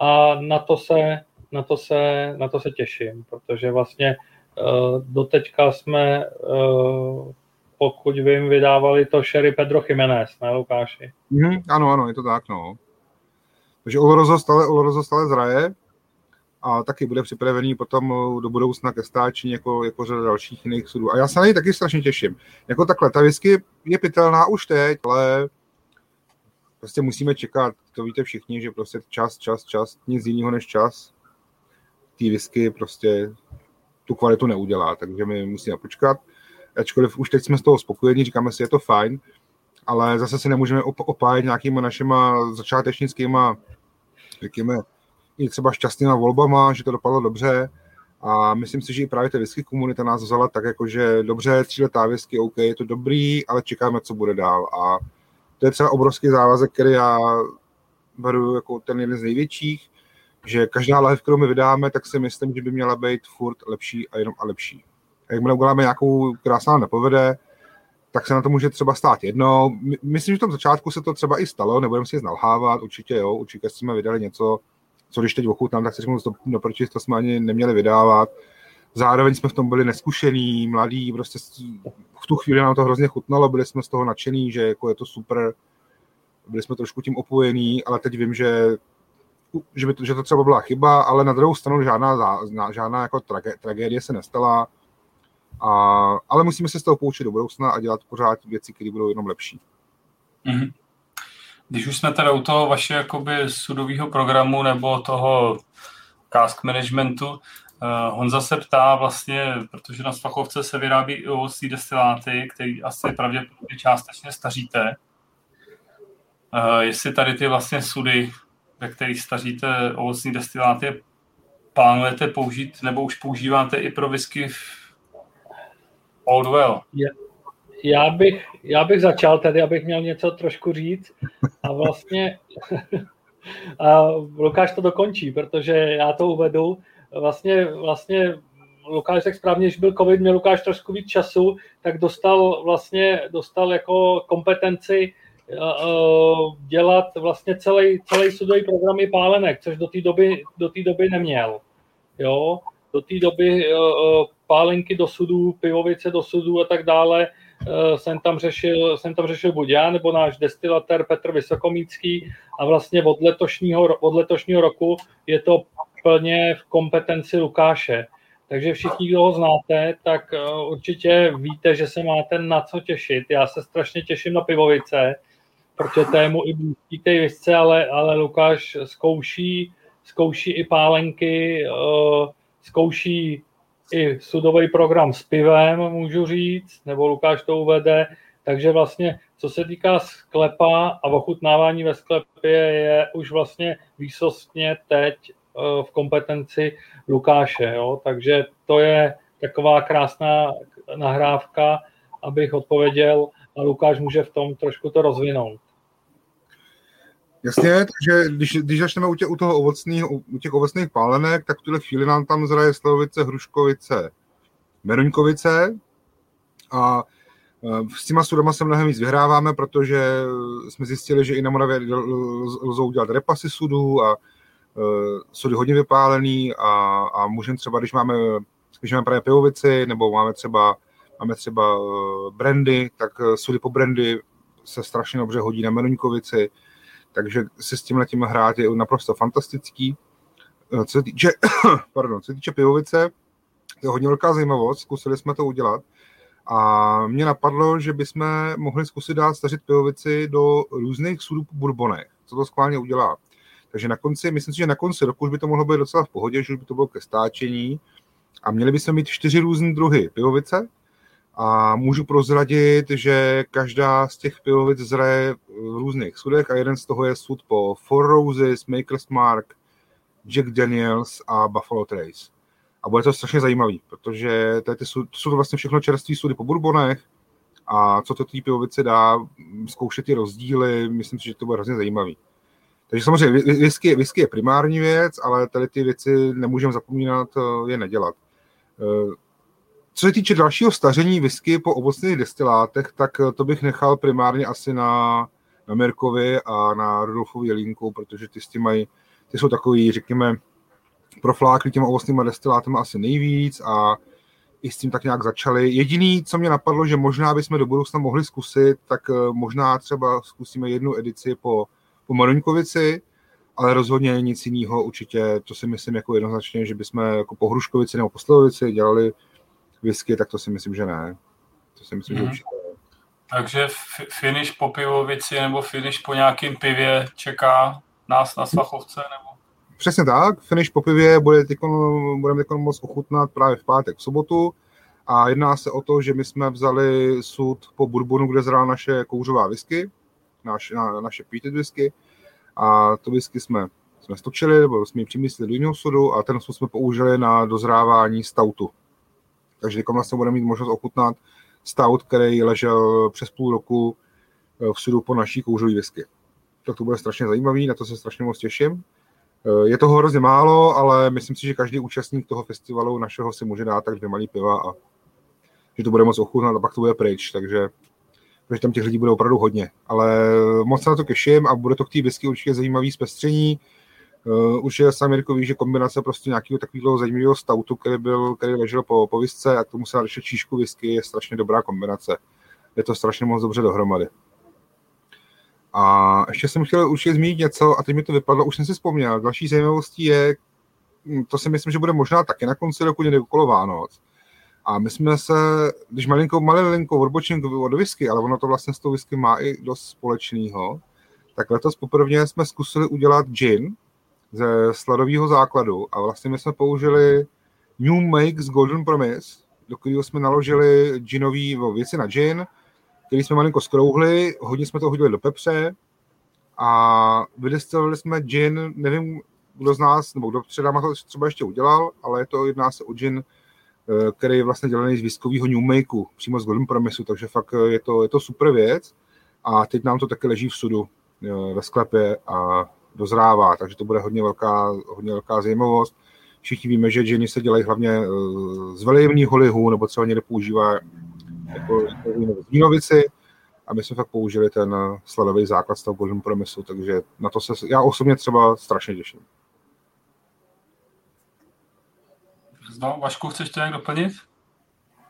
[0.00, 1.20] a na, to se,
[1.52, 4.16] na, to se, na to se těším, protože vlastně
[4.58, 7.32] uh, doteďka jsme, uh,
[7.78, 11.12] pokud vím, vydávali to Sherry Pedro Jiménez, ne Lukáši?
[11.30, 12.74] Mm, ano, ano, je to tak, no.
[13.84, 15.74] Takže Olorozo stále, Olorozo stále zraje
[16.62, 18.08] a taky bude připravený potom
[18.42, 21.12] do budoucna ke stáči jako, jako řada dalších jiných sudů.
[21.12, 22.36] A já se na něj taky strašně těším.
[22.68, 25.48] Jako takhle, ta whisky je pitelná už teď, ale
[26.80, 31.14] prostě musíme čekat, to víte všichni, že prostě čas, čas, čas, nic jiného než čas.
[32.16, 33.34] Ty whisky prostě
[34.04, 36.16] tu kvalitu neudělá, takže my musíme počkat.
[36.76, 39.20] Ačkoliv už teď jsme z toho spokojení, říkáme si, je to fajn,
[39.86, 43.56] ale zase si nemůžeme opájet nějakýma našima začátečnickýma,
[44.42, 44.78] řekněme,
[45.38, 47.70] i třeba šťastnýma volbama, že to dopadlo dobře.
[48.20, 51.64] A myslím si, že i právě ta whisky komunita nás vzala tak, jako že dobře,
[51.64, 54.66] tříletá whisky, OK, je to dobrý, ale čekáme, co bude dál.
[54.66, 54.98] A
[55.58, 57.18] to je třeba obrovský závazek, který já
[58.18, 59.90] beru jako ten jeden z největších,
[60.46, 64.08] že každá live, kterou my vydáme, tak si myslím, že by měla být furt lepší
[64.08, 64.84] a jenom a lepší.
[65.28, 67.38] A jakmile uděláme nějakou, která nepovede,
[68.12, 69.78] tak se na to může třeba stát jedno.
[70.02, 73.34] Myslím, že v tom začátku se to třeba i stalo, nebudeme si nalhávat, určitě jo,
[73.34, 74.58] určitě jsme vydali něco,
[75.10, 78.28] co když teď ochutnám, tak si řeknu, no, proč to jsme ani neměli vydávat.
[78.94, 81.38] Zároveň jsme v tom byli neskušení, mladí, prostě
[82.22, 84.94] v tu chvíli nám to hrozně chutnalo, byli jsme z toho nadšení, že jako je
[84.94, 85.54] to super,
[86.48, 88.76] byli jsme trošku tím opojení, ale teď vím, že,
[89.74, 92.40] že, by to, že to třeba byla chyba, ale na druhou stranu žádná,
[92.72, 93.20] žádná jako
[93.60, 94.68] tragédie se nestala
[95.62, 99.08] a, ale musíme se z toho poučit do budoucna a dělat pořád věci, které budou
[99.08, 99.60] jenom lepší.
[100.46, 100.72] Mm-hmm.
[101.68, 105.58] Když už jsme teda u toho vaše jakoby sudového programu nebo toho
[106.32, 107.38] cask managementu, uh,
[108.10, 113.78] Honza se ptá vlastně, protože na Svachovce se vyrábí i ovocní destiláty, který asi pravděpodobně
[113.78, 114.96] částečně staříte.
[116.54, 118.32] Uh, jestli tady ty vlastně sudy,
[118.80, 121.02] ve kterých staříte ovocní destiláty,
[121.72, 124.48] plánujete použít nebo už používáte i pro whisky
[126.24, 126.80] Old well.
[127.84, 131.12] Já bych, já bych začal tady, abych měl něco trošku říct.
[131.62, 132.38] A vlastně
[133.78, 136.78] a Lukáš to dokončí, protože já to uvedu.
[137.20, 138.34] Vlastně, vlastně
[138.88, 143.72] Lukáš řekl správně, že byl covid, měl Lukáš trošku víc času, tak dostal vlastně dostal
[143.72, 145.14] jako kompetenci
[146.66, 151.08] dělat vlastně celý, celý sudový program i pálenek, což do té doby, do té doby
[151.10, 151.60] neměl.
[152.18, 152.60] Jo?
[152.92, 153.64] Do té doby
[154.52, 159.26] pálenky do sudů, pivovice do sudů a tak dále, eh, jsem tam řešil, jsem tam
[159.26, 164.96] řešil buď já, nebo náš destilatér Petr Vysokomícký a vlastně od letošního, od letošního roku
[165.26, 165.62] je to
[166.02, 168.06] plně v kompetenci Lukáše.
[168.48, 170.38] Takže všichni, kdo ho znáte, tak eh,
[170.68, 173.24] určitě víte, že se máte na co těšit.
[173.28, 175.14] Já se strašně těším na pivovice,
[175.76, 179.72] protože to je mu i blízký té visce, ale, ale Lukáš zkouší
[180.04, 181.64] zkouší i pálenky,
[182.62, 183.42] zkouší
[183.92, 188.06] i sudový program s pivem, můžu říct, nebo Lukáš to uvede,
[188.44, 195.16] takže vlastně, co se týká sklepa a ochutnávání ve sklepě, je už vlastně výsostně teď
[195.82, 196.78] v kompetenci
[197.08, 198.00] Lukáše, jo?
[198.04, 200.52] takže to je taková krásná
[200.96, 201.78] nahrávka,
[202.22, 205.60] abych odpověděl a Lukáš může v tom trošku to rozvinout.
[207.44, 211.58] Jasně, takže když, když začneme u, tě, u, toho ovocných, u těch ovocných pálenek, tak
[211.58, 214.10] v tuhle chvíli nám tam zraje slovice, hruškovice,
[214.84, 215.78] meruňkovice
[216.70, 217.04] a
[217.64, 220.22] e, s těma sudama se mnohem víc vyhráváme, protože
[220.68, 221.80] jsme zjistili, že i na Moravě
[222.62, 224.16] lzou dělat repasy sudů a
[224.74, 224.84] uh,
[225.32, 228.14] sudy hodně vypálený a, a můžeme třeba, když máme,
[228.80, 230.76] když máme právě pivovici nebo máme třeba,
[231.20, 234.20] máme třeba uh, brandy, tak sudy po brandy
[234.64, 236.50] se strašně dobře hodí na menuňkovici,
[237.12, 239.96] takže se s tím letím hrát je naprosto fantastický.
[240.72, 241.28] Eh, co se týče,
[241.92, 243.10] pardon, co se týče pivovice,
[243.80, 245.82] to je hodně velká zajímavost, zkusili jsme to udělat.
[246.46, 248.24] A mě napadlo, že bychom
[248.58, 253.16] mohli zkusit dát stařit pivovici do různých sudů po bourbonech, co to skválně udělá.
[253.70, 256.04] Takže na konci, myslím si, že na konci roku už by to mohlo být docela
[256.04, 257.80] v pohodě, že už by to bylo ke stáčení.
[258.42, 260.68] A měli bychom mít čtyři různé druhy pivovice,
[261.34, 266.86] a můžu prozradit, že každá z těch pivovic zraje v různých sudech a jeden z
[266.86, 269.54] toho je sud po Four Roses, Maker's Mark,
[270.26, 272.30] Jack Daniels a Buffalo Trace.
[272.82, 276.34] A bude to strašně zajímavý, protože to, ty sud, jsou to vlastně všechno čerství sudy
[276.34, 277.02] po bourbonech
[277.66, 279.18] a co to té pivovice dá,
[279.68, 282.16] zkoušet ty rozdíly, myslím si, že to bude hrozně zajímavý.
[282.90, 287.78] Takže samozřejmě whisky, whisky je primární věc, ale tady ty věci nemůžeme zapomínat eh, je
[287.78, 288.14] nedělat.
[289.94, 294.46] Co se týče dalšího staření whisky po ovocných destilátech, tak eh, to bych nechal primárně
[294.46, 295.28] asi na,
[295.68, 298.88] na Merkovi a na Rudolfovi Jelínku, protože ty s tím mají,
[299.28, 300.34] ty jsou takový, řekněme,
[301.22, 303.96] proflákli těma ovocnými destilátama asi nejvíc a
[304.62, 305.70] i s tím tak nějak začali.
[305.70, 310.22] Jediný, co mě napadlo, že možná bychom do budoucna mohli zkusit, tak eh, možná třeba
[310.22, 311.66] zkusíme jednu edici po,
[312.06, 313.02] po Maroňkovici,
[313.56, 317.96] ale rozhodně nic jiného určitě, to si myslím jako jednoznačně, že bychom jako po Hruškovici
[317.96, 319.12] nebo po Slovici dělali
[319.82, 321.16] whisky, tak to si myslím, že ne.
[321.78, 322.18] To si myslím, mm.
[322.18, 322.30] že mhm.
[322.30, 322.62] určitě ne.
[323.30, 323.68] Takže
[324.20, 329.00] finish po pivovici nebo finish po nějakém pivě čeká nás na Svachovce?
[329.00, 329.38] Nebo?
[329.76, 334.02] Přesně tak, finish po pivě bude tykon, budeme teď moc ochutnat právě v pátek, v
[334.02, 334.54] sobotu.
[335.06, 339.04] A jedná se o to, že my jsme vzali sud po bourbonu, kde zrál naše
[339.04, 339.90] kouřová whisky,
[340.44, 341.92] naš, na, naše peated whisky.
[342.56, 343.66] A to whisky jsme,
[344.00, 347.44] jsme stočili, nebo jsme ji přimyslili do jiného sudu a ten sud jsme použili na
[347.44, 348.70] dozrávání stoutu.
[349.62, 351.16] Takže teď vlastně budeme mít možnost ochutnat
[351.64, 353.96] stout, který ležel přes půl roku
[354.60, 356.04] eh, v sudu po naší kouřové whisky.
[356.66, 358.84] Tak to bude strašně zajímavý, na to se strašně moc těším.
[359.46, 363.44] Eh, je toho hrozně málo, ale myslím si, že každý účastník toho festivalu našeho si
[363.44, 364.72] může dát tak dvě malý piva a
[365.78, 367.68] že to bude moc ochutnat a pak to bude pryč, takže,
[368.48, 369.70] takže tam těch lidí bude opravdu hodně.
[369.86, 370.34] Ale
[370.64, 373.60] moc se na to těším a bude to k té whisky určitě zajímavý zpestření.
[374.24, 378.36] Uh, už je sám Jirko ví, že kombinace prostě nějakého takového zajímavého stoutu, který, byl,
[378.36, 381.62] který ležel po, po visce a k tomu se ještě číšku whisky, je strašně dobrá
[381.62, 382.16] kombinace.
[382.76, 384.08] Je to strašně moc dobře dohromady.
[385.72, 388.72] A ještě jsem chtěl určitě zmínit něco, a teď mi to vypadlo, už jsem si
[388.72, 389.20] vzpomněl.
[389.20, 390.36] Další zajímavostí je,
[391.06, 394.00] hm, to si myslím, že bude možná taky na konci roku někde okolo Vánoc.
[394.64, 395.32] A my jsme se,
[395.90, 399.62] když malinkou, malinkou odbočím od whisky, ale ono to vlastně s tou whisky má i
[399.62, 400.80] dost společného,
[401.36, 403.76] tak letos poprvé jsme zkusili udělat gin,
[404.32, 407.26] ze sladového základu a vlastně my jsme použili
[407.78, 409.38] New Make z Golden Promise,
[409.68, 412.46] do kterého jsme naložili ginový věci na gin,
[413.06, 415.74] který jsme malinko skrouhli, hodně jsme to hodili do pepře
[416.58, 419.20] a vydestilovali jsme gin, nevím,
[419.54, 422.70] kdo z nás, nebo kdo před náma to třeba ještě udělal, ale je to, jedná
[422.70, 423.24] se o gin,
[423.88, 427.54] eh, který je vlastně dělaný z viskového New Makeu, přímo z Golden Promise, takže fakt
[427.68, 428.94] je to, je to super věc
[429.44, 430.88] a teď nám to taky leží v sudu
[431.24, 435.96] eh, ve sklepě a dozrává, takže to bude hodně velká, hodně velká zajímavost.
[436.40, 438.06] Všichni víme, že džiny se dělají hlavně eh,
[438.74, 440.72] z velejemního lihu, nebo třeba někde používá
[441.54, 443.10] jako, jako z vínovici,
[443.66, 447.30] a my jsme fakt použili ten eh, sladový základ z toho Golden Promisu, takže na
[447.30, 449.20] to se já osobně třeba strašně těším.
[452.80, 454.12] No, Vašku, chceš to nějak doplnit?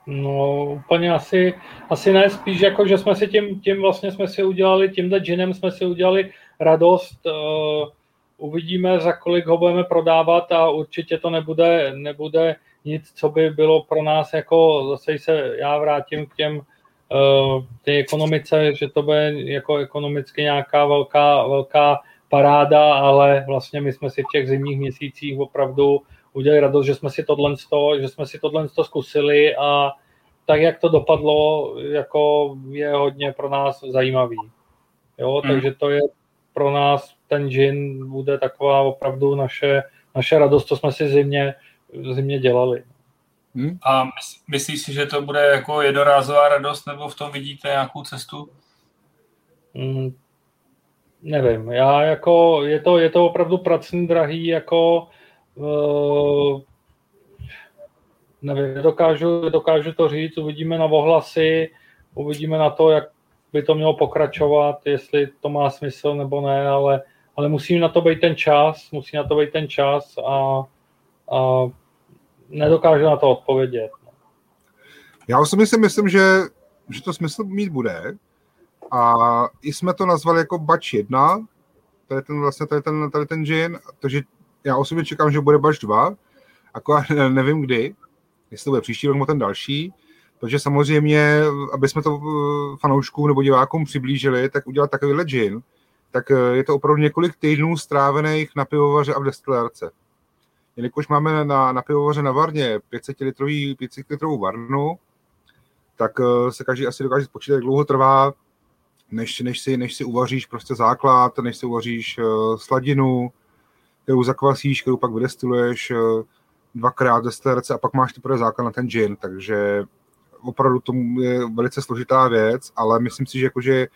[0.06, 1.54] No, úplně asi,
[1.90, 5.54] asi ne, spíš jako, že jsme si tím, tím vlastně jsme si udělali, tímhle džinem
[5.54, 6.32] jsme si udělali
[6.62, 7.26] radost.
[7.26, 7.88] Uh,
[8.36, 13.82] uvidíme, za kolik ho budeme prodávat a určitě to nebude, nebude nic, co by bylo
[13.82, 19.32] pro nás jako, zase se já vrátím k těm uh, té ekonomice, že to bude
[19.36, 21.98] jako ekonomicky nějaká velká, velká
[22.28, 26.00] paráda, ale vlastně my jsme si v těch zimních měsících opravdu
[26.32, 27.54] udělali radost, že jsme si tohle,
[28.00, 29.92] že jsme si tohle zkusili a
[30.46, 34.36] tak, jak to dopadlo, jako je hodně pro nás zajímavý.
[35.18, 35.52] Jo, hmm.
[35.52, 36.00] takže to je
[36.54, 39.82] pro nás ten gin bude taková opravdu naše,
[40.14, 41.54] naše radost, co jsme si zimně,
[42.14, 42.84] zimně dělali.
[43.54, 43.78] Hmm.
[43.84, 44.08] A
[44.48, 48.48] myslíš si, že to bude jako jednorázová radost, nebo v tom vidíte nějakou cestu?
[49.74, 50.16] Hmm,
[51.22, 55.08] nevím, já jako, je to, je to opravdu pracný, drahý, jako
[55.54, 56.60] uh,
[58.42, 61.70] nevím, nedokážu, nedokážu to říct, uvidíme na ohlasy,
[62.14, 63.04] uvidíme na to, jak
[63.52, 67.02] by to mělo pokračovat, jestli to má smysl nebo ne, ale,
[67.36, 70.62] ale musí na to být ten čas, musí na to být ten čas a,
[71.36, 71.68] a
[72.48, 73.90] nedokážu na to odpovědět.
[75.28, 76.20] Já osobně si myslím, že,
[76.90, 78.16] že to smysl mít bude.
[78.90, 79.14] A
[79.62, 81.46] i jsme to nazvali jako Batch 1,
[82.08, 84.20] tady ten, vlastně tady ten, tady ten gin, takže
[84.64, 86.14] já osobně čekám, že bude Batch 2,
[86.74, 87.94] akorát nevím kdy,
[88.50, 89.92] jestli to bude příští rok nebo ten další,
[90.42, 91.42] protože samozřejmě,
[91.72, 95.62] aby jsme to eh, fanouškům nebo divákům přiblížili, tak udělat takovýhle gin,
[96.10, 99.90] tak eh, je to opravdu několik týdnů strávených na pivovaře a v destilérce.
[100.76, 104.98] Jelikož máme na, na pivovaře na Varně 500 litrový, 500 litrovou varnu,
[105.96, 108.32] tak eh, se každý asi dokáže spočítat, jak dlouho trvá,
[109.10, 112.20] než, než, si, než si uvaříš prostě základ, než si uvaříš
[112.56, 113.32] sladinu,
[114.02, 115.92] kterou zakvasíš, kterou pak vydestiluješ,
[116.74, 119.84] dvakrát destilérce a pak máš teprve základ na ten gin, takže
[120.42, 123.86] opravdu to je velice složitá věc, ale myslím si, že jakože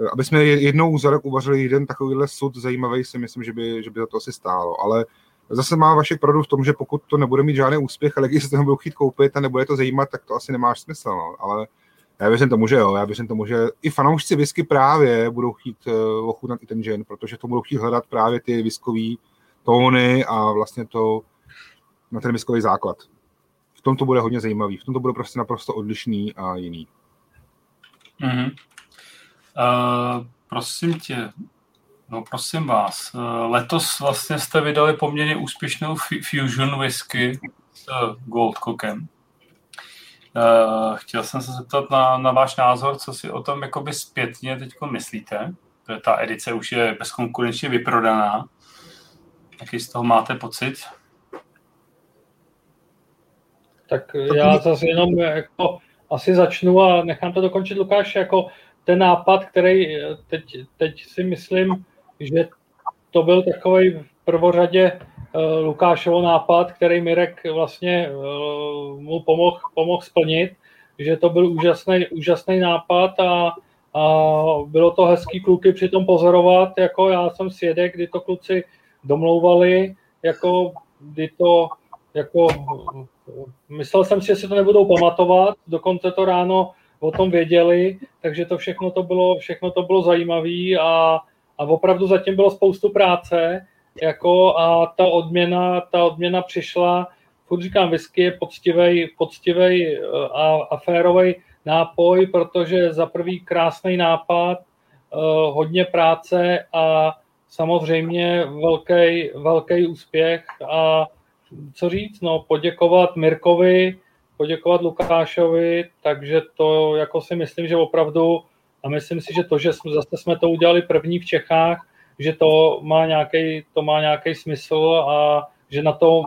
[0.00, 3.82] eh, aby jsme jednou za rok uvařili jeden takovýhle sud zajímavý, si myslím, že by,
[3.82, 4.80] že by to asi stálo.
[4.80, 5.06] Ale
[5.50, 8.44] zase má vaše pravdu v tom, že pokud to nebude mít žádný úspěch, ale když
[8.44, 11.08] se to budou chtít koupit a nebude to zajímat, tak to asi nemá smysl.
[11.10, 11.36] No.
[11.38, 11.66] Ale
[12.20, 12.96] já věřím tomu, že jo.
[12.96, 17.04] Já věřím tomu, že i fanoušci whisky právě budou chtít uh, ochutnat i ten gin,
[17.04, 19.14] protože to budou chtít hledat právě ty whiskové
[19.62, 21.20] tóny a vlastně to
[22.10, 22.96] na ten whiskový základ
[23.82, 24.76] v tom to bude hodně zajímavý.
[24.76, 26.88] V tom to bude prostě naprosto odlišný a jiný.
[28.20, 28.50] Mm-hmm.
[29.58, 31.32] Uh, prosím tě,
[32.08, 35.96] no prosím vás, uh, letos vlastně jste vydali poměrně úspěšnou
[36.30, 37.40] Fusion whisky
[37.72, 39.08] s uh, Gold Cookem.
[40.36, 44.58] Uh, chtěl jsem se zeptat na, na váš názor, co si o tom jakoby zpětně
[44.58, 45.54] teď myslíte.
[46.04, 48.48] Ta edice už je bezkonkurenčně vyprodaná.
[49.60, 50.74] Jaký z toho máte pocit?
[53.92, 55.78] Tak já zase jenom jako
[56.10, 58.46] asi začnu a nechám to dokončit Lukáš, jako
[58.84, 59.96] ten nápad, který
[60.26, 60.42] teď,
[60.76, 61.84] teď si myslím,
[62.20, 62.48] že
[63.10, 68.10] to byl takový v prvořadě uh, Lukášovo nápad, který Mirek vlastně
[68.98, 70.52] mu pomohl pomoh splnit,
[70.98, 73.52] že to byl úžasný, úžasný nápad a,
[73.94, 74.02] a
[74.66, 78.64] bylo to hezký kluky přitom pozorovat, jako já jsem svědek, kdy to kluci
[79.04, 81.68] domlouvali, jako kdy to
[82.14, 82.46] jako
[83.68, 86.70] myslel jsem si, že si to nebudou pamatovat, dokonce to ráno
[87.00, 91.20] o tom věděli, takže to všechno to bylo, všechno to bylo zajímavé a,
[91.58, 93.66] a opravdu zatím bylo spoustu práce,
[94.02, 97.08] jako a ta odměna, ta odměna přišla,
[97.46, 100.00] furt říkám, whisky je poctivej, poctivej eh,
[100.32, 105.16] a, a férovej nápoj, protože za prvý krásný nápad, eh,
[105.52, 107.16] hodně práce a
[107.48, 111.06] samozřejmě velký, velký úspěch a
[111.74, 113.98] co říct, no, poděkovat Mirkovi,
[114.36, 118.40] poděkovat Lukášovi, takže to jako si myslím, že opravdu,
[118.84, 121.86] a myslím si, že to, že jsme, zase jsme to udělali první v Čechách,
[122.18, 126.24] že to má nějaký, to má nějaký smysl a že na to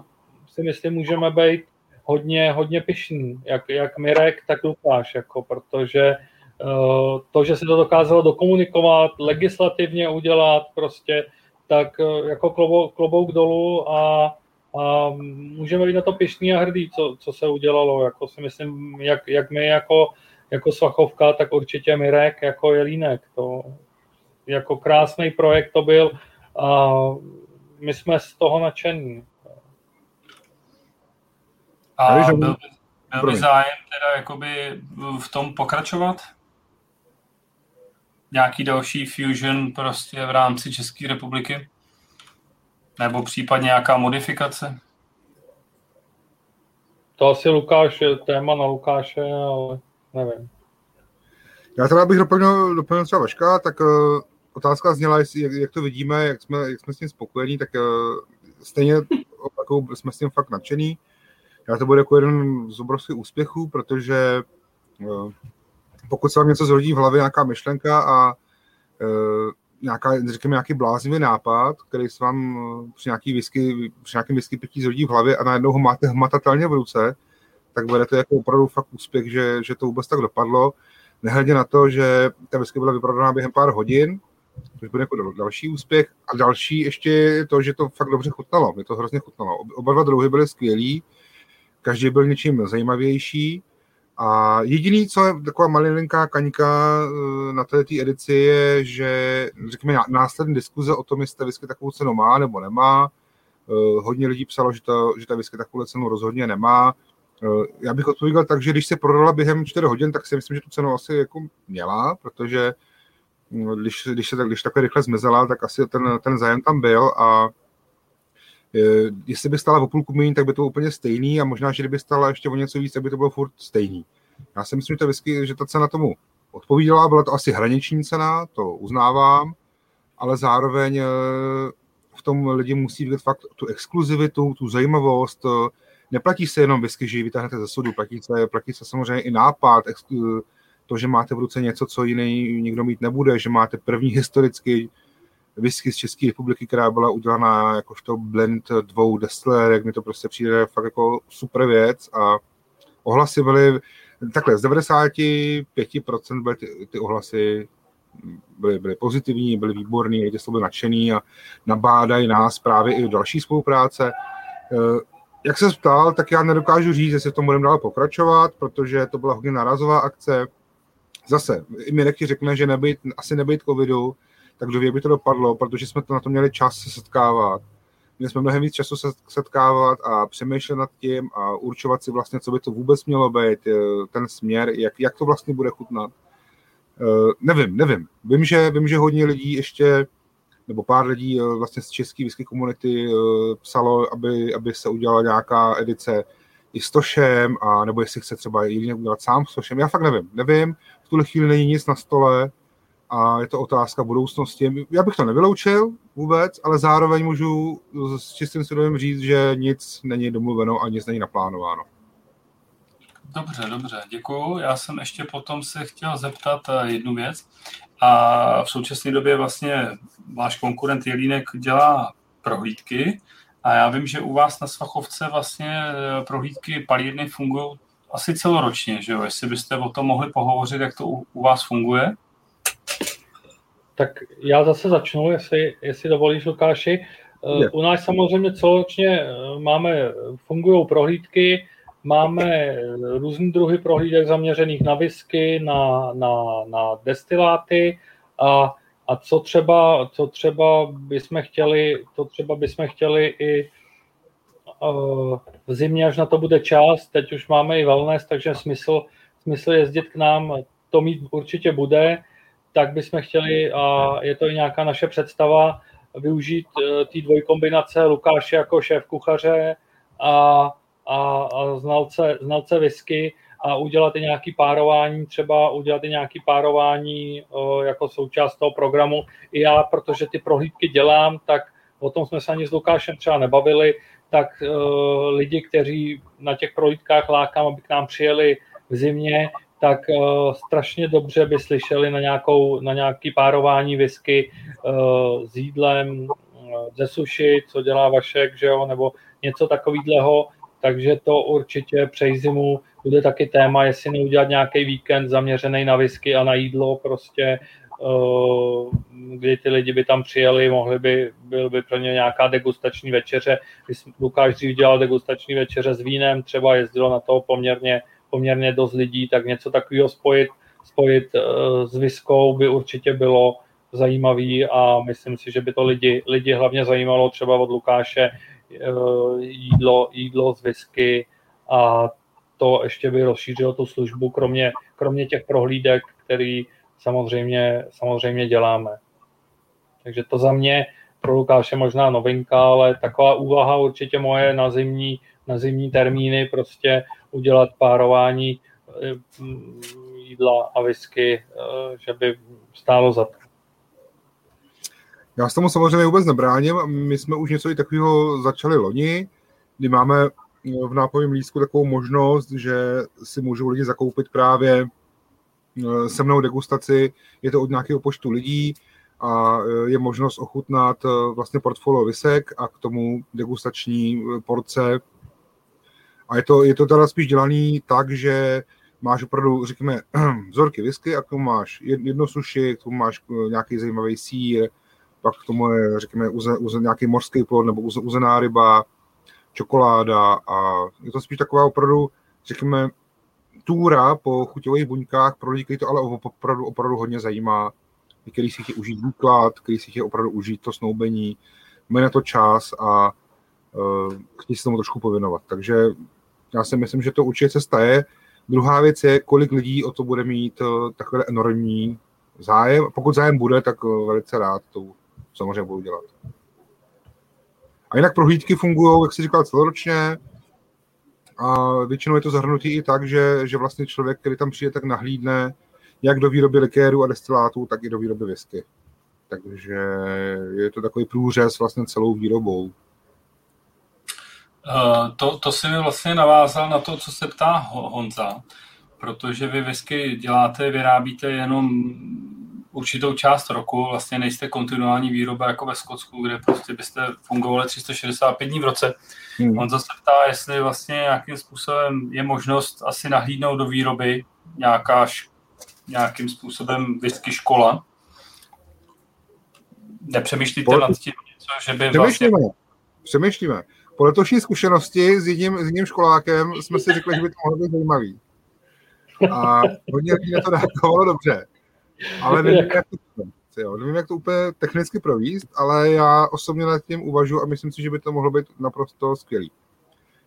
[0.48, 1.64] si myslím můžeme být
[2.04, 6.16] hodně, hodně pišný, jak, jak Mirek, tak Lukáš, jako, protože
[6.64, 11.26] uh, to, že se to dokázalo dokomunikovat, legislativně udělat, prostě,
[11.68, 14.36] tak uh, jako klobouk, klobouk dolů a
[14.80, 15.10] a
[15.58, 18.04] můžeme být na to pišný a hrdý, co, co se udělalo.
[18.04, 20.08] Jako si myslím, jak, jak my jako,
[20.52, 23.22] jako Svachovka, tak určitě Mirek jako Jelínek.
[23.36, 23.64] To
[24.48, 26.12] jako krásný projekt to byl
[26.60, 26.90] a
[27.80, 29.26] my jsme z toho nadšení.
[31.98, 32.56] A byl,
[33.12, 34.82] byl by zájem teda jakoby
[35.20, 36.22] v tom pokračovat?
[38.32, 41.70] Nějaký další fusion prostě v rámci České republiky?
[43.00, 44.80] Nebo případně nějaká modifikace?
[47.16, 49.80] To asi Lukáš, téma na Lukáše, ale
[50.14, 50.50] nevím.
[51.78, 54.22] Já teda bych doplnil, doplnil třeba Vaška, tak uh,
[54.54, 57.70] otázka zněla, jestli, jak, jak, to vidíme, jak jsme, jak jsme s tím spokojení, tak
[57.76, 58.20] uh,
[58.64, 58.94] stejně
[59.58, 60.98] jako jsme s tím fakt nadšení.
[61.68, 64.44] Já to bude jako jeden z obrovských úspěchů, protože
[65.00, 65.32] uh,
[66.10, 69.52] pokud se vám něco zrodí v hlavě, nějaká myšlenka a uh,
[69.86, 74.82] nějaká, řekněme, nějaký bláznivý nápad, který se vám při, nějaký whisky, při nějakém whisky pití
[74.82, 77.16] zhodí v hlavě a najednou ho máte hmatatelně v ruce,
[77.74, 80.74] tak bude to jako opravdu fakt úspěch, že, že to vůbec tak dopadlo.
[81.24, 84.20] Nehledě na to, že ta whisky byla vyprodaná během pár hodin,
[84.80, 86.08] což bude jako další úspěch.
[86.34, 88.74] A další ještě je to, že to fakt dobře chutnalo.
[88.76, 89.58] Mě to hrozně chutnalo.
[89.76, 91.04] Oba dva druhy byly skvělý,
[91.82, 93.64] každý byl něčím zajímavější.
[94.18, 97.02] A jediný, co je taková malinká kaňka
[97.50, 101.92] eh, na této edici, je, že řekněme následní diskuze o tom, jestli ta whisky takovou
[101.92, 103.12] cenu má nebo nemá.
[103.70, 106.94] Eh, hodně lidí psalo, že, to, že ta whisky takovou cenu rozhodně nemá.
[107.44, 110.56] Eh, já bych odpověděl tak, že když se prodala během 4 hodin, tak si myslím,
[110.56, 112.74] že tu cenu asi jako měla, protože
[113.52, 117.12] hm, když, když se když takhle rychle zmizela, tak asi ten, ten zájem tam byl
[117.18, 117.50] a
[119.28, 121.84] jestli by stála o půlku méně, tak by to bylo úplně stejný a možná, že
[121.84, 124.06] kdyby stála ještě o něco víc, tak by to bylo furt stejný.
[124.56, 126.16] Já si myslím, že ta, whisky, že ta cena tomu
[126.52, 129.54] odpovídala, byla to asi hraniční cena, to uznávám,
[130.18, 131.04] ale zároveň eh,
[132.16, 135.46] v tom lidi musí vidět fakt tu exkluzivitu, tu zajímavost.
[136.12, 139.32] Neplatí se jenom whisky, že ji vytáhnete ze sudu, platí se, platí se samozřejmě i
[139.32, 139.86] nápad,
[140.86, 144.90] to, že máte v ruce něco, co jiný nikdo mít nebude, že máte první historicky
[145.58, 149.20] whisky z České republiky, která byla udělaná jakožto blend dvou
[149.72, 152.38] jak mi to prostě přijde fakt jako super věc a
[153.04, 153.80] ohlasy byly
[154.34, 157.68] takhle, z 95% byly ty, ty ohlasy
[158.60, 161.22] byly, byly pozitivní, byly výborný, lidi jsou byli nadšený a
[161.66, 164.12] nabádají nás právě i do další spolupráce.
[164.72, 165.00] Eh,
[165.46, 169.18] jak se ptal, tak já nedokážu říct, jestli v tom budeme dál pokračovat, protože to
[169.18, 170.48] byla hodně narazová akce.
[171.28, 174.16] Zase, i mi nechci řekne, že nebyt, asi nebyt covidu,
[174.58, 177.62] tak kdo ví, by to dopadlo, protože jsme to na to měli čas se setkávat.
[178.20, 182.40] Měli jsme mnohem víc času se setkávat a přemýšlet nad tím a určovat si vlastně,
[182.40, 183.74] co by to vůbec mělo být, eh,
[184.12, 186.12] ten směr, jak, jak to vlastně bude chutnat.
[187.02, 188.08] Uh, nevím, nevím.
[188.24, 190.08] Vím že, vím, že hodně lidí ještě,
[190.68, 193.08] nebo pár lidí uh, vlastně z české whisky komunity
[193.62, 196.24] psalo, aby, aby se udělala nějaká edice
[196.74, 199.80] i s Tošem, a nebo jestli chce třeba jedině udělat sám s Tošem.
[199.80, 200.30] Já fakt nevím.
[200.34, 202.52] Nevím, v tuhle chvíli není nic na stole,
[203.10, 204.88] a je to otázka budoucnosti.
[204.92, 207.82] Já bych to nevyloučil vůbec, ale zároveň můžu
[208.18, 211.84] s čistým svědomím říct, že nic není domluveno a nic není naplánováno.
[213.36, 214.58] Dobře, dobře, děkuju.
[214.58, 217.48] Já jsem ještě potom se chtěl zeptat eh, jednu věc.
[218.02, 219.88] A v současné době vlastně
[220.34, 223.22] váš konkurent Jelínek dělá prohlídky
[223.64, 227.80] a já vím, že u vás na Svachovce vlastně eh, prohlídky palírny fungují
[228.12, 229.24] asi celoročně, že jo?
[229.24, 232.16] Jestli byste o tom mohli pohovořit, jak to u, u vás funguje?
[233.96, 237.06] Tak já zase začnu, jestli, jestli dovolíš, Lukáši.
[237.60, 237.70] Je.
[237.70, 240.12] U nás samozřejmě celoročně eh, máme,
[240.48, 241.68] fungují prohlídky,
[242.04, 242.78] máme
[243.18, 248.00] různé druhy prohlídek zaměřených na whisky, na, na, na destiláty
[248.40, 248.76] a,
[249.08, 253.72] a co třeba, co třeba bychom chtěli, to třeba bychom chtěli i
[254.82, 255.38] uh,
[255.68, 259.06] v zimě, až na to bude čas, teď už máme i wellness, takže smysl,
[259.42, 260.54] smysl jezdit k nám,
[260.90, 262.18] to mít určitě bude,
[262.76, 265.82] tak bychom chtěli, a je to i nějaká naše představa,
[266.16, 269.76] využít eh, té dvojkombinace Lukáše jako šéf kuchaře
[270.20, 270.66] a,
[271.08, 277.44] a, a znalce, znalce whisky a udělat i nějaký párování, třeba udělat i nějaký párování
[277.84, 279.24] jako součást toho programu.
[279.52, 281.62] I já, protože ty prohlídky dělám, tak
[282.00, 283.94] o tom jsme se ani s Lukášem třeba nebavili,
[284.30, 284.68] tak eh,
[285.30, 288.58] lidi, kteří na těch prohlídkách lákám, aby k nám přijeli
[288.90, 289.50] v zimě,
[289.80, 294.52] tak uh, strašně dobře by slyšeli na, nějakou, na nějaký párování whisky
[294.84, 299.12] uh, s jídlem uh, ze suši, co dělá Vašek, že jo, nebo
[299.44, 300.48] něco takového,
[300.82, 306.36] takže to určitě přes zimu bude taky téma, jestli neudělat nějaký víkend zaměřený na whisky
[306.36, 307.60] a na jídlo prostě,
[309.14, 313.60] kdy ty lidi by tam přijeli, mohli by, byl by pro ně nějaká degustační večeře.
[314.20, 319.28] Lukáš dřív dělal degustační večeře s vínem, třeba jezdilo na to poměrně poměrně dost lidí,
[319.28, 320.50] tak něco takového spojit,
[320.84, 321.42] spojit eh,
[321.88, 323.58] s Viskou by určitě bylo
[323.92, 328.88] zajímavý a myslím si, že by to lidi, lidi hlavně zajímalo třeba od Lukáše eh,
[329.40, 331.28] jídlo, jídlo z whisky
[331.70, 332.10] a
[332.58, 336.66] to ještě by rozšířilo tu službu, kromě, kromě těch prohlídek, který
[336.98, 338.92] samozřejmě, samozřejmě děláme.
[340.04, 340.86] Takže to za mě
[341.22, 347.04] pro Lukáše možná novinka, ale taková úvaha určitě moje na zimní, na zimní termíny, prostě
[347.36, 348.60] udělat párování
[349.02, 349.16] eh,
[350.16, 352.40] jídla a whisky, eh, že by
[352.74, 353.34] stálo za to.
[355.38, 356.76] Já s tomu samozřejmě vůbec nebráním.
[356.86, 359.30] My jsme už něco i takového začali loni,
[359.78, 360.30] kdy máme
[360.64, 362.76] v nápojím lístku takovou možnost, že
[363.24, 364.88] si můžou lidi zakoupit právě
[365.78, 367.14] eh, se mnou degustaci.
[367.42, 368.74] Je to od nějakého počtu lidí
[369.20, 371.04] a je možnost ochutnat
[371.36, 375.00] vlastně portfolio visek a k tomu degustační porce.
[376.30, 378.64] A je to, je to teda spíš dělaný tak, že
[379.02, 380.02] máš opravdu, řekněme,
[380.50, 384.70] vzorky whisky a k tomu máš jedno suši, k tomu máš nějaký zajímavý sír,
[385.22, 388.86] pak k tomu je, řekněme, uze, uze, nějaký mořský plod nebo uze, uzená ryba,
[389.54, 392.12] čokoláda a je to spíš taková opravdu,
[392.46, 392.90] řekněme,
[393.64, 397.72] túra po chuťových buňkách pro lidi, kteří to ale opravdu, opravdu hodně zajímá,
[398.32, 401.38] který si chtějí užít výklad, který si chtějí opravdu užít to snoubení,
[401.90, 403.12] mají na to čas a
[403.72, 405.42] uh, chtějí se tomu trošku pověnovat.
[405.48, 405.86] Takže
[406.56, 408.06] já si myslím, že to určitě cesta je.
[408.50, 412.00] Druhá věc je, kolik lidí o to bude mít uh, takhle enormní
[412.40, 412.86] zájem.
[412.96, 414.86] Pokud zájem bude, tak uh, velice rád to
[415.34, 416.04] samozřejmě budu dělat.
[417.92, 420.18] A jinak prohlídky fungují, jak jsi říkal, celoročně.
[421.38, 424.84] A většinou je to zahrnutý i tak, že, že vlastně člověk, který tam přijde, tak
[424.84, 425.54] nahlídne
[426.02, 428.64] jak do výroby likéru a destilátů, tak i do výroby whisky.
[429.30, 429.80] Takže
[430.56, 432.72] je to takový průřez vlastně celou výrobou.
[434.66, 438.42] Uh, to, to si mi vlastně navázal na to, co se ptá Honza,
[439.00, 441.94] protože vy whisky děláte, vyrábíte jenom
[442.76, 448.48] určitou část roku, vlastně nejste kontinuální výroba jako ve Skotsku, kde prostě byste fungovali 365
[448.48, 448.94] dní v roce.
[449.38, 449.58] Hmm.
[449.58, 454.26] On zase ptá, jestli vlastně nějakým způsobem je možnost asi nahlídnout do výroby
[454.58, 455.08] nějaká,
[455.88, 457.86] nějakým způsobem whisky škola.
[460.02, 460.78] Nepřemýšlíte po...
[460.78, 462.32] nad tím něco, že by Přemýšlíme.
[462.32, 462.54] vlastně...
[463.04, 463.64] Přemýšlíme.
[463.98, 467.58] Po letošní zkušenosti s jedním, s jedním školákem jsme si řekli, že by to mohlo
[467.58, 468.20] být zajímavý.
[469.32, 469.62] A
[469.94, 471.48] hodně lidí na to reagovalo dobře.
[472.22, 472.86] Ale nevím, jak
[473.56, 477.46] to, jo, nevím, jak to úplně technicky províst, ale já osobně nad tím uvažuji a
[477.46, 479.52] myslím si, že by to mohlo být naprosto skvělý.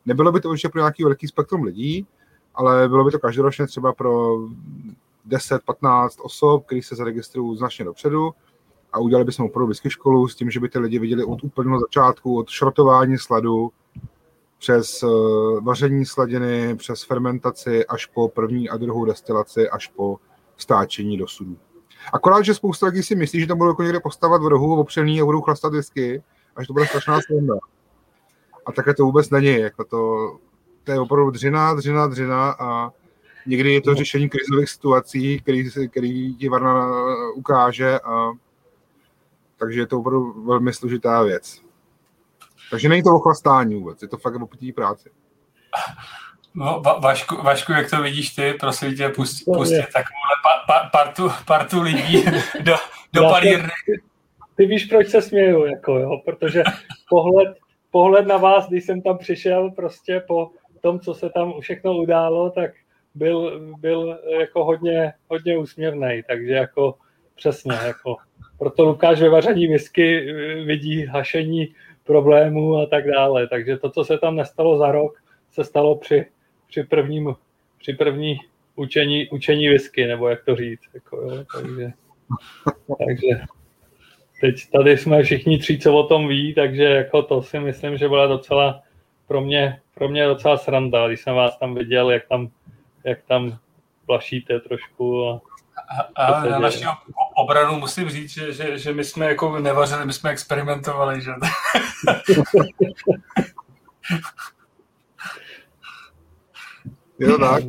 [0.07, 2.07] Nebylo by to určitě pro nějaký velký spektrum lidí,
[2.55, 4.37] ale bylo by to každoročně třeba pro
[5.29, 8.31] 10-15 osob, kteří se zaregistrují značně dopředu
[8.99, 11.81] a udělali bychom opravdu whisky školu s tím, že by ty lidi viděli od úplného
[11.81, 13.71] začátku, od šrotování sladu,
[14.59, 20.17] přes uh, vaření sladiny, přes fermentaci, až po první a druhou destilaci, až po
[20.57, 21.57] stáčení do sudu.
[22.13, 25.21] Akorát, že spousta lidí si myslí, že tam budou jako někde postavat v rohu opřený
[25.21, 26.23] a budou chlastat whisky,
[26.57, 27.55] až to bude strašná sranda.
[28.67, 29.59] A také to vůbec není.
[29.59, 30.33] Jako to,
[30.85, 32.91] to je opravdu dřina, dřina, dřina a
[33.47, 36.93] někdy je to řešení krizových situací, který, který ti Varna
[37.35, 38.33] ukáže a
[39.59, 41.63] takže je to opravdu velmi složitá věc.
[42.71, 45.11] Takže není to o chlastání vůbec, je to fakt o práci.
[46.55, 50.89] No, Va- Vašku, Vašku, jak to vidíš ty, prosím tě, pustit, pustit takovou pa, pa,
[50.89, 52.25] partu, partu lidí
[52.61, 52.75] do,
[53.13, 53.69] do palírny.
[53.87, 54.03] Ty,
[54.57, 56.63] ty víš, proč se směju, jako jo, protože
[57.09, 57.57] pohled,
[57.91, 62.51] pohled na vás, když jsem tam přišel prostě po tom, co se tam všechno událo,
[62.51, 62.71] tak
[63.15, 66.95] byl, byl jako hodně, hodně úsměvný, takže jako
[67.35, 68.17] přesně, jako
[68.59, 70.33] proto Lukáš ve vaření whisky
[70.65, 71.75] vidí hašení
[72.05, 76.27] problémů a tak dále, takže to, co se tam nestalo za rok, se stalo při
[76.69, 77.35] při prvním,
[77.79, 78.39] při první
[78.77, 80.89] učení, učení whisky, nebo jak to říct.
[80.95, 81.93] Jako, jo, takže,
[82.99, 83.41] takže
[84.41, 88.09] teď tady jsme všichni tři, co o tom ví, takže jako to si myslím, že
[88.09, 88.83] byla docela
[89.27, 92.51] pro mě, pro mě docela sranda, když jsem vás tam viděl, jak tam,
[93.05, 93.59] jak tam
[94.07, 95.27] plašíte trošku.
[95.27, 95.41] A,
[96.17, 96.85] a, a na naši
[97.37, 101.31] obranu musím říct, že, že, že my jsme jako nevařili, my jsme experimentovali, že?
[107.19, 107.65] Jo, tak.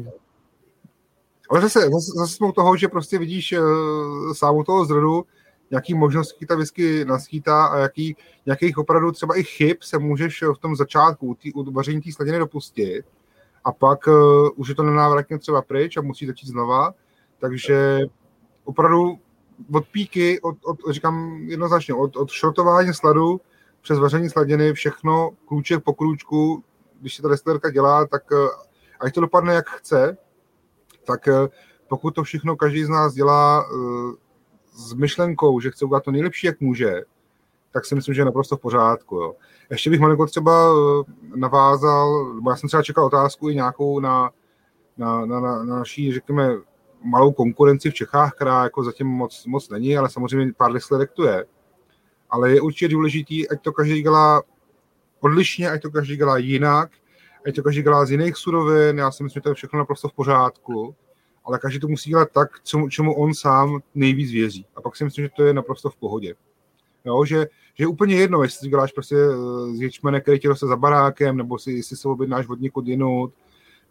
[1.49, 5.25] Ale zase, zase, zase jsme u toho, že prostě vidíš uh, sám u toho zrodu,
[5.71, 8.15] jaký možnosti ta whisky naskýtá a jaký,
[8.45, 12.39] jakých opravdu třeba i chyb se můžeš v tom začátku tý, u vaření té sladiny
[12.39, 13.05] dopustit
[13.63, 16.93] a pak uh, už je to nenávratně třeba pryč a musí začít znova,
[17.39, 17.99] takže
[18.63, 19.19] opravdu
[19.73, 23.41] od píky, od, od, říkám jednoznačně, od, od šrotování sladu
[23.81, 26.63] přes vaření sladiny, všechno klůček po krůčku,
[27.01, 28.37] když se ta destilerka dělá, tak uh,
[28.99, 30.17] ať to dopadne jak chce,
[31.05, 31.47] tak eh,
[31.87, 34.15] pokud to všechno každý z nás dělá eh,
[34.73, 37.01] s myšlenkou, že chce udělat to nejlepší, jak může,
[37.71, 39.15] tak si myslím, že je naprosto v pořádku.
[39.15, 39.35] Jo.
[39.69, 41.03] Ještě bych malinko třeba eh,
[41.35, 44.29] navázal, já jsem třeba čekal otázku i nějakou na,
[44.97, 46.55] na, na, na, na naší, řekněme,
[47.03, 51.23] malou konkurenci v Čechách, která jako zatím moc, moc není, ale samozřejmě pár výsledek tu
[51.23, 51.45] je.
[52.29, 54.43] Ale je určitě důležitý, ať to každý dělá
[55.19, 56.91] odlišně, ať to každý dělá jinak,
[57.47, 60.09] ať to každý dělá z jiných surovin, já si myslím, že to je všechno naprosto
[60.09, 60.95] v pořádku,
[61.45, 64.65] ale každý to musí dělat tak, čemu, čemu on sám nejvíc věří.
[64.75, 66.35] A pak si myslím, že to je naprosto v pohodě.
[67.05, 70.67] Jo, že, že je úplně jedno, jestli děláš prostě eh, z ječmene, který ti roste
[70.67, 73.33] za barákem, nebo si, jestli se objednáš od někud jinut,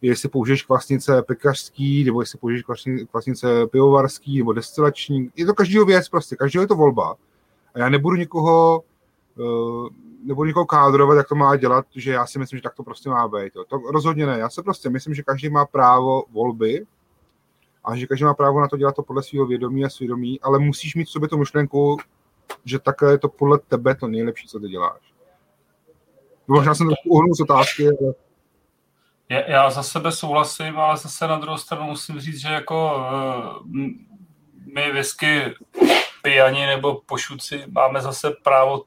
[0.03, 2.65] jestli použiješ kvasnice pekařský, nebo jestli použiješ
[3.11, 5.31] kvasnice pivovarský, nebo destilační.
[5.37, 7.17] Je to každého věc prostě, každého je to volba.
[7.75, 8.83] A já nebudu nikoho,
[9.39, 9.89] uh,
[10.25, 13.11] nebudu nikoho kádrovat, jak to má dělat, že já si myslím, že tak to prostě
[13.11, 13.53] má být.
[13.53, 14.39] To rozhodně ne.
[14.39, 16.87] Já se prostě myslím, že každý má právo volby
[17.85, 20.59] a že každý má právo na to dělat to podle svého vědomí a svědomí, ale
[20.59, 21.97] musíš mít v sobě tu myšlenku,
[22.65, 25.15] že takhle je to podle tebe to nejlepší, co ty děláš.
[26.49, 28.15] Možná jsem trošku uhnul z otázky, ale...
[29.29, 33.67] Já za sebe souhlasím, ale zase na druhou stranu musím říct, že jako uh,
[34.75, 35.55] my whisky
[36.23, 38.85] pijani nebo pošuci máme zase právo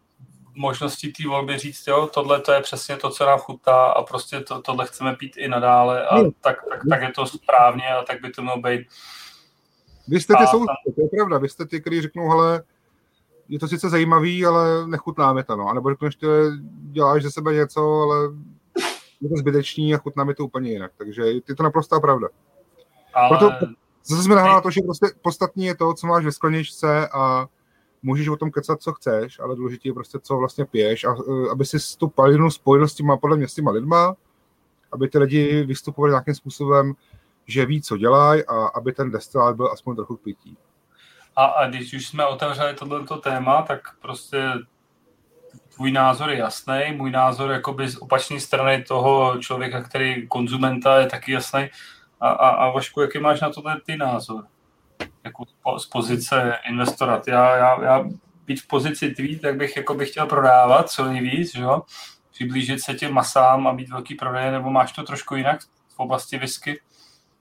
[0.56, 4.40] možností té volby říct, jo, tohle to je přesně to, co nám chutá a prostě
[4.40, 6.32] to, tohle chceme pít i nadále a hmm.
[6.42, 8.88] tak, tak, tak je to správně a tak by to mělo být.
[10.08, 12.64] Vy jste ty jsou, to je pravda, vy jste ty, kteří řeknou, hele,
[13.50, 15.68] je to sice zajímavý, ale nechutná mi to, no.
[15.68, 16.28] A nebo řekneš, že
[16.92, 18.16] děláš ze sebe něco, ale
[19.22, 20.92] je to zbytečný a chutná mi to úplně jinak.
[20.98, 22.28] Takže je to naprostá pravda.
[23.14, 23.38] Ale...
[23.38, 23.66] Proto
[24.04, 27.48] zase jsme nahrali to, že prostě podstatní je to, co máš ve skleničce a
[28.04, 31.50] můžeš o tom kecat, co chceš, ale důležité je prostě, co vlastně piješ a e,
[31.52, 34.16] aby si tu palinu spojil s těma, podle mě, s těma lidma,
[34.92, 36.94] aby ty lidi vystupovali nějakým způsobem,
[37.48, 40.58] že ví, co dělají a aby ten destilát byl aspoň trochu pití.
[41.36, 44.44] A, a když už jsme otevřeli tohleto téma, tak prostě
[45.76, 51.08] tvůj názor je jasný, můj názor jakoby z opačné strany toho člověka, který konzumenta je
[51.08, 51.70] taky jasný.
[52.20, 54.44] A, a, a Vašku, jaký máš na to ty názor?
[55.24, 55.46] Jako
[55.78, 57.22] z pozice investora.
[57.28, 58.06] Já, já, já
[58.46, 61.82] být v pozici tvý, tak bych jako bych chtěl prodávat co nejvíc, že jo?
[62.32, 65.60] přiblížit se těm masám a být velký prodej, nebo máš to trošku jinak
[65.96, 66.80] v oblasti whisky?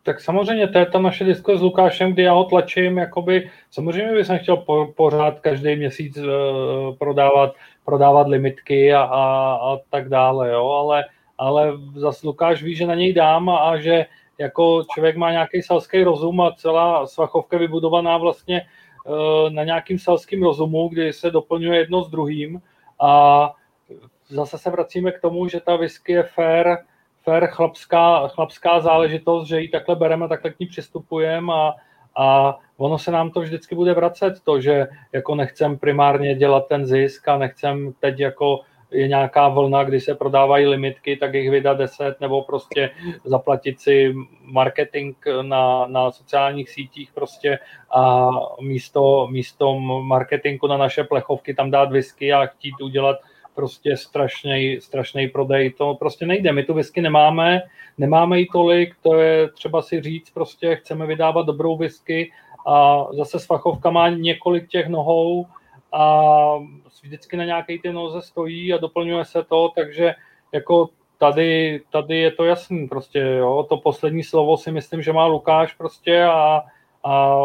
[0.02, 4.14] Tak samozřejmě to je ta naše disko s Lukášem, kdy já ho tlačím, jakoby, samozřejmě
[4.14, 7.52] bych chtěl po, pořád každý měsíc uh, prodávat,
[7.84, 11.04] prodávat limitky a, a, a tak dále, jo, ale,
[11.38, 14.06] ale zase Lukáš ví, že na něj dám a, a že
[14.38, 18.62] jako člověk má nějaký selský rozum a celá svachovka vybudovaná vlastně
[19.06, 22.62] uh, na nějakým selským rozumu, kdy se doplňuje jedno s druhým.
[23.00, 23.52] A
[24.28, 26.76] zase se vracíme k tomu, že ta whisky je fair,
[27.22, 31.74] fair chlapská, chlapská záležitost, že ji takhle bereme, takhle k ní přistupujeme a,
[32.16, 36.86] a ono se nám to vždycky bude vracet, to, že jako nechcem primárně dělat ten
[36.86, 38.60] zisk a nechcem teď jako
[38.90, 42.90] je nějaká vlna, kdy se prodávají limitky, tak jich vydat 10 nebo prostě
[43.24, 47.58] zaplatit si marketing na, na sociálních sítích prostě
[47.90, 48.30] a
[48.60, 53.16] místo, místo marketingu na naše plechovky tam dát whisky a chtít udělat
[53.54, 55.70] prostě strašný, strašný prodej.
[55.70, 56.52] To prostě nejde.
[56.52, 57.62] My tu whisky nemáme,
[57.98, 62.32] nemáme ji tolik, to je třeba si říct, prostě chceme vydávat dobrou whisky
[62.66, 65.46] a zase Svachovka má několik těch nohou
[65.92, 66.34] a
[67.02, 70.14] vždycky na nějaké ty noze stojí a doplňuje se to, takže
[70.52, 75.26] jako tady, tady je to jasný prostě, jo, to poslední slovo si myslím, že má
[75.26, 76.62] Lukáš prostě a,
[77.04, 77.40] a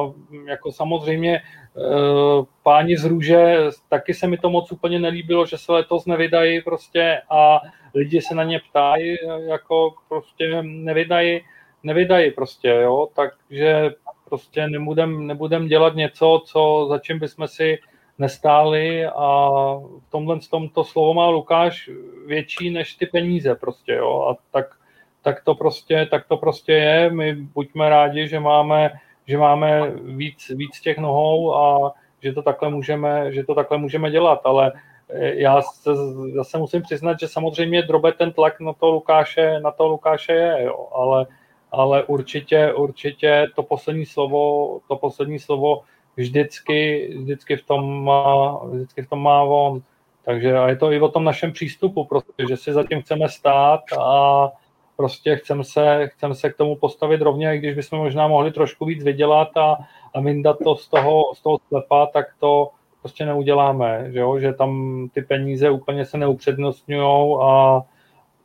[0.48, 1.42] jako samozřejmě
[1.78, 3.58] Eh, páni z růže,
[3.90, 7.62] taky se mi to moc úplně nelíbilo, že se letos nevydají prostě a
[7.96, 9.16] lidi se na ně ptají,
[9.48, 11.42] jako prostě nevydají,
[11.84, 13.92] nevydají prostě, jo, takže
[14.30, 17.80] prostě nebudem, nebudem dělat něco, co, za čím bychom si
[18.18, 21.90] nestáli a v tomhle tom to slovo má Lukáš
[22.26, 24.76] větší než ty peníze prostě, jo, a tak,
[25.22, 28.92] tak to prostě, tak to prostě je, my buďme rádi, že máme
[29.28, 34.12] že máme víc, víc těch nohou a že to takhle můžeme, že to takhle můžeme
[34.12, 34.72] dělat, ale
[35.10, 35.92] eh, já se
[36.36, 40.64] zase musím přiznat, že samozřejmě drobe ten tlak na to Lukáše, na to Lukáše je,
[40.64, 41.26] jo, ale,
[41.72, 45.82] ale určitě, určitě to poslední slovo, to poslední slovo
[46.16, 49.82] vždycky, vždycky v tom má, vždycky v tom má on.
[50.26, 53.82] Takže a je to i o tom našem přístupu, protože že si zatím chceme stát
[54.00, 54.52] a
[54.98, 58.86] prostě chcem se, chcem se k tomu postavit rovně, i když bychom možná mohli trošku
[58.86, 59.78] víc vydělat a,
[60.14, 62.70] a vyndat to z toho, z toho sklepa, tak to
[63.02, 64.40] prostě neuděláme, že, jo?
[64.40, 67.82] že tam ty peníze úplně se neupřednostňují a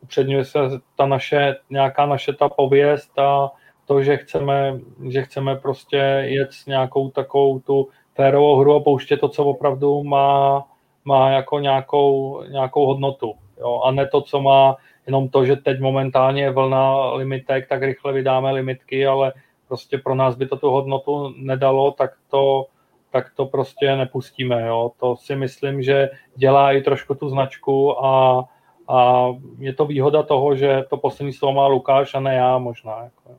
[0.03, 0.59] upředňuje se
[0.97, 3.51] ta naše, nějaká naše ta pověst a
[3.85, 5.97] to, že chceme, že chceme prostě
[6.27, 10.65] jet s nějakou takovou tu férovou hru a pouštět to, co opravdu má,
[11.05, 13.35] má jako nějakou, nějakou hodnotu.
[13.59, 13.81] Jo?
[13.85, 14.77] A ne to, co má
[15.11, 19.32] jenom to, že teď momentálně je vlna limitek, tak rychle vydáme limitky, ale
[19.69, 22.66] prostě pro nás by to tu hodnotu nedalo, tak to,
[23.11, 24.66] tak to prostě nepustíme.
[24.66, 24.93] Jo.
[25.01, 28.45] To si myslím, že dělá i trošku tu značku a,
[28.89, 29.27] a
[29.59, 33.03] je to výhoda toho, že to poslední slovo má Lukáš a ne já možná.
[33.03, 33.39] Jako.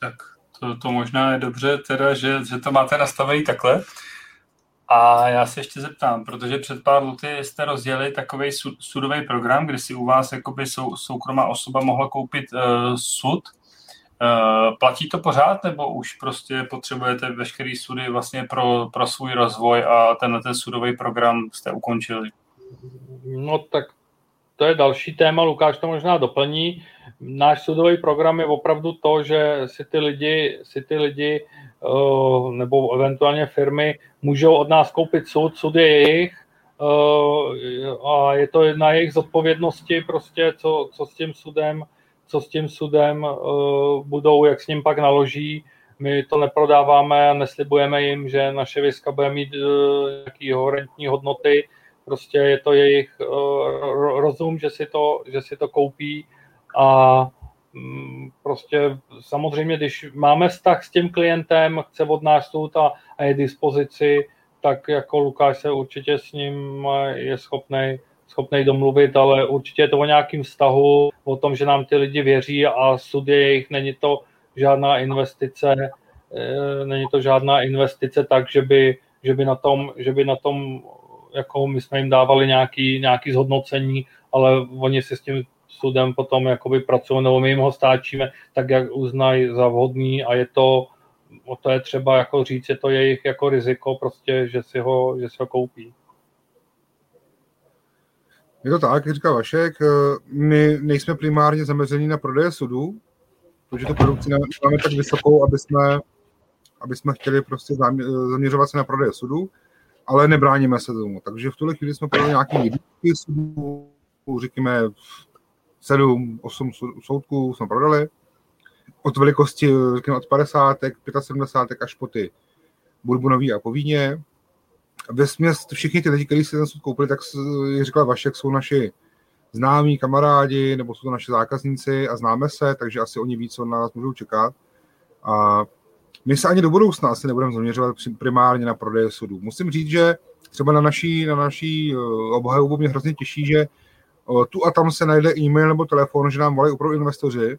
[0.00, 0.14] Tak
[0.60, 3.82] to, to možná je dobře, teda, že, že to máte nastavený takhle.
[4.88, 9.78] A já se ještě zeptám, protože před pár lety jste rozdělili takový sudový program, kde
[9.78, 12.60] si u vás jakoby sou, soukromá osoba mohla koupit uh,
[12.96, 13.42] sud.
[14.22, 19.84] Uh, platí to pořád, nebo už prostě potřebujete veškerý sudy vlastně pro, pro svůj rozvoj
[19.84, 22.30] a tenhle ten sudový program jste ukončili?
[23.24, 23.84] No tak
[24.56, 26.84] to je další téma, Lukáš to možná doplní.
[27.20, 31.44] Náš sudový program je opravdu to, že si ty lidi, si ty lidi
[32.50, 36.32] nebo eventuálně firmy můžou od nás koupit sud, sud je jejich
[36.80, 41.84] uh, a je to na jejich zodpovědnosti prostě, co, co s tím sudem,
[42.26, 45.64] co s tím sudem uh, budou, jak s ním pak naloží.
[45.98, 49.48] My to neprodáváme a neslibujeme jim, že naše viska bude mít
[50.24, 51.68] nějaký horentní hodnoty,
[52.04, 53.10] prostě je to jejich
[54.16, 56.26] rozum, že si to, že si to koupí
[56.76, 57.28] a
[58.42, 64.28] prostě samozřejmě, když máme vztah s tím klientem, chce od nás a, a je dispozici,
[64.60, 69.98] tak jako Lukáš se určitě s ním je schopný schopný domluvit, ale určitě je to
[69.98, 73.94] o nějakém vztahu, o tom, že nám ty lidi věří a sud je jejich, není
[73.94, 74.20] to
[74.56, 75.74] žádná investice,
[76.36, 80.36] eh, není to žádná investice tak, že by, že by na tom, že by na
[80.36, 80.82] tom
[81.34, 85.44] jako my jsme jim dávali nějaký, nějaký zhodnocení, ale oni si s tím
[85.76, 90.34] sudem potom jakoby pracují, nebo my jim ho stáčíme tak, jak uznají za vhodný a
[90.34, 90.86] je to,
[91.60, 95.28] to je třeba jako říct, je to jejich jako riziko prostě, že si ho, že
[95.28, 95.94] si ho koupí.
[98.64, 99.74] Je to tak, jak říkal Vašek,
[100.32, 102.94] my nejsme primárně zamezení na prodeje sudů,
[103.70, 105.98] protože tu produkci máme tak vysokou, aby jsme,
[106.80, 107.74] aby jsme chtěli prostě
[108.30, 109.50] zaměřovat se na prodeje sudů
[110.06, 111.20] ale nebráníme se tomu.
[111.20, 113.90] Takže v tuhle chvíli jsme prodali nějaký jedničky soudů,
[114.40, 114.80] řekněme
[115.80, 116.70] 7, 8
[117.02, 118.08] soudků jsme prodali,
[119.02, 120.78] od velikosti řekněme, od 50,
[121.20, 122.30] 75 až po ty
[123.04, 124.22] burbunový a povíně.
[125.10, 127.18] Ve směs všichni ty lidi, kteří si ten soud koupili, tak
[127.76, 128.92] jak říkala Vašek, jsou naši
[129.52, 133.64] známí kamarádi, nebo jsou to naši zákazníci a známe se, takže asi oni ví, co
[133.64, 134.54] na nás můžou čekat.
[135.22, 135.64] A
[136.24, 139.38] my se ani do budoucna asi nebudeme zaměřovat primárně na prodeje sudů.
[139.40, 140.16] Musím říct, že
[140.50, 141.98] třeba na naší, na naší eh,
[142.32, 143.68] obhajobu mě hrozně těší, že
[144.50, 147.58] tu a tam se najde e-mail nebo telefon, že nám volají opravdu investoři,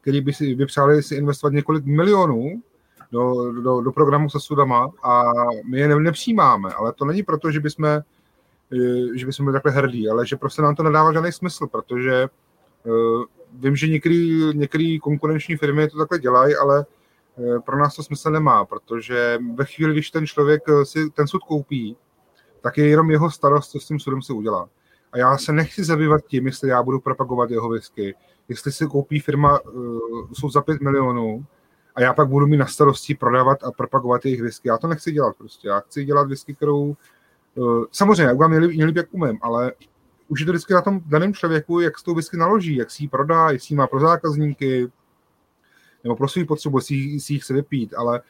[0.00, 2.62] kteří by si vypřáli si investovat několik milionů
[3.12, 5.22] do, do, do programu se sudama a
[5.64, 8.02] my je nepřijímáme, ale to není proto, že bychom, eh,
[9.14, 12.28] že bychom byli takhle hrdí, ale že prostě nám to nedává žádný smysl, protože
[12.84, 13.88] uh, vím, že
[14.54, 16.86] některé konkurenční firmy to takhle dělají, ale
[17.40, 21.42] Eh, pro nás to smysl nemá, protože ve chvíli, když ten člověk si ten sud
[21.42, 21.96] koupí,
[22.60, 24.68] tak je jenom jeho starost, co s tím sudem se udělá.
[25.12, 28.14] A já se nechci zabývat tím, jestli já budu propagovat jeho whisky,
[28.48, 31.46] jestli si koupí firma uh, jsou za 5 milionů
[31.94, 34.68] a já pak budu mít na starosti prodávat a propagovat jejich whisky.
[34.68, 35.68] Já to nechci dělat prostě.
[35.68, 36.96] Já chci dělat whisky, kterou
[37.54, 39.72] uh, samozřejmě, já udělám nejlíp, jak umím, ale
[40.28, 43.04] už je to vždycky na tom daném člověku, jak s tou whisky naloží, jak si
[43.04, 44.90] ji prodá, jestli ji má pro zákazníky,
[46.04, 48.20] nebo pro svůj potřebu, si, si jich chce vypít, ale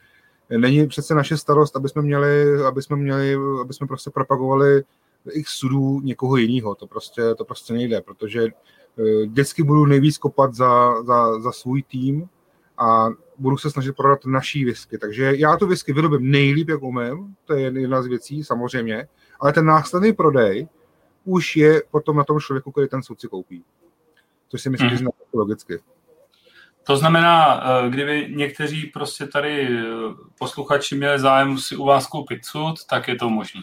[0.57, 4.83] není přece naše starost, aby jsme měli, aby jsme měli, aby jsme prostě propagovali
[5.29, 6.75] x sudů někoho jiného.
[6.75, 11.83] To prostě, to prostě nejde, protože eh, vždycky budu nejvíc kopat za, za, za svůj
[11.83, 12.29] tým
[12.77, 13.07] a
[13.37, 14.97] budu se snažit prodat naší whisky.
[14.97, 19.07] Takže já tu whisky vyrobím nejlíp, jak umím, to je jedna z věcí, samozřejmě,
[19.39, 20.67] ale ten následný prodej
[21.25, 23.63] už je potom na tom člověku, který ten sud si koupí.
[24.49, 24.97] Což si myslím, hmm.
[24.97, 25.79] že je logicky.
[26.83, 29.83] To znamená, eh, kdyby někteří prostě tady eh,
[30.39, 33.61] posluchači měli zájem si u vás koupit sud, tak je to možné.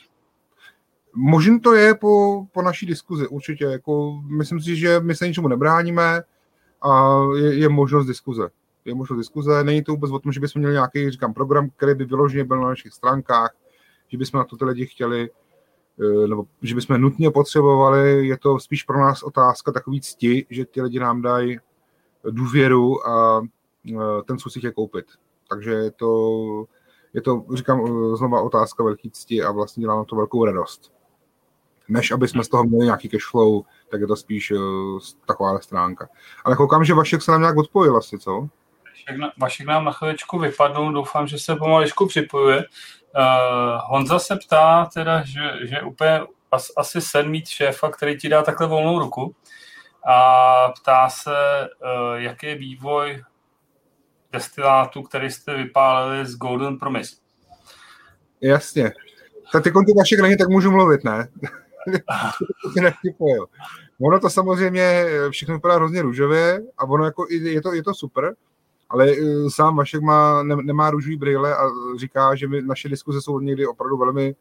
[1.15, 3.65] Možný to je po, po naší diskuzi, určitě.
[3.65, 6.23] Jako, myslím si, že my se ničemu nebráníme
[6.83, 8.49] a je, je možnost diskuze.
[8.85, 9.65] Je možnost diskuze.
[9.65, 12.61] Není to vůbec o tom, že bychom měli nějaký, říkám, program, který by vyloženě byl
[12.61, 13.51] na našich stránkách,
[14.09, 15.31] že bychom na to ty lidi chtěli,
[16.01, 18.27] eh, nebo že bychom nutně potřebovali.
[18.27, 21.59] Je to spíš pro nás otázka takový cti, že ty lidi nám dají
[22.31, 23.43] důvěru a
[24.27, 25.07] ten si chce koupit.
[25.49, 26.65] Takže je to,
[27.15, 27.87] je to, říkám,
[28.17, 30.98] znova otázka velký cti a vlastně dělá nám to velkou radost.
[31.89, 34.59] Než aby jsme z toho měli nějaký cashflow, tak je to spíš uh,
[35.27, 36.09] taková stránka.
[36.45, 38.49] Ale koukám, že Vašek se nám nějak odpojil asi, co?
[38.85, 42.57] Vašek, Vašek nám na chvíličku vypadl, doufám, že se pomaličku připojuje.
[42.59, 42.65] Uh,
[43.85, 46.21] Honza se ptá teda, že, že úplně
[46.53, 49.35] as, asi sen mít šéfa, který ti dá takhle volnou ruku
[50.09, 53.23] a ptá se, eh, jaký je vývoj
[54.33, 57.17] destilátu, který jste vypálili z Golden Promise.
[58.41, 58.93] Jasně.
[59.53, 61.29] Tak ty konty vašich není, tak můžu mluvit, ne?
[64.01, 68.35] ono to samozřejmě všechno vypadá hrozně růžově a ono jako je to, je to super,
[68.89, 71.63] ale eh, sám Vašek má, ne, nemá růžový brýle a
[71.97, 74.35] říká, že my, naše diskuze jsou někdy opravdu velmi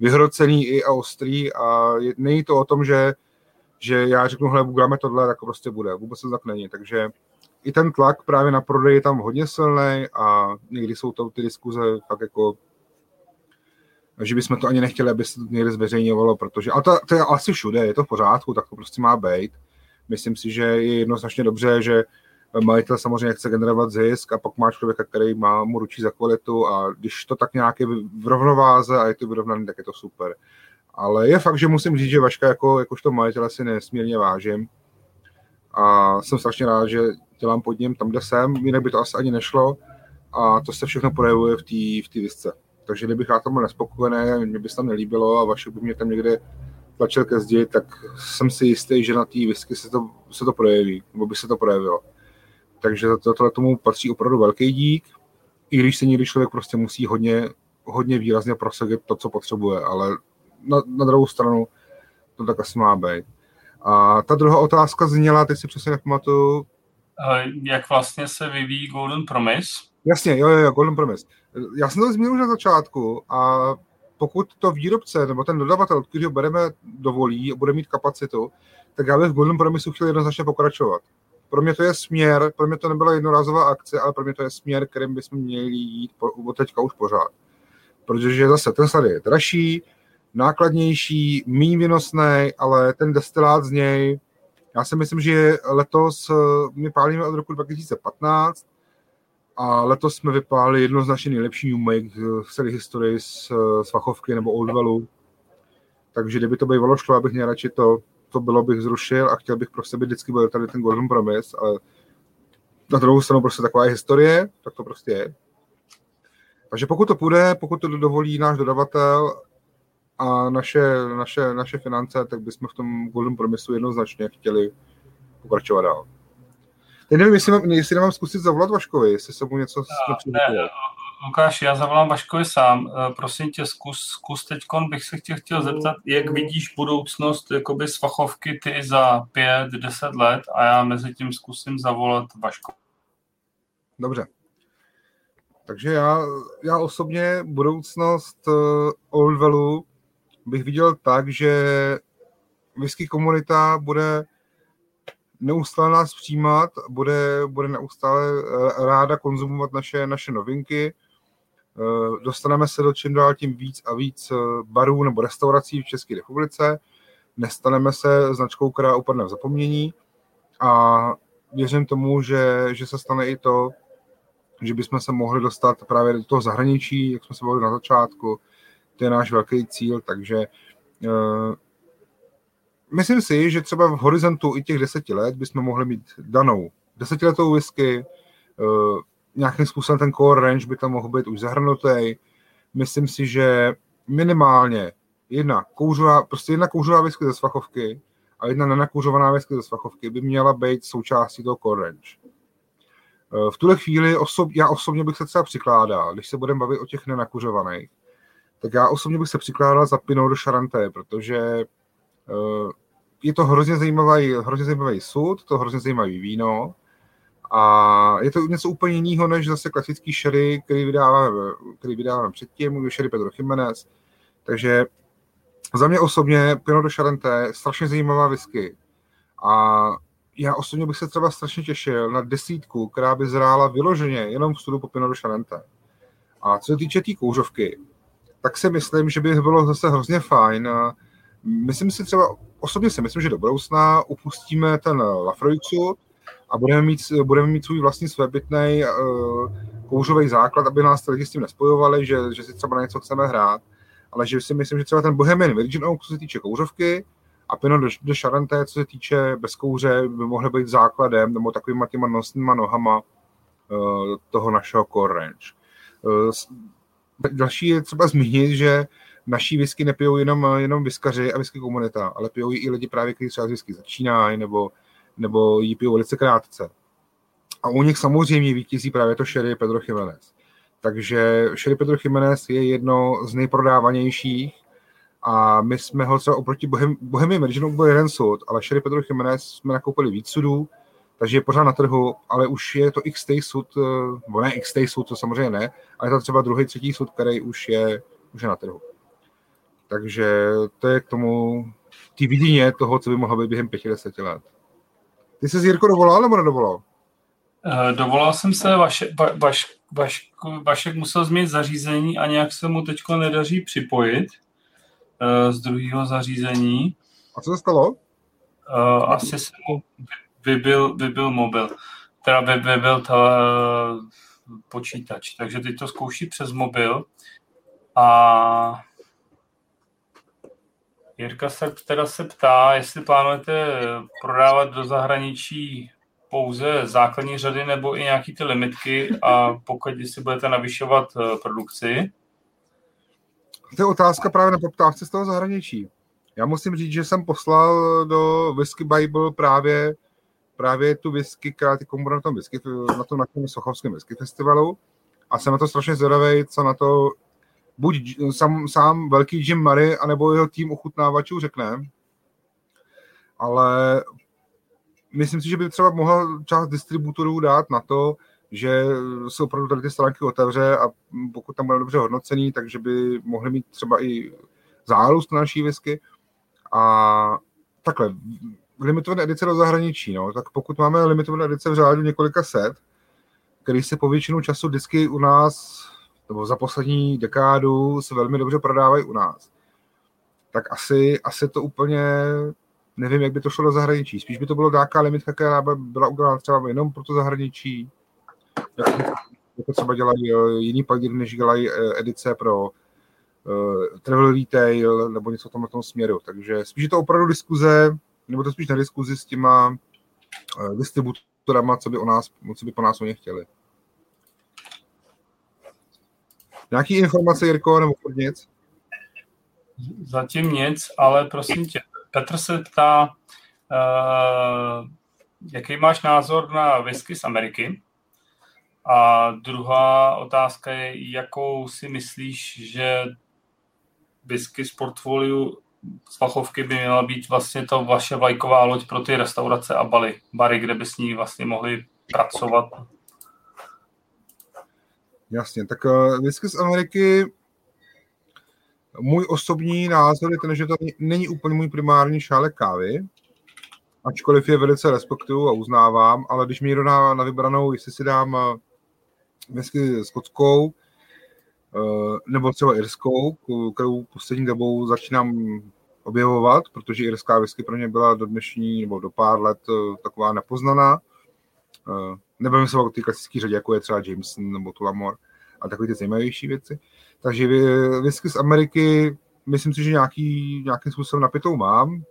[0.00, 3.14] vyhrocený i a ostrý a je, není to o tom, že,
[3.78, 5.94] že já řeknu, hele, uděláme tohle, tak prostě bude.
[5.94, 6.68] Vůbec to tak není.
[6.68, 7.08] Takže
[7.64, 11.42] i ten tlak právě na prodej je tam hodně silný a někdy jsou to ty
[11.42, 12.54] diskuze fakt jako
[14.22, 17.20] že bychom to ani nechtěli, aby se to někde zveřejňovalo, protože, ale to, to je
[17.20, 19.52] asi všude, je to v pořádku, tak to prostě má být.
[20.08, 22.04] Myslím si, že je jednoznačně dobře, že
[22.64, 26.66] majitel samozřejmě chce generovat zisk a pak má člověka, který má mu ručí za kvalitu
[26.66, 27.86] a když to tak nějak je
[28.20, 30.34] v rovnováze a je to vyrovnaný, tak je to super.
[30.94, 34.68] Ale je fakt, že musím říct, že Vaška jako, jakožto majitel si nesmírně vážím
[35.74, 37.00] a jsem strašně rád, že
[37.40, 39.76] dělám pod ním tam, kde jsem, jinak by to asi ani nešlo
[40.32, 42.52] a to se všechno projevuje v té v visce.
[42.88, 45.94] Takže kdybych já tam byl nespokojený, mě by se tam nelíbilo a Vašek by mě
[45.94, 46.40] tam někde
[46.96, 47.84] tlačil ke zdi, tak
[48.18, 51.48] jsem si jistý, že na té whisky se to, se to projeví, nebo by se
[51.48, 52.00] to projevilo.
[52.80, 55.04] Takže za tohle tomu patří opravdu velký dík,
[55.70, 57.48] i když se někdy člověk prostě musí hodně,
[57.84, 60.16] hodně výrazně prosadit to, co potřebuje, ale
[60.62, 61.68] na, na druhou stranu
[62.36, 63.24] to tak asi má být.
[63.82, 66.66] A ta druhá otázka zněla, teď si přesně nepamatuju.
[67.62, 69.70] Jak vlastně se vyvíjí Golden Promise?
[70.04, 71.26] Jasně, jo, jo, Golden Promise.
[71.76, 73.58] Já jsem to zmínil už na začátku a
[74.18, 78.52] pokud to výrobce nebo ten dodavatel, který ho bereme, dovolí a bude mít kapacitu,
[78.94, 81.02] tak já bych v Golden Promise chtěl jednoznačně pokračovat.
[81.50, 84.42] Pro mě to je směr, pro mě to nebyla jednorázová akce, ale pro mě to
[84.42, 86.10] je směr, kterým bychom měli jít
[86.46, 87.28] od teďka už pořád.
[88.04, 89.82] Protože zase ten sady je dražší,
[90.34, 94.20] nákladnější, méně vynosný, ale ten destilát z něj,
[94.76, 96.34] já si myslím, že letos eh,
[96.74, 98.66] my pálíme od roku 2015
[99.58, 102.08] a letos jsme vypálili jednoznačně nejlepší New Make
[102.42, 103.52] v celé historii z,
[103.82, 105.08] z Fachovky nebo Old Wellu.
[106.12, 107.98] Takže kdyby to bývalo šlo, abych nejradši to,
[108.28, 111.56] to bylo bych zrušil a chtěl bych pro sebe vždycky byl tady ten Golden Promise,
[111.60, 111.78] ale
[112.92, 115.34] na druhou stranu prostě taková je historie, tak to prostě je.
[116.70, 119.42] Takže pokud to půjde, pokud to dovolí náš dodavatel
[120.18, 120.82] a naše,
[121.16, 124.70] naše, naše finance, tak bychom v tom Golden Promisu jednoznačně chtěli
[125.42, 126.17] pokračovat dál.
[127.08, 129.82] Teď nevím, jestli, mám, jestli nemám zkusit zavolat Vaškovi, jestli se mu něco
[130.26, 130.40] ne,
[131.26, 132.90] Lukáš, já zavolám Vaškovi sám.
[132.90, 137.88] Eh, prosím tě, zkus, zkus teď, bych se chtěl, chtěl zeptat, jak vidíš budoucnost jakoby
[137.88, 142.72] z fachovky ty za pět, deset let a já mezi tím zkusím zavolat Vašku.
[143.98, 144.26] Dobře.
[145.66, 146.18] Takže já,
[146.64, 149.82] já osobně budoucnost uh, Old Value
[150.46, 151.52] bych viděl tak, že
[152.76, 154.24] whisky komunita bude
[155.40, 160.94] neustále nás přijímat, bude, bude neustále eh, ráda konzumovat naše, naše novinky.
[161.78, 165.86] Eh, dostaneme se do čím dál tím víc a víc eh, barů nebo restaurací v
[165.86, 166.80] České republice.
[167.36, 169.94] Nestaneme se značkou, která upadne v zapomnění
[170.60, 171.12] a
[171.52, 173.70] věřím tomu, že, že se stane i to,
[174.62, 178.40] že bychom se mohli dostat právě do toho zahraničí, jak jsme se bavili na začátku.
[178.96, 180.46] To je náš velký cíl, takže
[182.90, 187.52] myslím si, že třeba v horizontu i těch deseti let bychom mohli mít danou desetiletou
[187.52, 188.04] whisky,
[188.56, 189.00] uh,
[189.34, 192.16] nějakým způsobem ten core range by tam mohl být už zahrnutý.
[192.74, 193.74] Myslím si, že
[194.08, 194.92] minimálně
[195.30, 198.00] jedna kouřová, prostě jedna kouřová whisky ze svachovky
[198.40, 202.16] a jedna nenakouřovaná whisky ze svachovky by měla být součástí toho core range.
[203.32, 206.78] Uh, v tuhle chvíli osob, já osobně bych se třeba přikládal, když se budeme bavit
[206.78, 207.90] o těch nenakuřovaných,
[208.62, 211.64] tak já osobně bych se přikládal za Pinot de Charenté, protože Eh,
[213.22, 216.74] je to hrozně zajímavý, hrozně zajímavý sud, to hrozně zajímavý víno
[217.50, 221.36] a je to něco úplně jiného, než zase klasický sherry, který vydáváme,
[221.78, 223.88] který vydáváme předtím, sherry Pedro Jiménez.
[224.42, 224.86] Takže
[225.74, 228.76] za mě osobně Pinot de Charenté strašně zajímavá whisky.
[229.44, 229.88] A
[230.36, 234.60] já osobně bych se třeba strašně těšil na desítku, která by zrála vyloženě jenom v
[234.60, 235.62] studu po Pinot de Charenté.
[236.42, 237.78] A co se týče té tý kouřovky,
[238.42, 240.68] tak si myslím, že by bylo zase hrozně fajn
[241.44, 245.98] Myslím si třeba, osobně si myslím, že do budoucna upustíme ten Lafroixu
[246.50, 249.52] a budeme mít, budeme mít svůj vlastní svébytný uh,
[249.88, 253.00] kouřový základ, aby nás ty lidi s tím nespojovali, že, že si třeba na něco
[253.00, 253.62] chceme hrát,
[254.12, 257.04] ale že si myslím, že třeba ten Bohemian Virgin Oak, co se týče kouřovky,
[257.48, 261.52] a Pinot de, de Charenté, co se týče bez kouře, by mohly být základem nebo
[261.52, 265.52] takovýma těma nosnýma nohama uh, toho našeho core range.
[266.02, 266.30] Uh,
[267.32, 268.86] další je třeba zmínit, že
[269.28, 273.28] naší whisky nepijou jenom, jenom viskaři a whisky komunita, ale pijou i lidi právě, kteří
[273.28, 274.70] třeba z whisky začínají nebo,
[275.16, 276.70] nebo ji pijou velice krátce.
[277.62, 280.32] A u nich samozřejmě vítězí právě to Sherry Pedro Jiménez.
[280.80, 284.54] Takže Sherry Pedro Jiménez je jedno z nejprodávanějších
[285.22, 289.00] a my jsme ho třeba oproti Bohem, Bohemia Virginu byl jeden sud, ale Sherry Pedro
[289.10, 290.68] Jiménez jsme nakoupili víc sudů,
[291.18, 294.78] takže je pořád na trhu, ale už je to XT sud, eh, nebo ne XT
[294.86, 298.02] sud, to samozřejmě ne, ale je to třeba druhý, třetí sud, který už je,
[298.34, 298.80] už je na trhu.
[299.88, 301.64] Takže to je k tomu
[302.14, 304.42] ty vidině toho, co by mohlo být během 50 let.
[305.40, 306.82] Ty se Jirko dovolal nebo nedovolal?
[307.66, 310.32] Uh, dovolal jsem se, vaše, va, vaš, vaš,
[310.62, 314.26] Vašek musel změnit zařízení a nějak se mu teď nedaří připojit
[315.20, 316.96] uh, z druhého zařízení.
[317.36, 317.90] A co se stalo?
[317.90, 317.96] Uh,
[319.12, 319.82] asi se mu
[320.44, 321.68] vybil, vybil mobil.
[322.24, 323.40] Teda vy, vybil ta,
[324.68, 325.30] počítač.
[325.30, 327.04] Takže teď to zkouší přes mobil
[327.96, 328.80] a
[331.18, 333.52] Jirka se teda se ptá, jestli plánujete
[334.22, 335.90] prodávat do zahraničí
[336.30, 342.12] pouze základní řady nebo i nějaký ty limitky a pokud si budete navyšovat eh, produkci?
[343.76, 345.90] To je otázka právě na poptávce z toho zahraničí.
[346.36, 349.94] Já musím říct, že jsem poslal do Whisky Bible právě,
[350.56, 352.60] právě tu whisky, která ty komu na tom whisky,
[352.98, 354.78] na tom našem Sochovském whisky festivalu
[355.30, 357.10] a jsem na to strašně zvědavý, co na to
[357.78, 357.96] buď
[358.30, 361.84] sám, sám velký Jim Murray, anebo jeho tým ochutnávačů řekne.
[363.38, 364.04] Ale
[365.12, 368.16] myslím si, že by třeba mohla část distributorů dát na to,
[368.50, 368.84] že
[369.28, 370.88] se opravdu tady ty stránky otevře a
[371.34, 374.32] pokud tam bude dobře hodnocený, takže by mohli mít třeba i
[374.86, 376.00] zárůst na naší whisky.
[376.72, 377.38] A
[377.82, 378.14] takhle,
[378.80, 382.72] limitované edice do zahraničí, no, tak pokud máme limitované edice v řádu několika set,
[383.62, 385.86] který se po většinu času disky u nás,
[386.28, 389.50] nebo za poslední dekádu se velmi dobře prodávají u nás,
[390.52, 392.02] tak asi, asi to úplně
[392.98, 394.20] nevím, jak by to šlo do zahraničí.
[394.20, 397.90] Spíš by to bylo nějaká limitka, která by byla udělána třeba jenom pro to zahraničí.
[399.58, 402.70] Jako třeba dělají eh, jiný plugin, než dělají eh, edice pro uh,
[404.02, 406.18] travel retail nebo něco v tomhle tom směru.
[406.24, 407.98] Takže spíš je to opravdu diskuze,
[408.28, 412.72] nebo to spíš na diskuzi s těma uh, distributorama, co by, o nás, co by
[412.72, 413.46] po nás oni chtěli.
[416.70, 418.48] Nějaký informace, Jirko, nebo nic?
[420.04, 421.80] Zatím nic, ale prosím tě,
[422.10, 423.14] Petr se ptá,
[423.70, 424.88] uh,
[425.52, 427.82] jaký máš názor na whisky z Ameriky?
[428.84, 433.04] A druhá otázka je, jakou si myslíš, že
[434.24, 435.58] whisky z portfoliu
[436.10, 439.84] z Vachovky by měla být vlastně to vaše vlajková loď pro ty restaurace a
[440.32, 442.64] bary, kde by s ní vlastně mohli pracovat?
[445.30, 445.78] Jasně, tak
[446.20, 447.32] whisky z Ameriky
[449.00, 453.08] můj osobní názor je ten, že to není úplně můj primární šálek kávy,
[454.04, 458.04] ačkoliv je velice respektuju a uznávám, ale když mi někdo na, na vybranou, jestli si
[458.04, 458.58] dám eh,
[459.48, 460.72] whisky skotskou,
[461.76, 463.36] eh, nebo třeba irskou,
[463.74, 465.60] kterou poslední dobou začínám
[466.02, 470.32] objevovat, protože irská whisky pro mě byla do dnešní nebo do pár let eh, taková
[470.32, 471.00] nepoznaná.
[472.38, 475.16] Nebavím se o ty klasické řadě, jako je třeba Jameson nebo Tullamore
[475.60, 476.78] a takové ty zajímavější věci.
[477.22, 477.48] Takže
[478.00, 482.02] whisky z Ameriky, myslím si, že nějaký, nějakým způsobem napitou mám.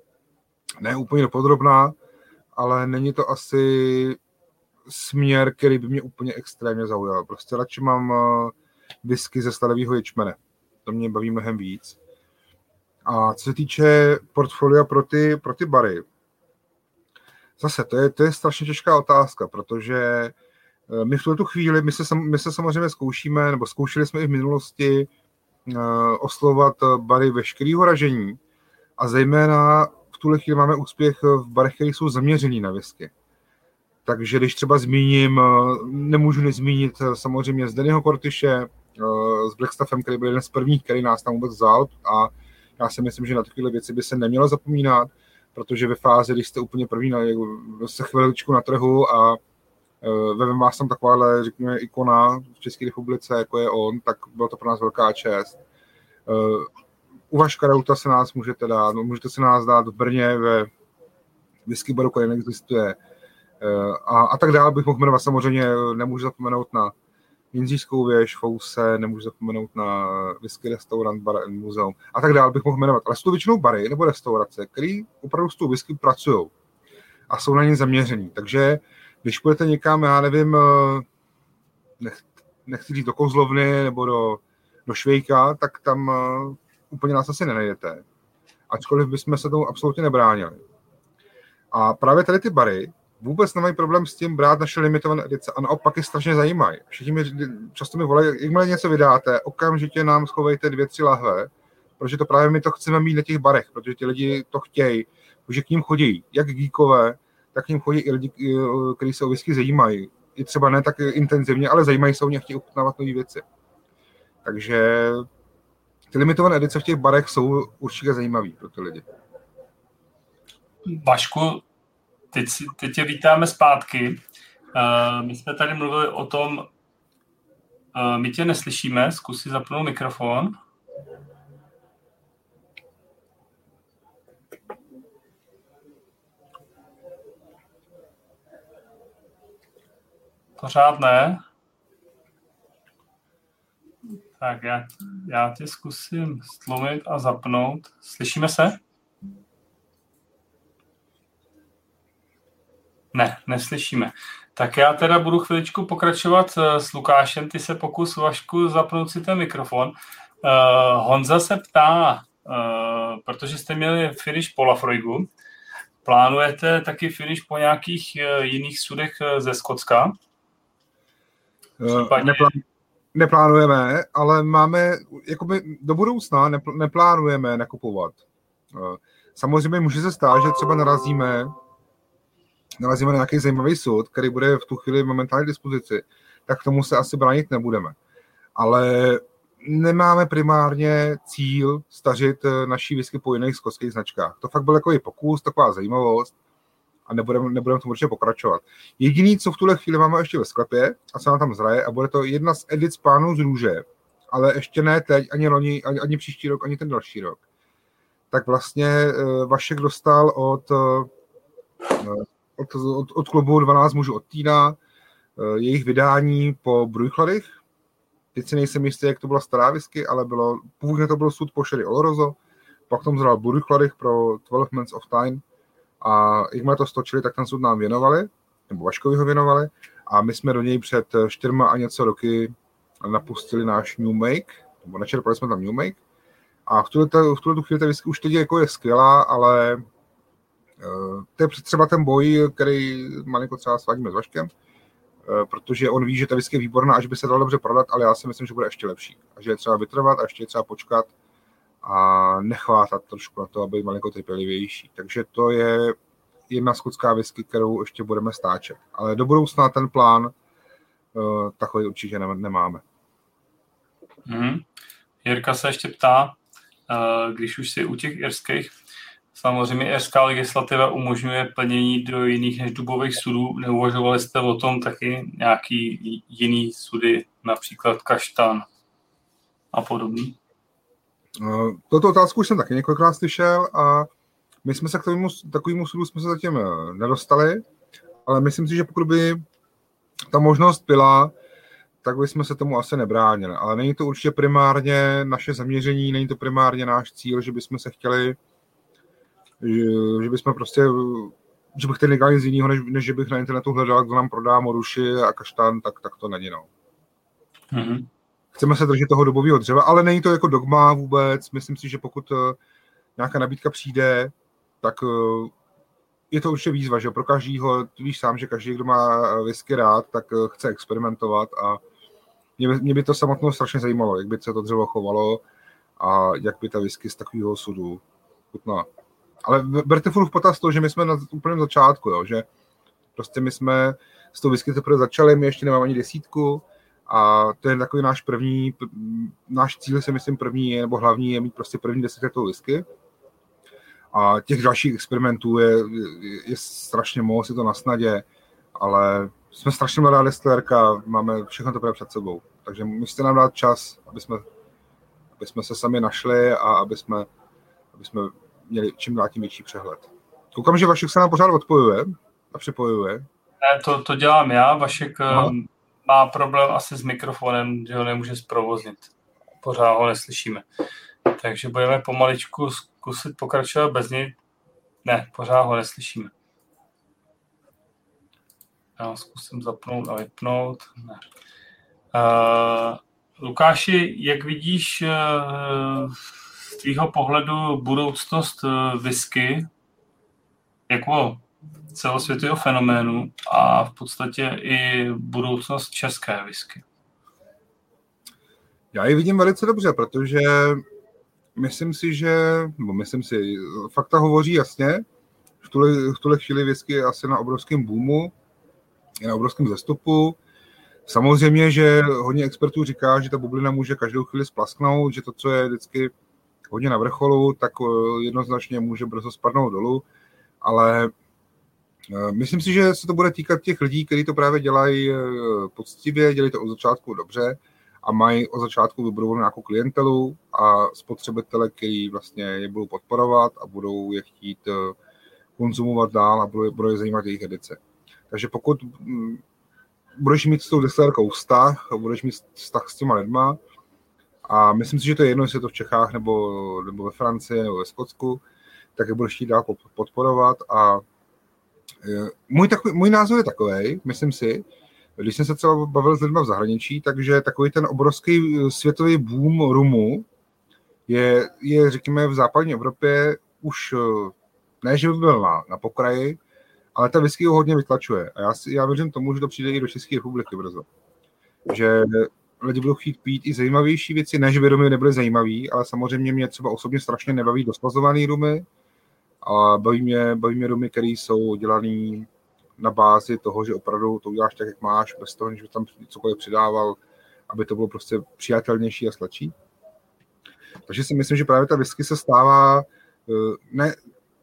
[0.80, 1.94] Ne úplně dopodrobná,
[2.54, 4.16] ale není to asi
[4.90, 7.26] směr, který by mě úplně extrémně zaujal.
[7.26, 8.50] Prostě radši mám eh,
[9.04, 10.36] whisky ze starového ječmene.
[10.84, 12.00] To mě baví mnohem víc.
[13.06, 16.04] A co se týče portfolia pro ty, pro ty bary,
[17.60, 20.32] zase to je, to je strašně těžká otázka, protože
[20.90, 24.28] Eh, my v tuto chvíli, my se, my se samozřejmě zkoušíme, nebo zkoušeli jsme i
[24.28, 25.08] v minulosti
[25.68, 28.40] uh, oslovat bary veškerého ražení.
[28.98, 33.10] A zejména v tuhle chvíli máme úspěch v barech, které jsou zaměřený na whisky.
[34.04, 35.42] Takže když třeba zmíním,
[35.86, 38.68] nemůžu nezmínit samozřejmě z Dennyho Kortyše,
[39.52, 41.88] s Blackstaffem, který byl jeden z prvních, který nás tam vůbec vzal.
[42.14, 42.30] A
[42.80, 45.10] já si myslím, že na takové věci by se nemělo zapomínat,
[45.58, 47.20] protože ve fázi, když jste úplně první na,
[47.86, 49.38] se chviličku na trhu a
[50.04, 54.50] Eh, Vem vás tam takováhle, řekněme, ikona v České republice, jako je on, tak byla
[54.50, 55.58] to pro nás velká čest.
[56.30, 56.66] Eh,
[57.30, 60.66] u Vaška Rauta se nás můžete dát, no, můžete se nás dát v Brně ve
[61.68, 62.96] whisky baru, který neexistuje.
[63.62, 65.20] Eh, a, a tak dále bych mohl jmenovat.
[65.20, 65.66] Samozřejmě
[65.96, 66.92] nemůžu zapomenout na
[67.54, 70.08] Jindřížskou věž, Fouse, nemůžu zapomenout na
[70.42, 73.04] whisky restaurant, bar and muzeum a tak dále bych mohl jmenovat.
[73.06, 76.48] Ale jsou to většinou bary nebo restaurace, které opravdu s tou whisky pracují
[77.30, 78.30] a jsou na ně zaměřený.
[78.30, 78.80] Takže
[79.24, 81.02] když půjdete někam, já nevím, eh,
[82.00, 82.18] nech,
[82.68, 84.38] nechci říct do Kozlovny nebo do,
[84.88, 86.56] do Švejka, tak tam uh,
[86.90, 88.04] úplně nás asi nenajdete.
[88.70, 90.58] Ačkoliv bychom se tomu absolutně nebránili.
[91.72, 95.62] A právě tady ty bary vůbec nemají problém s tím brát naše limitované edice a
[95.62, 96.78] naopak je strašně zajímají.
[96.88, 97.24] Všichni mi,
[97.74, 101.48] často mi volají, jakmile něco vydáte, okamžitě nám schovejte dvě, tři lahve,
[101.98, 105.06] protože to právě my to chceme mít na těch barech, protože ti lidi to chtějí,
[105.46, 107.18] protože k ním chodí jak geekové,
[107.54, 108.32] tak k ním chodí i lidi,
[108.98, 110.10] kteří se o whisky zajímají.
[110.36, 113.42] I třeba ne tak intenzivně, ale zajímají se o ně, chtějí ochutnávat nové věci.
[114.44, 115.10] Takže
[116.12, 119.04] ty limitované edice v těch barech jsou určitě zajímavý pro ty lidi.
[121.08, 121.62] Vašku,
[122.30, 122.46] teď,
[122.76, 124.22] teď tě vítáme zpátky.
[124.76, 130.52] Uh, my jsme tady mluvili o tom, uh, my tě neslyšíme, zkus si zapnout mikrofon.
[140.60, 141.40] Pořád ne.
[144.40, 144.88] Tak já,
[145.28, 147.80] já tě zkusím stlumit a zapnout.
[148.02, 148.87] Slyšíme se?
[153.18, 154.12] Ne, neslyšíme.
[154.54, 157.50] Tak já teda budu chviličku pokračovat eh, s Lukášem.
[157.50, 159.92] Ty se pokus Vašku zapnout si ten mikrofon.
[160.44, 162.54] Uh, Honza se ptá, uh,
[163.26, 165.28] protože jste měli finish po Lafroigu,
[166.04, 170.12] plánujete taky finish po nějakých uh, jiných sudech ze Skotska?
[171.86, 172.26] Případně...
[172.26, 172.52] Neplán,
[173.14, 174.92] neplánujeme, ale máme,
[175.28, 178.14] jakoby do budoucna nepl, neplánujeme nakupovat.
[179.36, 181.46] Samozřejmě může se stát, že třeba narazíme
[182.80, 186.04] narazíme na nějaký zajímavý soud, který bude v tu chvíli momentálně k dispozici,
[186.46, 187.94] tak tomu se asi bránit nebudeme.
[188.56, 189.20] Ale
[189.68, 194.38] nemáme primárně cíl stažit eh, naší whisky po jiných skotských značkách.
[194.40, 196.36] To fakt byl takový pokus, taková zajímavost
[197.08, 198.62] a nebudeme, nebudeme tomu určitě pokračovat.
[199.00, 201.92] Jediný, co v tuhle chvíli máme ještě ve sklepě a co nám tam zraje, a
[201.92, 203.84] bude to jedna z edic pánů z růže,
[204.30, 207.40] ale ještě ne teď, ani loni, ani, ani příští rok, ani ten další rok.
[208.30, 211.06] Tak vlastně uh, Vašek dostal od uh,
[212.58, 217.46] od, od, od klubu 12 mužů od Týna, eh, jejich vydání po Brujchladech.
[218.34, 221.52] Teď si nejsem jistý, jak to byla stará whisky, ale bylo, původně to byl sud
[221.52, 222.36] po Sherry Oloroso,
[222.88, 225.42] pak tom zhrál Brujchladech pro 12 Months of Time
[226.02, 228.28] a jakmile to stočili, tak ten sud nám věnovali,
[228.70, 229.68] nebo Vaškovi ho věnovali
[230.08, 232.54] a my jsme do něj před čtyřma a něco roky
[233.12, 234.54] napustili náš New Make,
[234.86, 235.96] nebo načerpali jsme tam New Make
[236.68, 237.08] a v tuhle,
[237.38, 239.84] v tuhle chvíli ta whisky už teď jako je skvělá, ale
[241.36, 246.16] to je třeba ten boj, který malinko třeba svádíme s Vaškem, eh, protože on ví,
[246.16, 248.48] že ta whisky je výborná, až by se dalo dobře prodat, ale já si myslím,
[248.48, 249.18] že bude ještě lepší.
[249.36, 251.06] A že je třeba vytrvat a ještě je třeba počkat
[251.84, 254.92] a nechvátat trošku na to, aby malinko trpělivější.
[254.96, 255.94] Takže to je
[256.50, 258.78] jedna skotská whisky, kterou ještě budeme stáčet.
[258.94, 260.32] Ale do budoucna ten plán
[261.14, 262.80] uh, takový určitě nemáme.
[264.26, 264.60] Mm.
[265.26, 266.34] Jirka se ještě ptá,
[267.36, 268.72] když už si u těch irských,
[269.40, 273.60] Samozřejmě irská legislativa umožňuje plnění do jiných než dubových sudů.
[273.60, 278.62] Neuvažovali jste o tom taky nějaký jiný sudy, například kaštan
[279.74, 280.36] a podobný?
[281.42, 284.06] No, toto otázku už jsem taky několikrát slyšel a
[284.64, 287.62] my jsme se k tomu, takovému sudu jsme se zatím eh, nedostali,
[288.28, 289.36] ale myslím si, že pokud by
[290.32, 291.32] ta možnost byla,
[292.02, 293.56] tak bychom se tomu asi nebránili.
[293.56, 297.90] Ale není to určitě primárně naše zaměření, není to primárně náš cíl, že bychom se
[297.90, 298.36] chtěli
[299.64, 300.82] že, že bychom prostě,
[301.78, 304.30] že bych chtěl někdo nic jiného, než, než že bych na internetu hledal, kdo nám
[304.30, 306.66] prodá moruši a kaštán, tak, tak to není, no.
[307.74, 308.08] Mm-hmm.
[308.50, 311.52] Chceme se držet toho dobového dřeva, ale není to jako dogma vůbec.
[311.52, 312.38] Myslím si, že pokud uh,
[313.18, 314.32] nějaká nabídka přijde,
[314.82, 315.48] tak uh,
[316.32, 320.06] je to určitě výzva, že pro každýho, víš sám, že každý, kdo má whisky rád,
[320.12, 321.78] tak chce experimentovat a
[322.58, 325.42] mě, mě by to samotnou strašně zajímalo, jak by se to dřevo chovalo
[326.00, 328.02] a jak by ta whisky z takového sudu
[328.52, 328.86] chutnala
[329.48, 332.44] ale berte furt v potaz to, že my jsme na úplném začátku, jo, že
[333.16, 333.94] prostě my jsme
[334.34, 336.62] s tou whisky teprve začali, my ještě nemáme ani desítku
[337.08, 338.74] a to je takový náš první,
[339.50, 342.86] náš cíl si myslím první je, nebo hlavní je mít prostě první desetiletou whisky.
[344.14, 348.24] A těch dalších experimentů je, je, je strašně moc, je to na snadě,
[348.76, 352.42] ale jsme strašně mladá destilérka, máme všechno to před sebou.
[352.64, 354.38] Takže musíte nám dát čas, aby jsme,
[355.36, 357.26] aby jsme se sami našli a aby jsme,
[357.94, 358.22] aby jsme
[358.70, 360.00] měli čím dál tím větší přehled.
[360.56, 362.06] Koukám, že Vašek se nám pořád odpojuje
[362.54, 363.18] a připojuje.
[363.18, 364.78] Ne, to, to dělám já.
[364.78, 365.52] Vašek Aha.
[365.54, 365.64] Eh,
[366.08, 368.98] má problém asi s mikrofonem, že ho nemůže zprovoznit.
[369.64, 370.64] Pořád ho neslyšíme.
[371.42, 374.36] Takže budeme pomaličku zkusit pokračovat bez něj.
[375.06, 376.30] Ne, pořád ho neslyšíme.
[379.00, 380.84] Já zkusím zapnout a vypnout.
[380.98, 381.20] Ne.
[382.16, 382.98] Uh,
[383.40, 386.14] Lukáši, jak vidíš uh,
[386.78, 389.68] z tvýho pohledu budoucnost eh, whisky
[390.92, 391.38] jako
[391.94, 396.84] celosvětového fenoménu a v podstatě i budoucnost české whisky?
[398.94, 400.40] Já ji vidím velice dobře, protože
[401.56, 402.38] myslím si, že,
[402.78, 403.56] nebo myslím si,
[403.92, 405.00] fakta hovoří jasně,
[405.60, 408.32] v tuhle, v tuhle chvíli whisky je asi na obrovském boomu,
[409.22, 410.36] je na obrovském zestupu,
[411.10, 415.50] Samozřejmě, že hodně expertů říká, že ta bublina může každou chvíli splasknout, že to, co
[415.50, 416.10] je vždycky
[416.70, 420.04] hodně na vrcholu, tak eh, jednoznačně může brzo spadnout dolů,
[420.62, 421.10] ale
[422.16, 425.10] eh, myslím si, že se to bude týkat těch lidí, kteří to právě dělají
[425.74, 427.58] poctivě, dělají to od začátku dobře
[428.04, 433.68] a mají od začátku vybudovanou nějakou klientelu a spotřebitele, který vlastně je budou podporovat a
[433.68, 434.60] budou je chtít
[435.58, 437.78] konzumovat dál a budou, je zajímat jejich edice.
[438.30, 439.38] Takže pokud mm,
[440.18, 443.58] budeš mít s tou destilérkou vztah, budeš mít vztah s těma lidma
[444.48, 447.12] a myslím si, že to je jedno, jestli je to v Čechách nebo, nebo ve
[447.12, 448.42] Francii nebo ve Skotsku,
[448.96, 449.66] tak je budeš chtít dál
[449.96, 451.00] podporovat a
[452.10, 454.66] e, můj, takový, můj názor je takový, myslím si,
[455.16, 459.18] když jsem se třeba bavil s lidmi v zahraničí, takže takový ten obrovský e, světový
[459.18, 460.26] boom rumu
[461.08, 463.98] je, je řekněme, v západní Evropě už e,
[464.84, 466.38] ne, že by byl na, na pokraji,
[466.96, 468.32] ale ta whisky ho hodně vytlačuje.
[468.36, 470.82] A já, si, já věřím tomu, že to přijde i do České republiky brzo.
[471.74, 472.04] Že
[472.62, 476.34] lidi budou chtít pít i zajímavější věci, ne, že by rumy nebyly zajímavý, ale samozřejmě
[476.34, 478.66] mě třeba osobně strašně nebaví dostazovaný rumy,
[479.48, 482.26] a baví mě, baví mě rumy, které jsou dělané
[482.78, 485.86] na bázi toho, že opravdu to uděláš tak, jak máš, bez toho, že by tam
[486.08, 486.96] cokoliv přidával,
[487.50, 489.54] aby to bylo prostě přijatelnější a sladší.
[490.88, 492.80] Takže si myslím, že právě ta whisky se stává
[493.30, 493.96] eh, ne,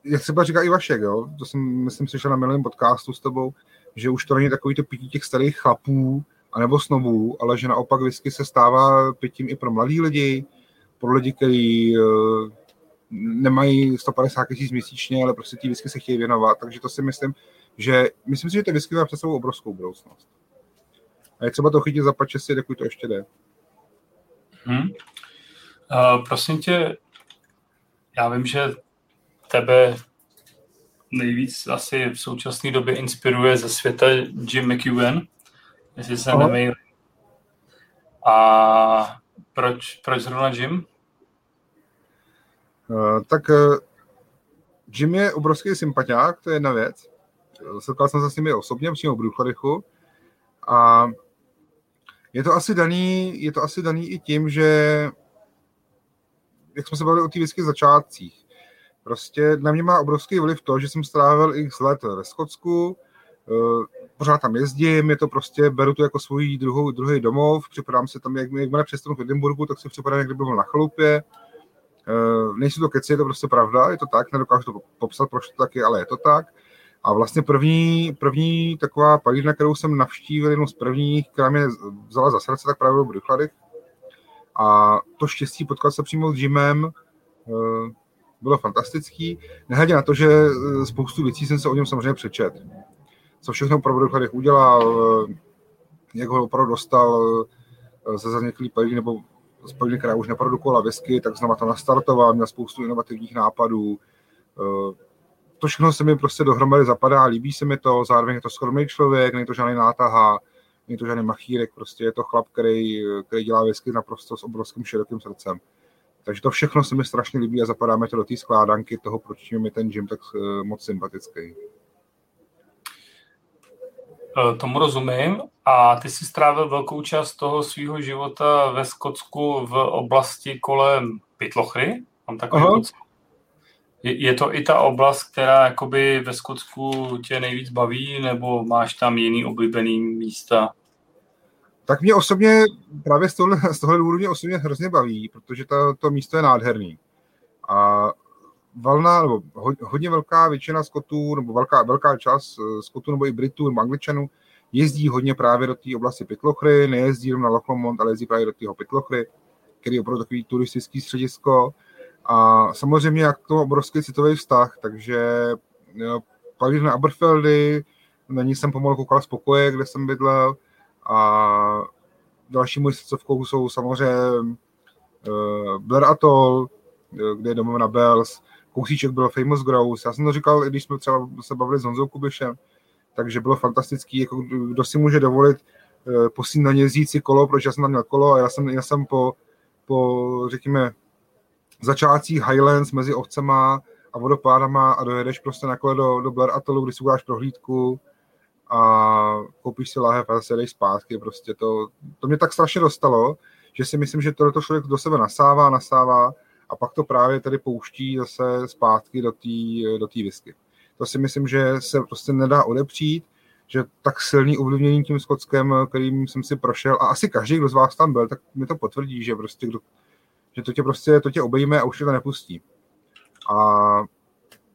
[0.05, 1.28] jak třeba říká i Vašek, jo?
[1.39, 3.55] to jsem, myslím, slyšel na minulém podcastu s tebou,
[3.97, 6.24] že už to není takový to pití těch starých chlapů,
[6.55, 10.44] anebo snobů, ale že naopak whisky se stává pitím i pro mladý lidi,
[10.98, 12.48] pro lidi, kteří uh,
[13.10, 17.35] nemají 150 tisíc měsíčně, ale prostě ty whisky se chtějí věnovat, takže to si myslím,
[17.78, 20.28] že myslím si, že ty whisky má před sebou obrovskou budoucnost.
[21.40, 23.24] A je třeba to chytit za si, dokud to ještě jde.
[24.64, 24.81] Hmm.
[24.81, 26.97] Uh, prosím tě,
[28.16, 28.70] já vím, že
[29.51, 29.97] tebe
[31.10, 34.06] nejvíc asi v současné době inspiruje ze světa
[34.52, 35.26] Jim McEwen,
[35.97, 36.73] jestli se nemýlím.
[38.27, 39.21] A
[39.53, 40.87] proč, proč zrovna Jim?
[42.89, 43.77] Uh, tak uh,
[44.89, 47.11] Jim je obrovský sympatiák, to je jedna věc.
[47.79, 49.85] Setkal jsem se s nimi osobně přímo v Brucharychu
[50.69, 51.07] a
[52.33, 55.11] je to asi daný, je to asi daný i tím, že
[56.77, 58.45] jak jsme se bavili o té vždycky začátcích,
[59.05, 62.97] Prostě na mě má obrovský vliv to, že jsem strávil x let ve Skotsku,
[63.49, 68.09] eh, pořád tam jezdím, je to prostě, beru to jako svůj druhou, druhý domov, připadám
[68.09, 71.23] se tam, jak, jakmile přestanu v Edinburgu, tak si připadám, jak kdyby byl na chalupě.
[72.09, 75.49] Eh, nejsou to keci, je to prostě pravda, je to tak, nedokážu to popsat, proč
[75.49, 76.47] to taky, ale je to tak.
[77.03, 81.66] A vlastně první, první taková palírna, kterou jsem navštívil, jednou z prvních, která mě
[82.09, 83.20] vzala za srdce, tak právě byl.
[84.57, 86.91] A to štěstí potkal se přímo s Jimem,
[87.49, 87.93] eh,
[88.41, 89.39] bylo fantastický.
[89.69, 92.55] Nehledě na to, že eh, spoustu věcí jsem se o něm samozřejmě přečet.
[93.45, 95.35] Co všechno pro dokladech udělal, eh,
[96.15, 97.25] jak ho opravdu dostal
[98.16, 99.16] ze eh, zaniklý pelí nebo
[99.65, 103.99] z pelí, která už neprodukovala whisky, tak znova to nastartoval, měl spoustu inovativních nápadů.
[105.59, 108.87] To všechno se mi prostě dohromady zapadá, líbí se mi to, zároveň je to skromný
[108.87, 110.39] člověk, není to žádný nátaha,
[110.89, 114.85] není to žádný machírek, prostě je to chlap, který, který dělá whisky naprosto s obrovským
[114.85, 115.61] širokým srdcem.
[116.23, 119.53] Takže to všechno se mi strašně líbí a zapadáme to do té skládanky toho, proč
[119.53, 120.21] mi ten gym tak
[120.62, 121.55] moc sympatický.
[124.39, 125.43] E, tomu rozumím.
[125.65, 132.02] A ty jsi strávil velkou část toho svého života ve Skotsku v oblasti kolem Pitlochry?
[132.28, 132.94] Mám takový pocit.
[134.02, 138.94] Je, je to i ta oblast, která jakoby ve Skotsku tě nejvíc baví, nebo máš
[138.94, 140.73] tam jiný oblíbený místa?
[141.85, 142.65] Tak mě osobně
[143.05, 146.43] právě z tohle, z tohle důvodu mě osobně hrozně baví, protože to, to místo je
[146.43, 146.98] nádherný.
[147.69, 148.09] A
[148.81, 149.43] valná, nebo
[149.83, 154.31] hodně velká většina skotů, nebo velká, velká část eh, skotů, nebo i Britů, nebo Angličanů,
[154.73, 158.53] jezdí hodně právě do té oblasti Pitlochry, nejezdí jenom na Lochlomont, ale jezdí právě do
[158.53, 159.27] tého Pitlochry,
[159.81, 161.75] který je opravdu takový turistický středisko.
[162.25, 165.51] A samozřejmě jak to obrovský citový vztah, takže
[166.59, 167.85] pak na Aberfeldy,
[168.29, 170.57] na ní jsem pomalu koukal z pokoje, kde jsem bydlel,
[171.07, 171.83] a
[172.51, 174.15] další mojí srdcovkou jsou samozřejmě
[175.29, 176.69] uh, Blair Atoll,
[177.13, 178.43] eh, kde je domovina Bells,
[178.75, 180.09] kousíček byl Famous Grouse.
[180.09, 182.55] Já jsem to říkal, i když jsme třeba se bavili s Honzou Kubišem,
[183.17, 185.59] takže bylo fantastický, jako kdo si může dovolit
[186.05, 188.69] uh, posít na ně jezdící kolo, protože já jsem tam měl kolo a já jsem,
[188.69, 189.33] já jsem po,
[189.87, 190.91] po, řekněme,
[191.83, 193.83] začátcích Highlands mezi ovcema
[194.13, 198.01] a vodopádama a dojedeš prostě na kole do, do Blair Atollu, kdy si uděláš prohlídku,
[198.71, 201.19] a koupíš si láhev a zase jdeš zpátky.
[201.19, 201.89] Prostě to,
[202.19, 203.37] to mě tak strašně dostalo,
[203.73, 206.33] že si myslím, že tohle člověk do sebe nasává, nasává
[206.69, 209.49] a pak to právě tady pouští zase zpátky do té
[209.99, 210.55] do whisky.
[210.99, 213.24] To si myslím, že se prostě nedá odepřít.
[213.66, 217.74] že tak silný ovlivnění tím Skotskem, kterým jsem si prošel, a asi každý, kdo z
[217.74, 219.78] vás tam byl, tak mi to potvrdí, že prostě kdo,
[220.53, 222.62] že to tě prostě, to tě obejme a už tě to nepustí.
[223.51, 224.03] A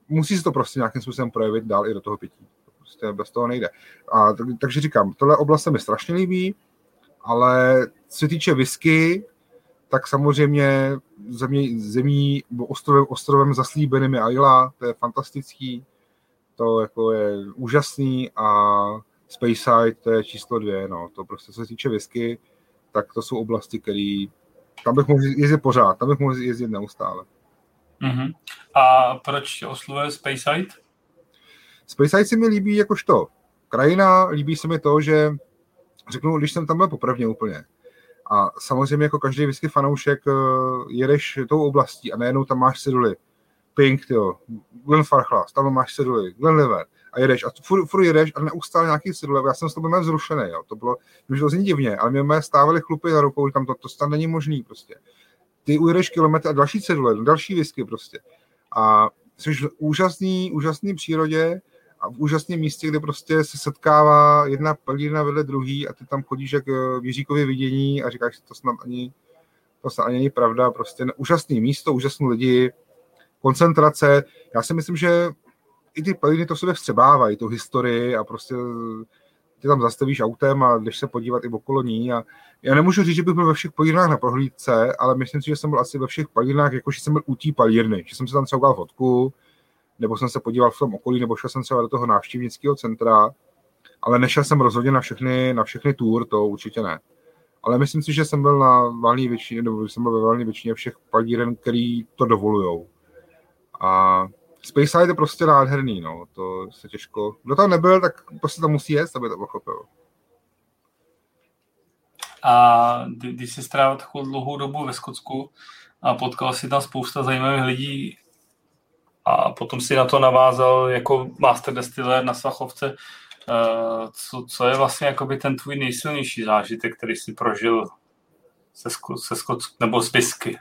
[0.07, 2.48] musí se to prostě nějakým způsobem projevit dál i do toho pití.
[2.78, 3.70] Prostě bez toho nejde.
[4.14, 6.56] A, takže říkám, tohle oblast se mi strašně líbí,
[7.22, 9.26] ale co se týče whisky,
[9.90, 10.91] tak samozřejmě
[11.30, 15.86] země, zemí, ostrovem, ostrovem zaslíbeným je Ayla, to je fantastický,
[16.56, 18.88] to jako je úžasný a
[19.28, 22.40] Speyside to je číslo dvě, no, to prostě co se týče whisky,
[22.91, 24.26] tak to jsou oblasti, které
[24.84, 27.24] tam bych mohl jezdit pořád, tam bych mohl jezdit neustále.
[28.02, 28.34] Uh-huh.
[28.76, 30.68] A proč oslovuje Speyside?
[31.88, 33.28] Speyside se mi líbí jakožto
[33.70, 35.32] krajina, líbí se mi to, že
[36.10, 37.64] řeknu, když jsem tam byl poprvé úplně,
[38.30, 40.31] a samozřejmě jako každý whisky fanoušek eh,
[40.89, 43.15] jedeš tou oblastí a najednou tam máš seduly.
[43.73, 44.35] Pink, tyjo,
[44.85, 48.85] Glen Farchlas, tam máš seduly, Glen Liver a jedeš a furt, furt jedeš a neustále
[48.85, 49.43] nějaký seduly.
[49.47, 50.64] Já jsem s tobou vzrušený, jo.
[50.68, 50.97] to bylo,
[51.30, 54.27] už to zní divně, ale mě stávali chlupy za rukou, tam to, to tam není
[54.27, 54.95] možný prostě.
[55.64, 58.19] Ty ujedeš kilometr a další cedule, další whisky prostě.
[58.76, 61.61] A jsi v úžasný, úžasný přírodě,
[62.02, 66.24] a v úžasném místě, kde prostě se setkává jedna pelírna vedle druhý a ty tam
[66.24, 66.68] chodíš jak
[67.00, 69.14] v Jiříkově vidění a říkáš, že to snad ani,
[69.82, 72.72] to snad ani není pravda, prostě úžasné místo, úžasné lidi,
[73.42, 74.24] koncentrace.
[74.56, 75.30] Já si myslím, že
[75.96, 78.56] i ty pelíny to sobě vstřebávají, tu historii a prostě
[79.60, 82.14] ty tam zastavíš autem a jdeš se podívat i okolo ní.
[82.14, 82.24] A
[82.62, 85.56] já nemůžu říct, že bych byl ve všech palírnách na prohlídce, ale myslím si, že
[85.56, 88.34] jsem byl asi ve všech palírnách, jakože jsem byl u té palírny, že jsem se
[88.34, 89.34] tam třeba fotku,
[90.00, 93.30] nebo jsem se podíval v tom okolí, nebo šel jsem třeba do toho návštěvnického centra,
[94.02, 97.00] ale nešel jsem rozhodně na všechny, na všechny tour, to určitě ne.
[97.64, 100.74] Ale myslím si, že jsem byl na valné většině, nebo jsem byl ve valné většině
[100.74, 102.88] všech palíren, který to dovolujou.
[103.82, 104.28] A
[104.62, 108.72] Space Side je prostě nádherný, no, to se těžko, kdo tam nebyl, tak prostě tam
[108.72, 109.82] musí jet, aby to pochopil.
[112.44, 115.50] A když jsi strávil takovou dlouhou dobu ve Skotsku
[116.02, 118.18] a potkal si tam spousta zajímavých lidí,
[119.26, 122.96] a potom si na to navázal jako master distiller na Svachovce.
[123.50, 127.86] Eh, co, co je vlastně jakoby ten tvůj nejsilnější zážitek, který jsi prožil
[128.74, 130.60] se, se Skot, nebo z whisky?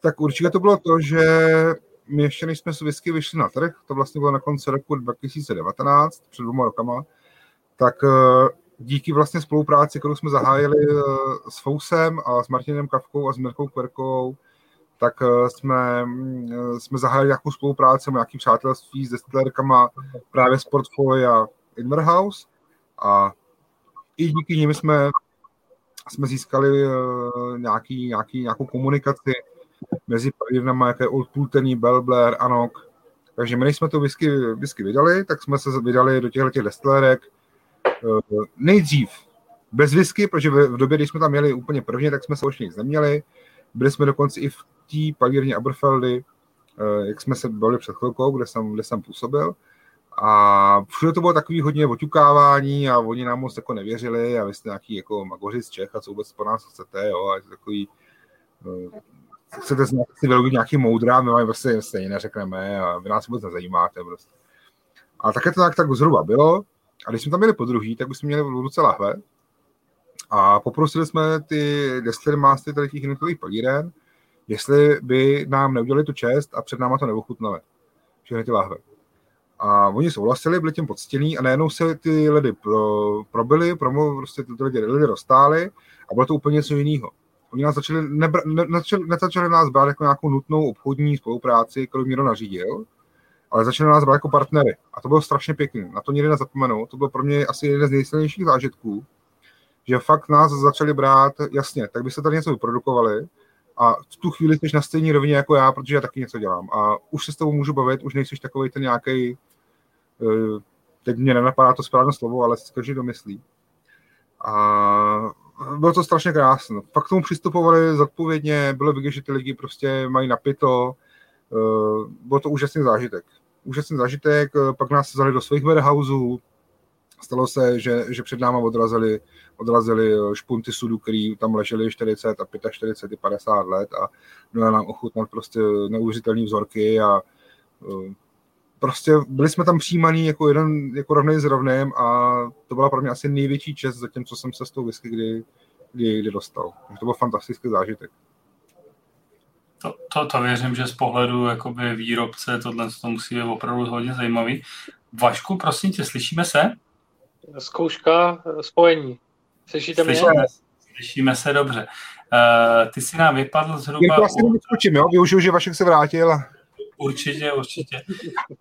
[0.00, 1.20] Tak určitě to bylo to, že
[2.08, 4.94] my ještě než jsme s whisky vyšli na trh, to vlastně bylo na konci roku
[4.94, 7.04] 2019, před dvěma rokama,
[7.76, 8.48] tak eh,
[8.78, 10.94] díky vlastně spolupráci, kterou jsme zahájili eh,
[11.48, 14.36] s Fousem a s Martinem Kavkou a s Mirkou Kverkou,
[14.98, 19.90] tak eh, jsme, mm, jsme zahájili nějakou spolupráci, nějaký přátelství s destilérkama
[20.30, 21.46] právě z portfolia
[21.76, 22.46] Inverhouse
[23.02, 23.32] a
[24.16, 25.10] i díky nim jsme,
[26.08, 26.88] jsme získali eh,
[27.58, 29.32] nějaký, nějaký, nějakou komunikaci
[30.08, 32.88] mezi firmama, jako je Old Pulteney, Bell Blair, Anok.
[33.34, 36.62] Takže my, než jsme to whisky, whisky vydali, tak jsme se vydali do těchto těch
[36.62, 37.20] destilérek
[37.86, 39.10] eh, nejdřív
[39.72, 42.58] bez whisky, protože v době, kdy jsme tam měli úplně prvně, tak jsme se už
[42.58, 43.22] nic neměli.
[43.74, 44.56] Byli jsme dokonce i v
[44.90, 46.24] té palírně Aberfeldy,
[46.78, 49.54] eh, jak jsme se bavili před chvilkou, kde jsem, kde jsem působil.
[50.22, 54.54] A všude to bylo takový hodně oťukávání a oni nám moc jako nevěřili a vy
[54.54, 57.42] jste nějaký jako magoři z Čech a co vůbec po nás chcete, jo, a je
[57.42, 57.88] to takový,
[58.64, 58.92] uh,
[59.60, 64.04] chcete si vylogit nějaký moudra, my vám prostě stejně neřekneme a vy nás vůbec nezajímáte
[64.04, 64.30] prostě.
[65.20, 66.62] A také to tak, tak zhruba bylo.
[67.06, 69.14] A když jsme tam měli po druhý, tak už jsme měli v ruce lahve
[70.30, 72.42] a poprosili jsme ty destillery
[72.74, 73.92] tady těch jednotlivých palíren,
[74.48, 77.60] jestli by nám neudělali tu čest a před náma to neochutnali.
[78.22, 78.76] Všechny ty láhve.
[79.58, 84.42] A oni souhlasili, byli tím poctění a najednou se ty ledy pro, probili, promo, prostě
[84.42, 85.70] ty lidi, lidi roztály
[86.10, 87.10] a bylo to úplně něco jiného.
[87.52, 92.04] Oni nás začali, nebra, ne, začali, nezačali nás brát jako nějakou nutnou obchodní spolupráci, kterou
[92.04, 92.84] někdo nařídil,
[93.50, 94.76] ale začali nás brát jako partnery.
[94.94, 95.90] A to bylo strašně pěkné.
[95.94, 96.86] Na to nikdy nezapomenu.
[96.86, 99.04] To bylo pro mě asi jeden z nejsilnějších zážitků,
[99.84, 103.26] že fakt nás začali brát, jasně, tak by se tady něco vyprodukovali,
[103.78, 106.68] a v tu chvíli jsi na stejné rovině jako já, protože já taky něco dělám.
[106.72, 109.38] A už se s tebou můžu bavit, už nejsi takový ten nějaký,
[110.22, 110.60] eh,
[111.02, 113.42] teď mě nenapadá to správné slovo, ale si každý domyslí.
[114.44, 115.30] A
[115.78, 116.80] bylo to strašně krásné.
[116.92, 120.94] Pak k tomu přistupovali zodpovědně, bylo vidět, že ty lidi prostě mají napito.
[121.52, 123.24] Eh, byl to úžasný zážitek.
[123.64, 126.40] Úžasný zážitek, eh, pak nás vzali do svých warehouseů,
[127.20, 129.20] Stalo se, že, že před náma odrazili,
[129.56, 134.08] odrazili eh, špunty sudu, který tam leželi 40 a 45 a 50 let a
[134.52, 137.20] měli nám ochutnat prostě neuvěřitelné vzorky a
[137.82, 138.14] eh,
[138.78, 142.36] prostě byli jsme tam přijímaní jako jeden, jako rovnej s rovným a
[142.68, 145.08] to byla pro mě asi největší čest za tím, co jsem se s tou whisky
[145.08, 145.44] kdy,
[145.92, 146.72] kdy, kdy dostal.
[147.00, 148.10] To byl fantastický zážitek.
[149.82, 154.14] To, to, to věřím, že z pohledu jakoby výrobce tohle to musí být opravdu hodně
[154.14, 154.62] zajímavý.
[155.12, 156.72] Vašku, prosím tě, slyšíme se?
[157.58, 159.18] Zkouška spojení.
[159.66, 160.16] Slyšíte mě?
[160.16, 160.44] Slyšíme,
[160.94, 161.86] slyšíme se dobře.
[162.32, 164.06] Uh, ty si nám vypadl zhruba...
[164.10, 165.04] Já to asi vyskočím, jo?
[165.12, 166.30] Využiju, že Vašek se vrátil.
[166.96, 168.02] Určitě, určitě.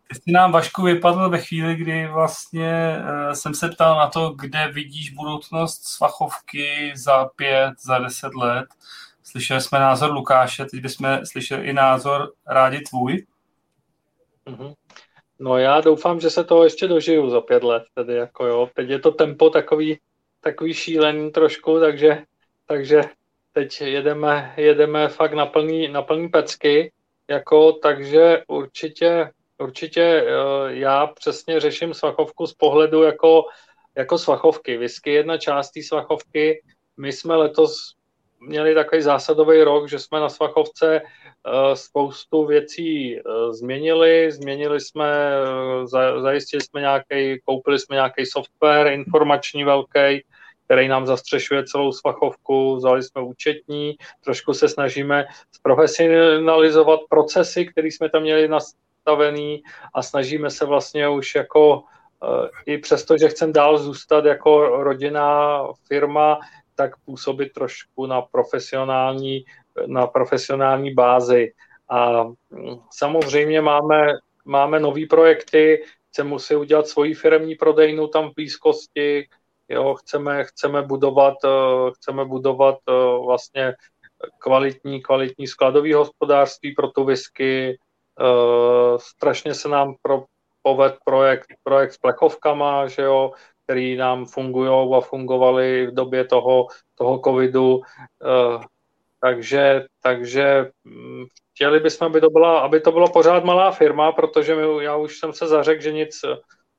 [0.07, 4.29] Ty jsi nám, Vašku, vypadl ve chvíli, kdy vlastně uh, jsem se ptal na to,
[4.29, 8.65] kde vidíš budoucnost svachovky za pět, za deset let.
[9.23, 13.25] Slyšeli jsme názor Lukáše, teď bychom slyšeli i názor rádi tvůj.
[14.47, 14.73] Mm-hmm.
[15.39, 18.69] No já doufám, že se toho ještě dožiju za pět let, tedy jako jo.
[18.75, 19.99] Teď je to tempo takový,
[20.41, 22.23] takový šílený trošku, takže,
[22.65, 23.01] takže
[23.51, 26.91] teď jedeme, jedeme fakt na plný, na plný pecky,
[27.27, 30.25] jako, takže určitě, určitě eh,
[30.67, 33.43] já přesně řeším svachovku z pohledu jako,
[33.95, 34.77] jako svachovky.
[34.77, 36.63] Whisky je jedna část té svachovky.
[36.97, 37.96] My jsme letos
[38.39, 43.21] měli takový zásadový rok, že jsme na svachovce eh, spoustu věcí eh,
[43.53, 44.31] změnili.
[44.31, 45.07] Změnili jsme,
[46.21, 50.23] zajistili jsme nějaký, koupili jsme nějaký software informační velký,
[50.67, 58.09] který nám zastřešuje celou svachovku, vzali jsme účetní, trošku se snažíme zprofesionalizovat procesy, které jsme
[58.09, 61.83] tam měli nastavený a snažíme se vlastně už jako
[62.23, 66.39] eh, i přesto, že chcem dál zůstat jako rodinná firma,
[66.77, 69.45] tak působit trošku na profesionální,
[69.87, 71.53] na profesionální bázi.
[71.89, 74.07] A mm, samozřejmě máme,
[74.45, 79.27] máme nové projekty, chceme si udělat svoji firmní prodejnu tam v blízkosti,
[79.69, 82.93] Jo, chceme, chceme budovat, eh, chceme budovat eh,
[83.25, 83.73] vlastně
[84.37, 87.79] kvalitní, kvalitní skladový hospodářství pro tu whisky.
[88.19, 90.25] Eh, strašně se nám pro,
[90.61, 93.31] poved projekt, projekt s plechovkama, že jo,
[93.67, 97.81] který nám fungují a fungovaly v době toho, toho covidu.
[99.21, 104.55] Takže, takže mm, chtěli bychom, aby to, byla, aby to bylo pořád malá firma, protože
[104.55, 106.15] my, já už jsem se zařekl, že nic,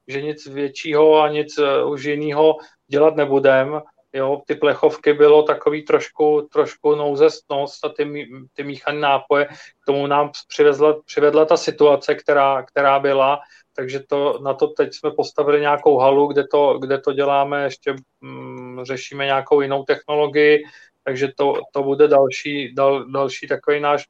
[0.09, 3.81] že nic většího a nic už jiného dělat nebudem.
[4.13, 9.47] Jo, ty plechovky bylo takový trošku, trošku nouzestnost a ty, ty míchané nápoje,
[9.83, 13.41] k tomu nám přivezla, přivedla ta situace, která, která byla,
[13.77, 17.95] takže to, na to teď jsme postavili nějakou halu, kde to, kde to děláme, ještě
[18.21, 20.63] mm, řešíme nějakou jinou technologii,
[21.05, 24.07] takže to, to bude další, dal, další takový náš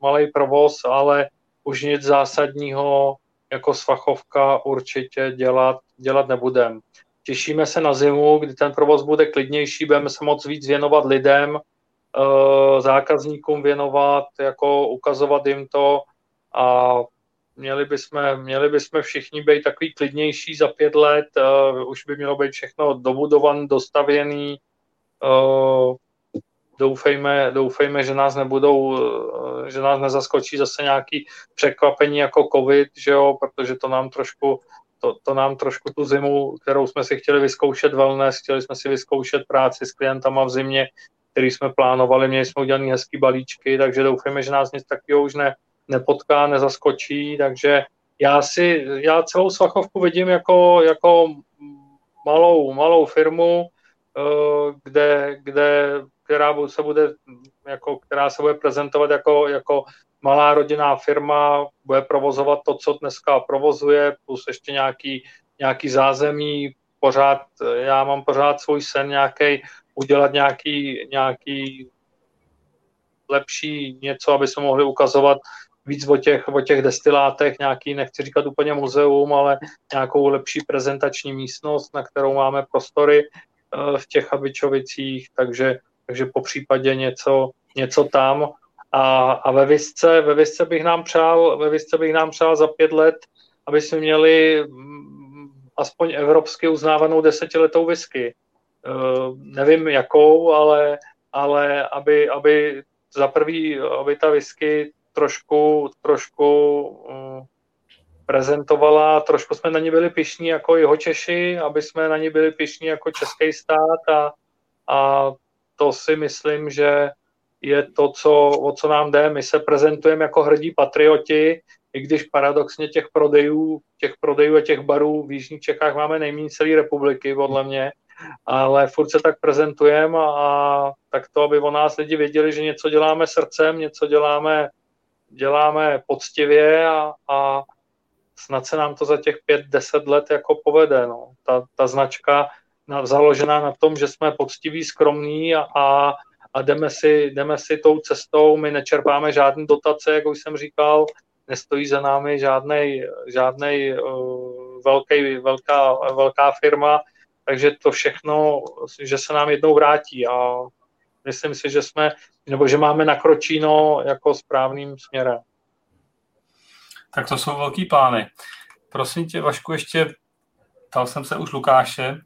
[0.00, 1.28] malý provoz, ale
[1.64, 3.16] už nic zásadního
[3.52, 6.80] jako svachovka určitě dělat, dělat nebudem.
[7.28, 11.58] Těšíme se na zimu, kdy ten provoz bude klidnější, budeme se moc víc věnovat lidem,
[11.58, 16.02] eh, zákazníkům věnovat, jako ukazovat jim to
[16.54, 16.94] a
[17.56, 22.36] měli bychom, měli bychom všichni být takový klidnější za pět let, uh, už by mělo
[22.36, 24.56] být všechno dobudované, dostavěný.
[25.24, 25.96] Uh,
[26.78, 28.98] doufejme, doufejme, že nás nebudou,
[29.68, 34.60] že nás nezaskočí zase nějaký překvapení jako covid, že jo, protože to nám trošku
[34.98, 38.88] to, to nám trošku tu zimu, kterou jsme si chtěli vyzkoušet wellness, chtěli jsme si
[38.88, 40.88] vyzkoušet práci s klientama v zimě,
[41.32, 45.34] který jsme plánovali, měli jsme udělaný hezký balíčky, takže doufáme, že nás nic takového už
[45.34, 45.54] ne,
[45.88, 47.84] nepotká, nezaskočí, takže
[48.18, 51.34] já si, já celou Svachovku vidím jako, jako
[52.26, 53.66] malou, malou firmu,
[54.18, 55.92] eh, kde, kde,
[56.24, 57.14] která se bude,
[57.68, 59.84] jako, která se bude prezentovat jako, jako
[60.22, 65.24] malá rodinná firma bude provozovat to, co dneska provozuje, plus ještě nějaký,
[65.58, 67.42] nějaký zázemí, pořád,
[67.74, 69.62] já mám pořád svůj sen nějaký,
[69.94, 71.90] udělat nějaký, nějaký
[73.28, 75.38] lepší něco, aby jsme mohli ukazovat
[75.86, 79.58] víc o těch, o těch destilátech, nějaký, nechci říkat úplně muzeum, ale
[79.92, 86.40] nějakou lepší prezentační místnost, na kterou máme prostory eh, v těch Habičovicích, takže, takže po
[86.40, 88.52] případě něco, něco tam
[88.92, 92.66] a, a ve Visce, ve Visce bych nám přál, ve Visce bych nám přál za
[92.66, 93.16] pět let,
[93.66, 98.34] aby jsme měli mm, aspoň evropsky uznávanou desetiletou whisky.
[98.86, 100.98] Uh, nevím jakou, ale,
[101.32, 102.82] ale aby, aby
[103.14, 107.46] za prvý, aby ta whisky trošku, trošku um,
[108.26, 112.52] prezentovala, trošku jsme na ní byli pišní jako jeho Češi, aby jsme na ní byli
[112.52, 114.32] pišní jako český stát a,
[114.88, 115.32] a
[115.76, 117.10] to si myslím, že
[117.60, 119.30] je to, co, o co nám jde.
[119.30, 121.60] My se prezentujeme jako hrdí patrioti,
[121.92, 126.50] i když paradoxně těch prodejů, těch prodejů a těch barů v Jižních Čechách máme nejméně
[126.50, 127.92] celé republiky, podle mě,
[128.46, 132.62] ale furt se tak prezentujeme a, a tak to, aby o nás lidi věděli, že
[132.62, 134.68] něco děláme srdcem, něco děláme,
[135.28, 137.62] děláme poctivě a, a
[138.36, 141.06] snad se nám to za těch pět, deset let jako povede.
[141.06, 141.32] No.
[141.46, 142.48] Ta, ta značka
[142.88, 146.14] na, založená na tom, že jsme poctiví, skromní a, a
[146.54, 151.06] a jdeme si, jdeme si tou cestou, my nečerpáme žádný dotace, jak už jsem říkal,
[151.48, 157.00] nestojí za námi žádnej, žádnej uh, velký, velká, velká firma,
[157.44, 158.62] takže to všechno,
[159.02, 160.58] že se nám jednou vrátí a
[161.24, 162.10] myslím si, že jsme,
[162.46, 165.38] nebo že máme nakročíno jako správným směrem.
[167.14, 168.26] Tak to jsou velký plány.
[168.88, 170.14] Prosím tě, Vašku, ještě
[170.88, 172.18] ptal jsem se už Lukáše, eh,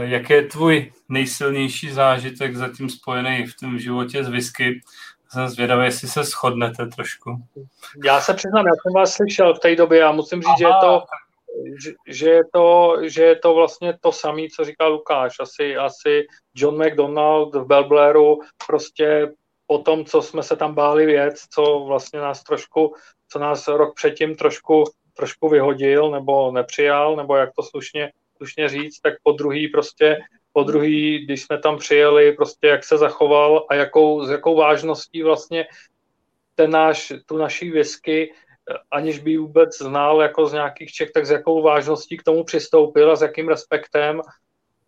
[0.00, 4.80] jaký je tvůj nejsilnější zážitek zatím spojený v tom životě z whisky?
[5.28, 7.36] Jsem zvědavý, jestli se shodnete trošku.
[8.04, 10.56] Já se přiznám, já jsem vás slyšel v té době a musím říct, Aha.
[10.58, 11.04] že je to,
[12.06, 15.34] že, je to, že je to vlastně to samé, co říká Lukáš.
[15.40, 19.32] Asi, asi John McDonald v Belblairu prostě
[19.66, 22.94] po tom, co jsme se tam báli věc, co vlastně nás trošku,
[23.28, 29.00] co nás rok předtím trošku, trošku vyhodil nebo nepřijal, nebo jak to slušně, slušně říct,
[29.00, 30.18] tak po druhý prostě
[30.52, 35.22] po druhý, když jsme tam přijeli, prostě jak se zachoval a jakou, s jakou vážností
[35.22, 35.66] vlastně
[36.54, 38.34] ten náš, tu naší whisky,
[38.90, 43.12] aniž by vůbec znal jako z nějakých Čech, tak s jakou vážností k tomu přistoupil
[43.12, 44.20] a s jakým respektem,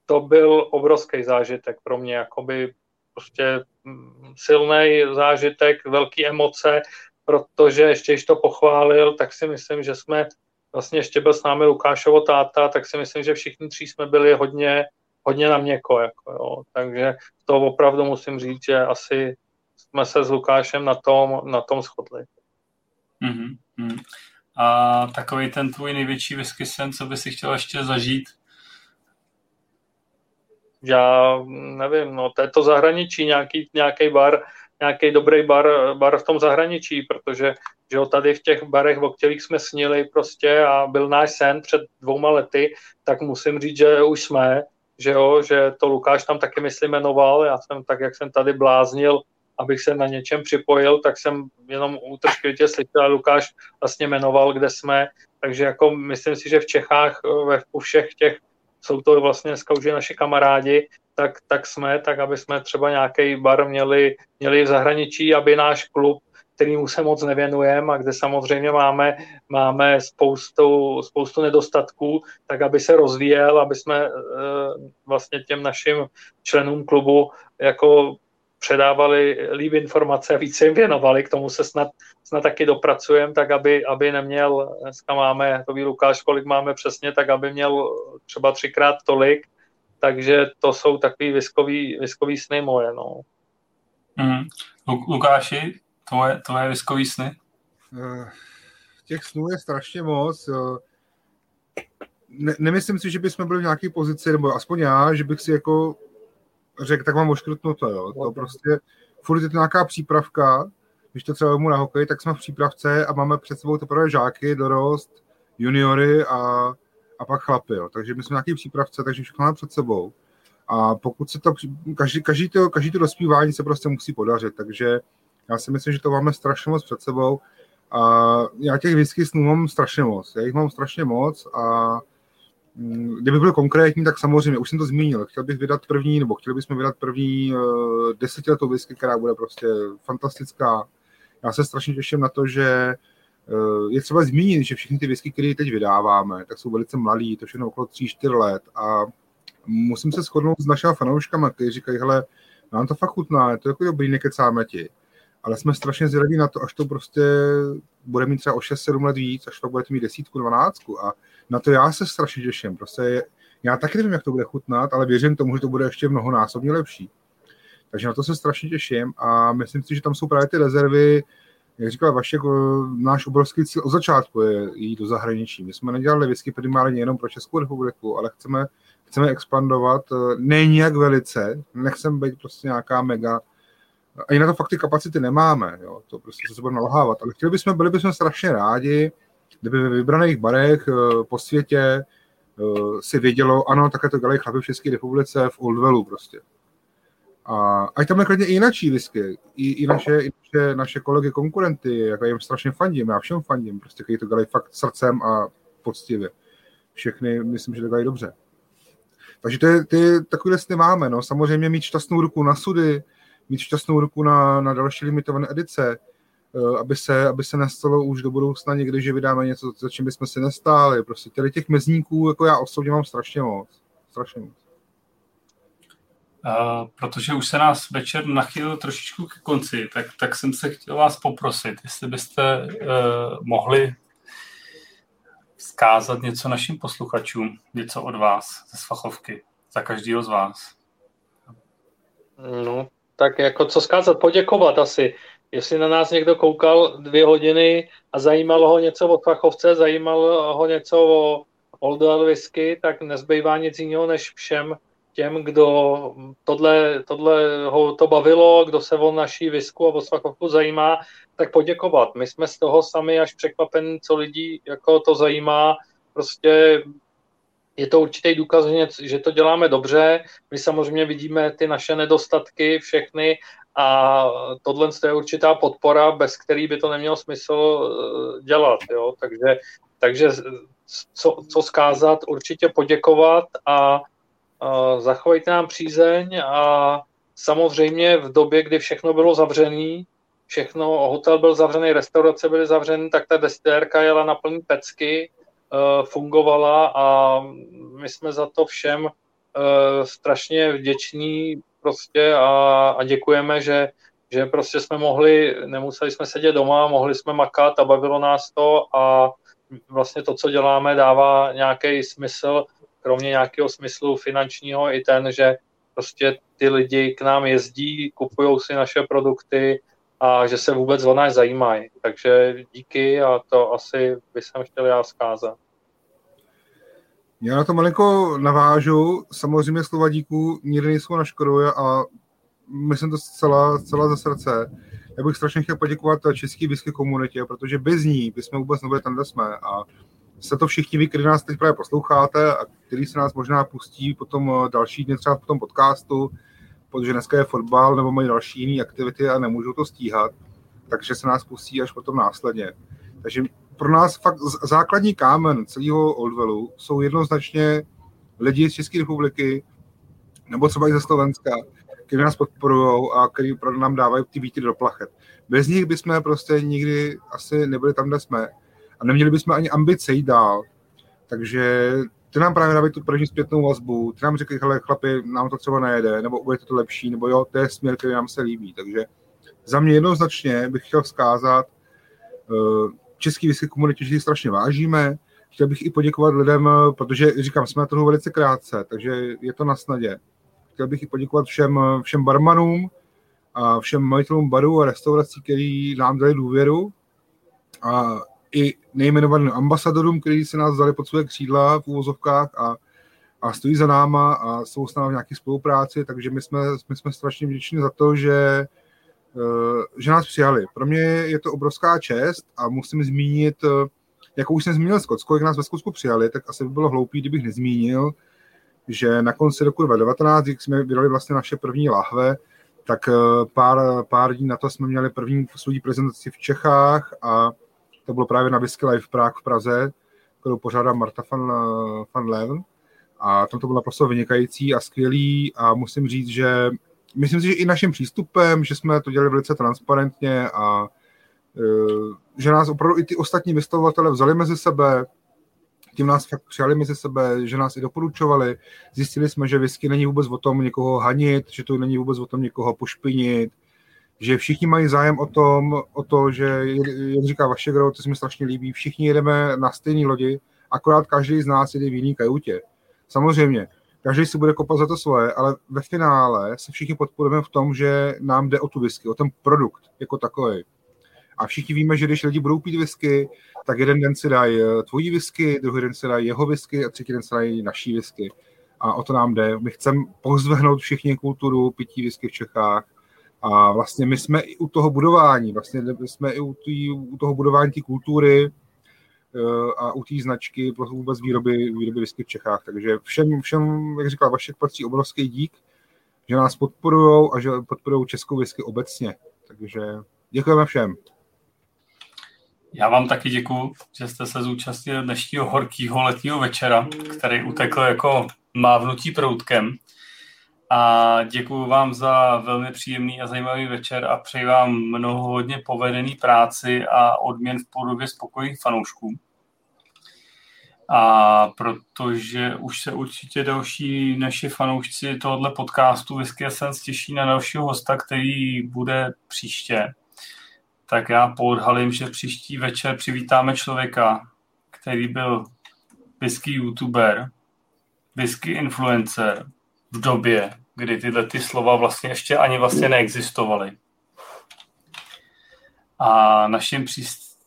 [0.06, 2.74] to byl obrovský zážitek pro mě, jakoby
[3.14, 3.60] prostě
[4.36, 6.82] silný zážitek, velký emoce,
[7.24, 10.28] protože ještě, když to pochválil, tak si myslím, že jsme,
[10.74, 14.34] vlastně ještě byl s námi Lukášovo táta, tak si myslím, že všichni tři jsme byli
[14.34, 14.84] hodně,
[15.22, 16.62] hodně na měko, jako jo.
[16.72, 19.36] takže to opravdu musím říct, že asi
[19.76, 22.24] jsme se s Lukášem na tom, na tom shodli.
[23.22, 23.98] Mm-hmm.
[24.56, 28.24] A takový ten tvůj největší whisky sen, co by si chtěl ještě zažít?
[30.82, 34.42] Já nevím, no to je to zahraničí, nějaký, nějaký bar,
[34.80, 37.54] nějaký dobrý bar, bar v tom zahraničí, protože
[37.90, 41.62] že jo, tady v těch barech, o kterých jsme snili prostě a byl náš sen
[41.62, 44.62] před dvouma lety, tak musím říct, že už jsme,
[44.98, 48.52] že jo, že to Lukáš tam taky myslím jmenoval, já jsem tak, jak jsem tady
[48.52, 49.20] bláznil,
[49.58, 55.08] abych se na něčem připojil, tak jsem jenom útržkivitě slyšel, Lukáš vlastně jmenoval, kde jsme,
[55.40, 58.38] takže jako myslím si, že v Čechách ve u všech těch,
[58.80, 63.36] jsou to vlastně dneska už naši kamarádi, tak, tak jsme, tak aby jsme třeba nějaký
[63.36, 66.22] bar měli, měli v zahraničí, aby náš klub
[66.54, 69.16] kterýmu se moc nevěnujeme a kde samozřejmě máme,
[69.48, 74.10] máme spoustu, spoustu nedostatků, tak aby se rozvíjel, aby jsme e,
[75.06, 76.06] vlastně těm našim
[76.42, 78.16] členům klubu jako
[78.58, 81.88] předávali líp informace a více jim věnovali, k tomu se snad,
[82.24, 87.12] snad taky dopracujeme, tak aby, aby neměl, dneska máme, to ví Lukáš, kolik máme přesně,
[87.12, 89.46] tak aby měl třeba třikrát tolik,
[89.98, 93.20] takže to jsou takový viskový, viskový sny moje, no.
[94.16, 94.44] Mm.
[95.08, 97.36] Lukáši, tvoje, tvoje viskový sny?
[97.98, 98.30] Eh,
[99.06, 100.48] těch snů je strašně moc.
[102.28, 105.52] Ne, nemyslím si, že bychom byli v nějaké pozici, nebo aspoň já, že bych si
[105.52, 105.96] jako
[106.82, 108.12] řekl, tak mám oškrtnuto, jo.
[108.12, 108.78] To prostě,
[109.22, 110.70] furt je to nějaká přípravka,
[111.12, 114.10] když to třeba mu na hokej, tak jsme v přípravce a máme před sebou teprve
[114.10, 115.24] žáky, dorost,
[115.58, 116.72] juniory a,
[117.18, 117.88] a pak chlapy, jo.
[117.92, 120.12] Takže my jsme nějaký přípravce, takže všechno máme před sebou.
[120.68, 121.54] A pokud se to,
[121.96, 125.00] každý, každý, to, každý to dospívání se prostě musí podařit, takže
[125.50, 127.40] já si myslím, že to máme strašně moc před sebou
[127.90, 128.00] a
[128.58, 130.36] já těch whisky snů mám strašně moc.
[130.36, 132.00] Já jich mám strašně moc a
[132.76, 136.34] mm, kdyby byl konkrétní, tak samozřejmě, už jsem to zmínil, chtěl bych vydat první, nebo
[136.34, 139.66] chtěli bychom vydat první uh, desetiletou whisky, která bude prostě
[140.02, 140.88] fantastická.
[141.44, 142.94] Já se strašně těším na to, že
[143.90, 147.46] je třeba zmínit, že všechny ty whisky, které teď vydáváme, tak jsou velice mladý, to
[147.46, 149.04] všechno okolo 3-4 let a
[149.66, 152.24] musím se shodnout s našimi fanouškami, kteří říkají, hele,
[152.72, 154.88] nám to fakt chutná, je to jako dobrý, nekecáme ti
[155.44, 157.20] ale jsme strašně zvědaví na to, až to prostě
[158.04, 161.14] bude mít třeba o 6-7 let víc, až to bude mít desítku, dvanáctku a
[161.50, 162.76] na to já se strašně těším.
[162.76, 163.22] Prostě
[163.62, 166.72] já taky nevím, jak to bude chutnat, ale věřím tomu, že to bude ještě mnohonásobně
[166.72, 167.10] lepší.
[167.90, 171.22] Takže na to se strašně těším a myslím si, že tam jsou právě ty rezervy,
[171.78, 172.40] jak říkal Vašek,
[172.96, 175.64] náš obrovský cíl od začátku je jít do zahraničí.
[175.64, 178.66] My jsme nedělali whisky primárně jenom pro Českou republiku, ale chceme,
[179.04, 180.04] chceme expandovat,
[180.38, 183.40] ne nijak velice, nechceme být prostě nějaká mega
[184.28, 187.50] ani na to fakt ty kapacity nemáme, jo, to prostě se budeme nalhávat, ale chtěli
[187.50, 189.12] bychom, byli bychom strašně rádi,
[189.60, 192.62] kdyby ve vybraných barech eh, po světě eh,
[193.00, 196.40] si vědělo, ano, také to dělají chlapi v České republice v Oldwellu prostě.
[197.46, 201.98] A ať tam klidně i jináčí whisky, i, i, naše, i naše, naše kolegy, konkurenty,
[201.98, 205.48] jako jim strašně fandím, já všem fandím, prostě, kteří to dělají fakt srdcem a
[205.82, 206.30] poctivě.
[206.92, 208.32] Všechny, myslím, že to dělají dobře.
[209.40, 211.22] Takže ty, ty takové sny máme, no.
[211.22, 213.02] Samozřejmě mít šťastnou ruku na sudy,
[213.48, 215.98] mít šťastnou ruku na, na další limitované edice,
[216.54, 220.04] eh, aby se, aby se nestalo už do budoucna někdy, že vydáme něco, za čím
[220.04, 221.02] bychom si nestáli.
[221.02, 223.68] Prostě těch mezníků, jako já osobně mám strašně moc.
[224.10, 224.63] Strašně moc.
[226.94, 231.16] Protože už se nás večer nachýlil trošičku ke konci, tak, tak jsem se chtěl vás
[231.16, 232.86] poprosit, jestli byste uh,
[233.42, 233.94] mohli
[235.56, 239.42] zkázat něco našim posluchačům, něco od vás ze Svachovky,
[239.72, 240.74] za každého z vás.
[242.64, 245.14] No, tak jako co zkázat, poděkovat asi.
[245.52, 250.66] Jestli na nás někdo koukal dvě hodiny a zajímalo ho něco o Svachovce, zajímalo ho
[250.66, 251.44] něco o
[251.80, 254.76] Old Whisky, tak nezbývá nic jiného, než všem
[255.14, 260.48] těm, kdo tohle, tohle ho to bavilo, kdo se o naší visku a o Svachovku
[260.48, 260.98] zajímá,
[261.36, 262.14] tak poděkovat.
[262.14, 265.76] My jsme z toho sami až překvapení, co lidí jako to zajímá.
[266.12, 266.82] Prostě
[267.76, 268.66] je to určitý důkaz,
[269.02, 270.24] že to děláme dobře.
[270.50, 273.38] My samozřejmě vidíme ty naše nedostatky všechny
[273.76, 274.24] a
[274.62, 278.80] tohle je určitá podpora, bez který by to nemělo smysl eh, dělat.
[278.92, 279.14] Jo?
[279.20, 279.60] Takže,
[279.98, 280.28] takže
[281.14, 284.00] co, co zkázat, určitě poděkovat a
[284.98, 287.02] zachovejte nám přízeň a
[287.34, 290.02] samozřejmě v době, kdy všechno bylo zavřené,
[290.46, 295.30] všechno, hotel byl zavřený, restaurace byly zavřené, tak ta destérka jela na plný pecky, e,
[296.06, 297.40] fungovala a
[298.00, 299.10] my jsme za to všem e,
[300.06, 303.88] strašně vděční prostě a, a děkujeme, že,
[304.30, 308.96] že prostě jsme mohli, nemuseli jsme sedět doma, mohli jsme makat a bavilo nás to
[308.96, 309.32] a
[309.88, 312.64] vlastně to, co děláme, dává nějaký smysl
[313.04, 315.56] kromě nějakého smyslu finančního i ten, že
[315.94, 319.82] prostě ty lidi k nám jezdí, kupují si naše produkty
[320.20, 321.88] a že se vůbec o nás zajímají.
[322.02, 325.58] Takže díky a to asi by jsem chtěl já zkázat.
[327.40, 329.24] Já na to malinko navážu.
[329.32, 332.06] Samozřejmě slova díků nikdy nejsou na škodu a
[332.68, 334.70] myslím to zcela, zcela ze srdce.
[335.18, 339.14] Já bych strašně chtěl poděkovat české whisky komunitě, protože bez ní bychom vůbec nebyli tam,
[339.14, 339.44] kde jsme.
[339.44, 339.82] A
[340.40, 344.14] se to všichni vy, kteří nás teď právě posloucháte a kteří se nás možná pustí
[344.14, 346.30] potom eh, další dny třeba po tom podcastu,
[346.90, 350.30] protože dneska je fotbal nebo mají další jiné aktivity a nemůžou to stíhat,
[350.88, 352.72] takže se nás pustí až potom následně.
[353.22, 353.42] Takže
[353.76, 357.82] pro nás fakt základní kámen celého Oldwellu jsou jednoznačně
[358.38, 359.64] lidi z České republiky
[360.48, 361.50] nebo třeba i ze Slovenska,
[362.06, 365.10] kteří nás podporují a kteří pro nám dávají ty vítry do plachet.
[365.48, 368.48] Bez nich bychom prostě nikdy asi nebyli tam, kde jsme
[369.04, 370.62] neměli bychom ani ambice jít dál.
[371.26, 371.92] Takže
[372.30, 375.56] ty nám právě dávají tu první zpětnou vazbu, ty nám řekli, hele chlapi, nám to
[375.56, 378.72] třeba nejede, nebo bude to lepší, nebo jo, to je směr, který nám se líbí.
[378.72, 379.04] Takže
[379.64, 381.66] za mě jednoznačně bych chtěl vzkázat
[382.50, 385.18] uh, český whisky komunitě, že ji strašně vážíme,
[385.50, 386.68] chtěl bych i poděkovat lidem,
[386.98, 389.10] protože říkám, jsme na trhu velice krátce, takže
[389.40, 390.18] je to na snadě.
[390.72, 392.90] Chtěl bych i poděkovat všem, všem barmanům
[393.54, 396.92] a všem majitelům barů a restaurací, který nám dali důvěru
[397.82, 398.20] a
[398.54, 402.76] i nejmenovaným ambasadorům, kteří se nás vzali pod své křídla v úvozovkách a,
[403.42, 406.96] a stojí za náma a jsou s námi v nějaké spolupráci, takže my jsme, my
[406.96, 408.66] jsme strašně vděční za to, že,
[409.36, 410.64] eh, že nás přijali.
[410.74, 413.56] Pro mě je to obrovská čest a musím zmínit,
[414.36, 417.20] jako už jsem zmínil Skotsko, jak nás ve Skotsku přijali, tak asi by bylo hloupý,
[417.20, 418.10] kdybych nezmínil,
[418.88, 422.36] že na konci roku 2019, když jsme vydali vlastně naše první lahve,
[422.86, 423.12] tak eh,
[423.52, 427.52] pár, pár dní na to jsme měli první svou prezentaci v Čechách a
[428.04, 429.92] to bylo právě na Whisky Live Prague v Praze,
[430.40, 431.52] kterou pořádá Marta van,
[432.14, 432.64] van Leven.
[433.20, 436.70] A tam to bylo naprosto vynikající a skvělý a musím říct, že
[437.14, 440.88] myslím si, že i naším přístupem, že jsme to dělali velice transparentně a
[441.56, 441.60] e,
[442.38, 445.06] že nás opravdu i ty ostatní vystavovatele vzali mezi sebe,
[445.94, 448.56] tím nás fakt přijali mezi sebe, že nás i doporučovali.
[448.94, 452.26] Zjistili jsme, že whisky není vůbec o tom někoho hanit, že to není vůbec o
[452.26, 453.52] tom někoho pošpinit,
[454.20, 456.62] že všichni mají zájem o tom, o to, že,
[457.06, 461.06] jak říká vaše gro, to se mi strašně líbí, všichni jedeme na stejné lodi, akorát
[461.06, 462.62] každý z nás jede v jiný kajutě.
[463.08, 463.68] Samozřejmě,
[464.02, 467.74] každý si bude kopat za to svoje, ale ve finále se všichni podporujeme v tom,
[467.74, 470.64] že nám jde o tu whisky, o ten produkt jako takový.
[471.38, 473.28] A všichni víme, že když lidi budou pít whisky,
[473.66, 476.90] tak jeden den si dají eh, tvojí whisky, druhý den si dají jeho whisky a
[476.90, 478.32] třetí den si dají naší whisky.
[478.80, 479.58] A o to nám jde.
[479.58, 482.84] My chceme pozvehnout všichni kulturu pití whisky v Čechách
[483.44, 487.34] a vlastně my jsme i u toho budování, vlastně jsme i u, tý, u toho
[487.34, 489.40] budování té kultury eh,
[489.78, 492.62] a u té značky pro vůbec výroby, výroby whisky v Čechách.
[492.64, 495.52] Takže všem, všem, jak říkal Vašek, patří obrovský dík,
[496.28, 499.14] že nás podporují a že podporují českou whisky obecně.
[499.48, 499.80] Takže
[500.30, 500.94] děkujeme všem.
[502.72, 508.26] Já vám taky děkuji, že jste se zúčastnili dnešního horkého letního večera, který utekl jako
[508.54, 509.76] mávnutí proutkem.
[510.76, 516.14] A děkuji vám za velmi příjemný a zajímavý večer a přeji vám mnoho hodně povedený
[516.14, 519.18] práci a odměn v podobě spokojných fanoušků.
[520.88, 527.64] A protože už se určitě další naši fanoušci tohoto podcastu Whisky Essence těší na dalšího
[527.64, 529.94] hosta, který bude příště,
[530.86, 534.20] tak já poodhalím, že příští večer přivítáme člověka,
[534.70, 535.44] který byl
[536.20, 537.30] whisky youtuber,
[538.16, 539.46] whisky influencer
[539.92, 543.72] v době, kdy tyhle ty slova vlastně ještě ani vlastně neexistovaly.
[545.98, 546.84] A naším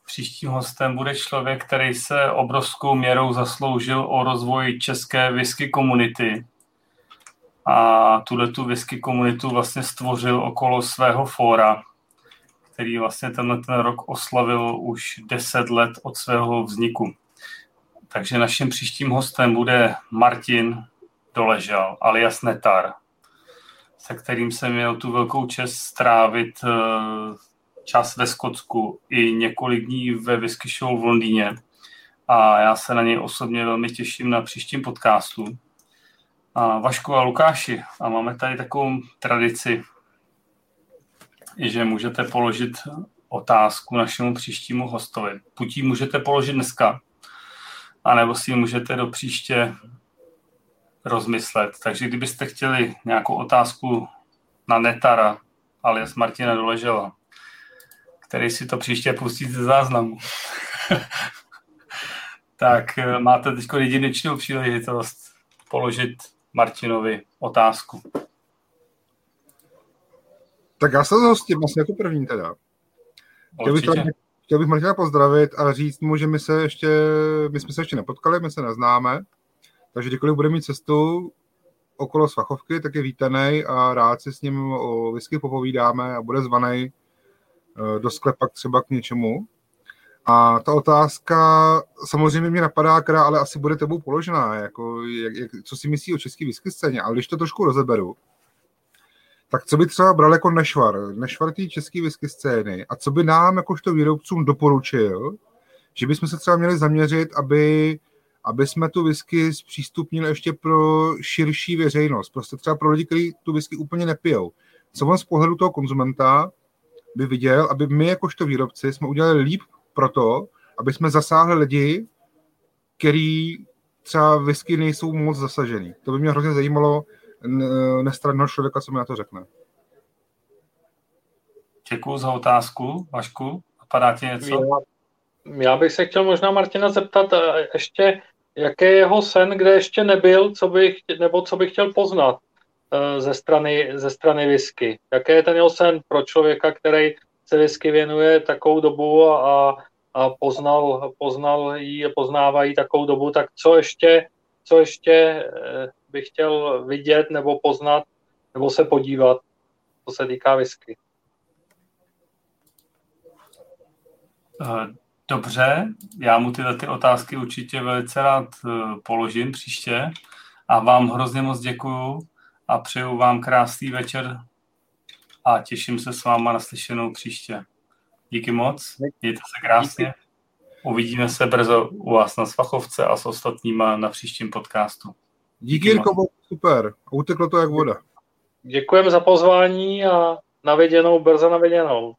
[0.06, 6.46] příštím hostem bude člověk, který se obrovskou měrou zasloužil o rozvoj české whisky komunity.
[7.66, 11.84] A tuhle tu whisky komunitu vlastně stvořil okolo svého fóra,
[12.74, 17.14] který vlastně tenhle ten rok oslavil už 10 let od svého vzniku.
[18.08, 20.84] Takže naším příštím hostem bude Martin
[21.34, 22.94] Doležal, alias Netar,
[24.08, 26.70] se kterým jsem měl tu velkou čest strávit eh,
[27.84, 31.56] čas ve Skotsku i několik dní ve Whisky Show v Londýně.
[32.28, 35.46] A já se na něj osobně velmi těším na příštím podcastu.
[36.56, 39.84] A Vašku a Lukáši, a máme tady takovou tradici,
[41.58, 42.72] že můžete položit
[43.30, 45.40] otázku našemu příštímu hostovi.
[45.76, 47.02] Ji můžete položit dneska,
[48.04, 49.76] anebo si ji můžete do příště
[51.08, 51.72] rozmyslet.
[51.84, 54.08] Takže kdybyste chtěli nějakou otázku
[54.68, 55.38] na Netara,
[55.84, 57.16] alias Martina Doležela,
[58.28, 60.18] který si to příště pustí ze záznamu,
[62.56, 65.18] tak eh, máte teď jedinečnou příležitost
[65.70, 66.16] položit
[66.54, 68.02] Martinovi otázku.
[70.78, 72.56] Tak já se zhostím vlastně jako první teda.
[73.62, 74.04] Chtěl bych, tady,
[74.44, 76.88] chtěl bych Martina pozdravit a říct mu, že my se ještě,
[77.52, 79.22] my jsme se ještě nepotkali, my se neznáme,
[79.98, 81.32] takže kdykoliv bude mít cestu
[81.98, 86.42] okolo Svachovky, tak je vítaný a rád si s ním o whisky popovídáme a bude
[86.42, 86.92] zvaný
[87.96, 89.48] eh, do sklepa třeba k něčemu.
[90.26, 91.38] A ta otázka
[92.06, 96.14] samozřejmě mě napadá, která ale asi bude tebou položená, jako jak, jak, co si myslí
[96.14, 98.16] o české whisky scéně, ale když to trošku rozeberu,
[99.50, 103.24] tak co by třeba bral jako nešvar, nešvar té české whisky scény a co by
[103.24, 105.36] nám jakožto výrobcům doporučil,
[105.94, 108.00] že bychom se třeba měli zaměřit, aby,
[108.48, 113.54] aby jsme tu whisky zpřístupnili ještě pro širší veřejnost, prostě třeba pro lidi, kteří tu
[113.54, 114.52] whisky úplně nepijou.
[114.94, 116.52] Co on z pohledu toho konzumenta
[117.16, 119.62] by viděl, aby my jakožto výrobci jsme udělali líp
[119.94, 120.48] pro to,
[120.80, 122.08] aby jsme zasáhli lidi,
[122.98, 123.58] který
[124.04, 125.94] třeba whisky nejsou moc zasažený.
[126.04, 127.06] To by mě hrozně zajímalo,
[128.02, 129.46] nestranného člověka, co mi na to řekne.
[131.90, 133.64] Děkuji za otázku, Vašku.
[133.80, 134.86] Napadá ti něco?
[135.46, 138.22] Já, já bych se chtěl možná Martina zeptat eh, ještě,
[138.58, 142.40] jaký je jeho sen, kde ještě nebyl, co bych, nebo co bych chtěl poznat
[142.92, 145.00] eh, ze strany, ze strany whisky.
[145.14, 149.78] Jaký je ten jeho sen pro člověka, který se whisky věnuje takovou dobu a,
[150.14, 154.28] a poznal, poznal jí, poznává jí takovou dobu, tak co ještě,
[154.64, 158.04] co ještě eh, bych chtěl vidět nebo poznat
[158.54, 159.42] nebo se podívat,
[160.08, 160.98] co se týká whisky.
[164.62, 165.88] Eh, dobře,
[166.20, 168.70] já mu tyhle ty otázky určitě velice rád eh,
[169.04, 170.12] položím příště
[170.68, 172.20] a vám hrozně moc děkuju
[172.68, 174.40] a přeju vám krásný večer
[175.46, 177.64] a těším se s váma na slyšenou příště.
[178.30, 180.06] Díky moc, mějte se krásně.
[180.06, 180.28] Díky.
[180.84, 185.16] Uvidíme se brzo u vás na Svachovce a s ostatníma na příštím podcastu.
[185.60, 186.94] Díky, Jirko, super.
[187.12, 187.96] Uteklo to jak voda.
[188.64, 192.16] Děkujeme za pozvání a naviděnou, brzo naviděnou.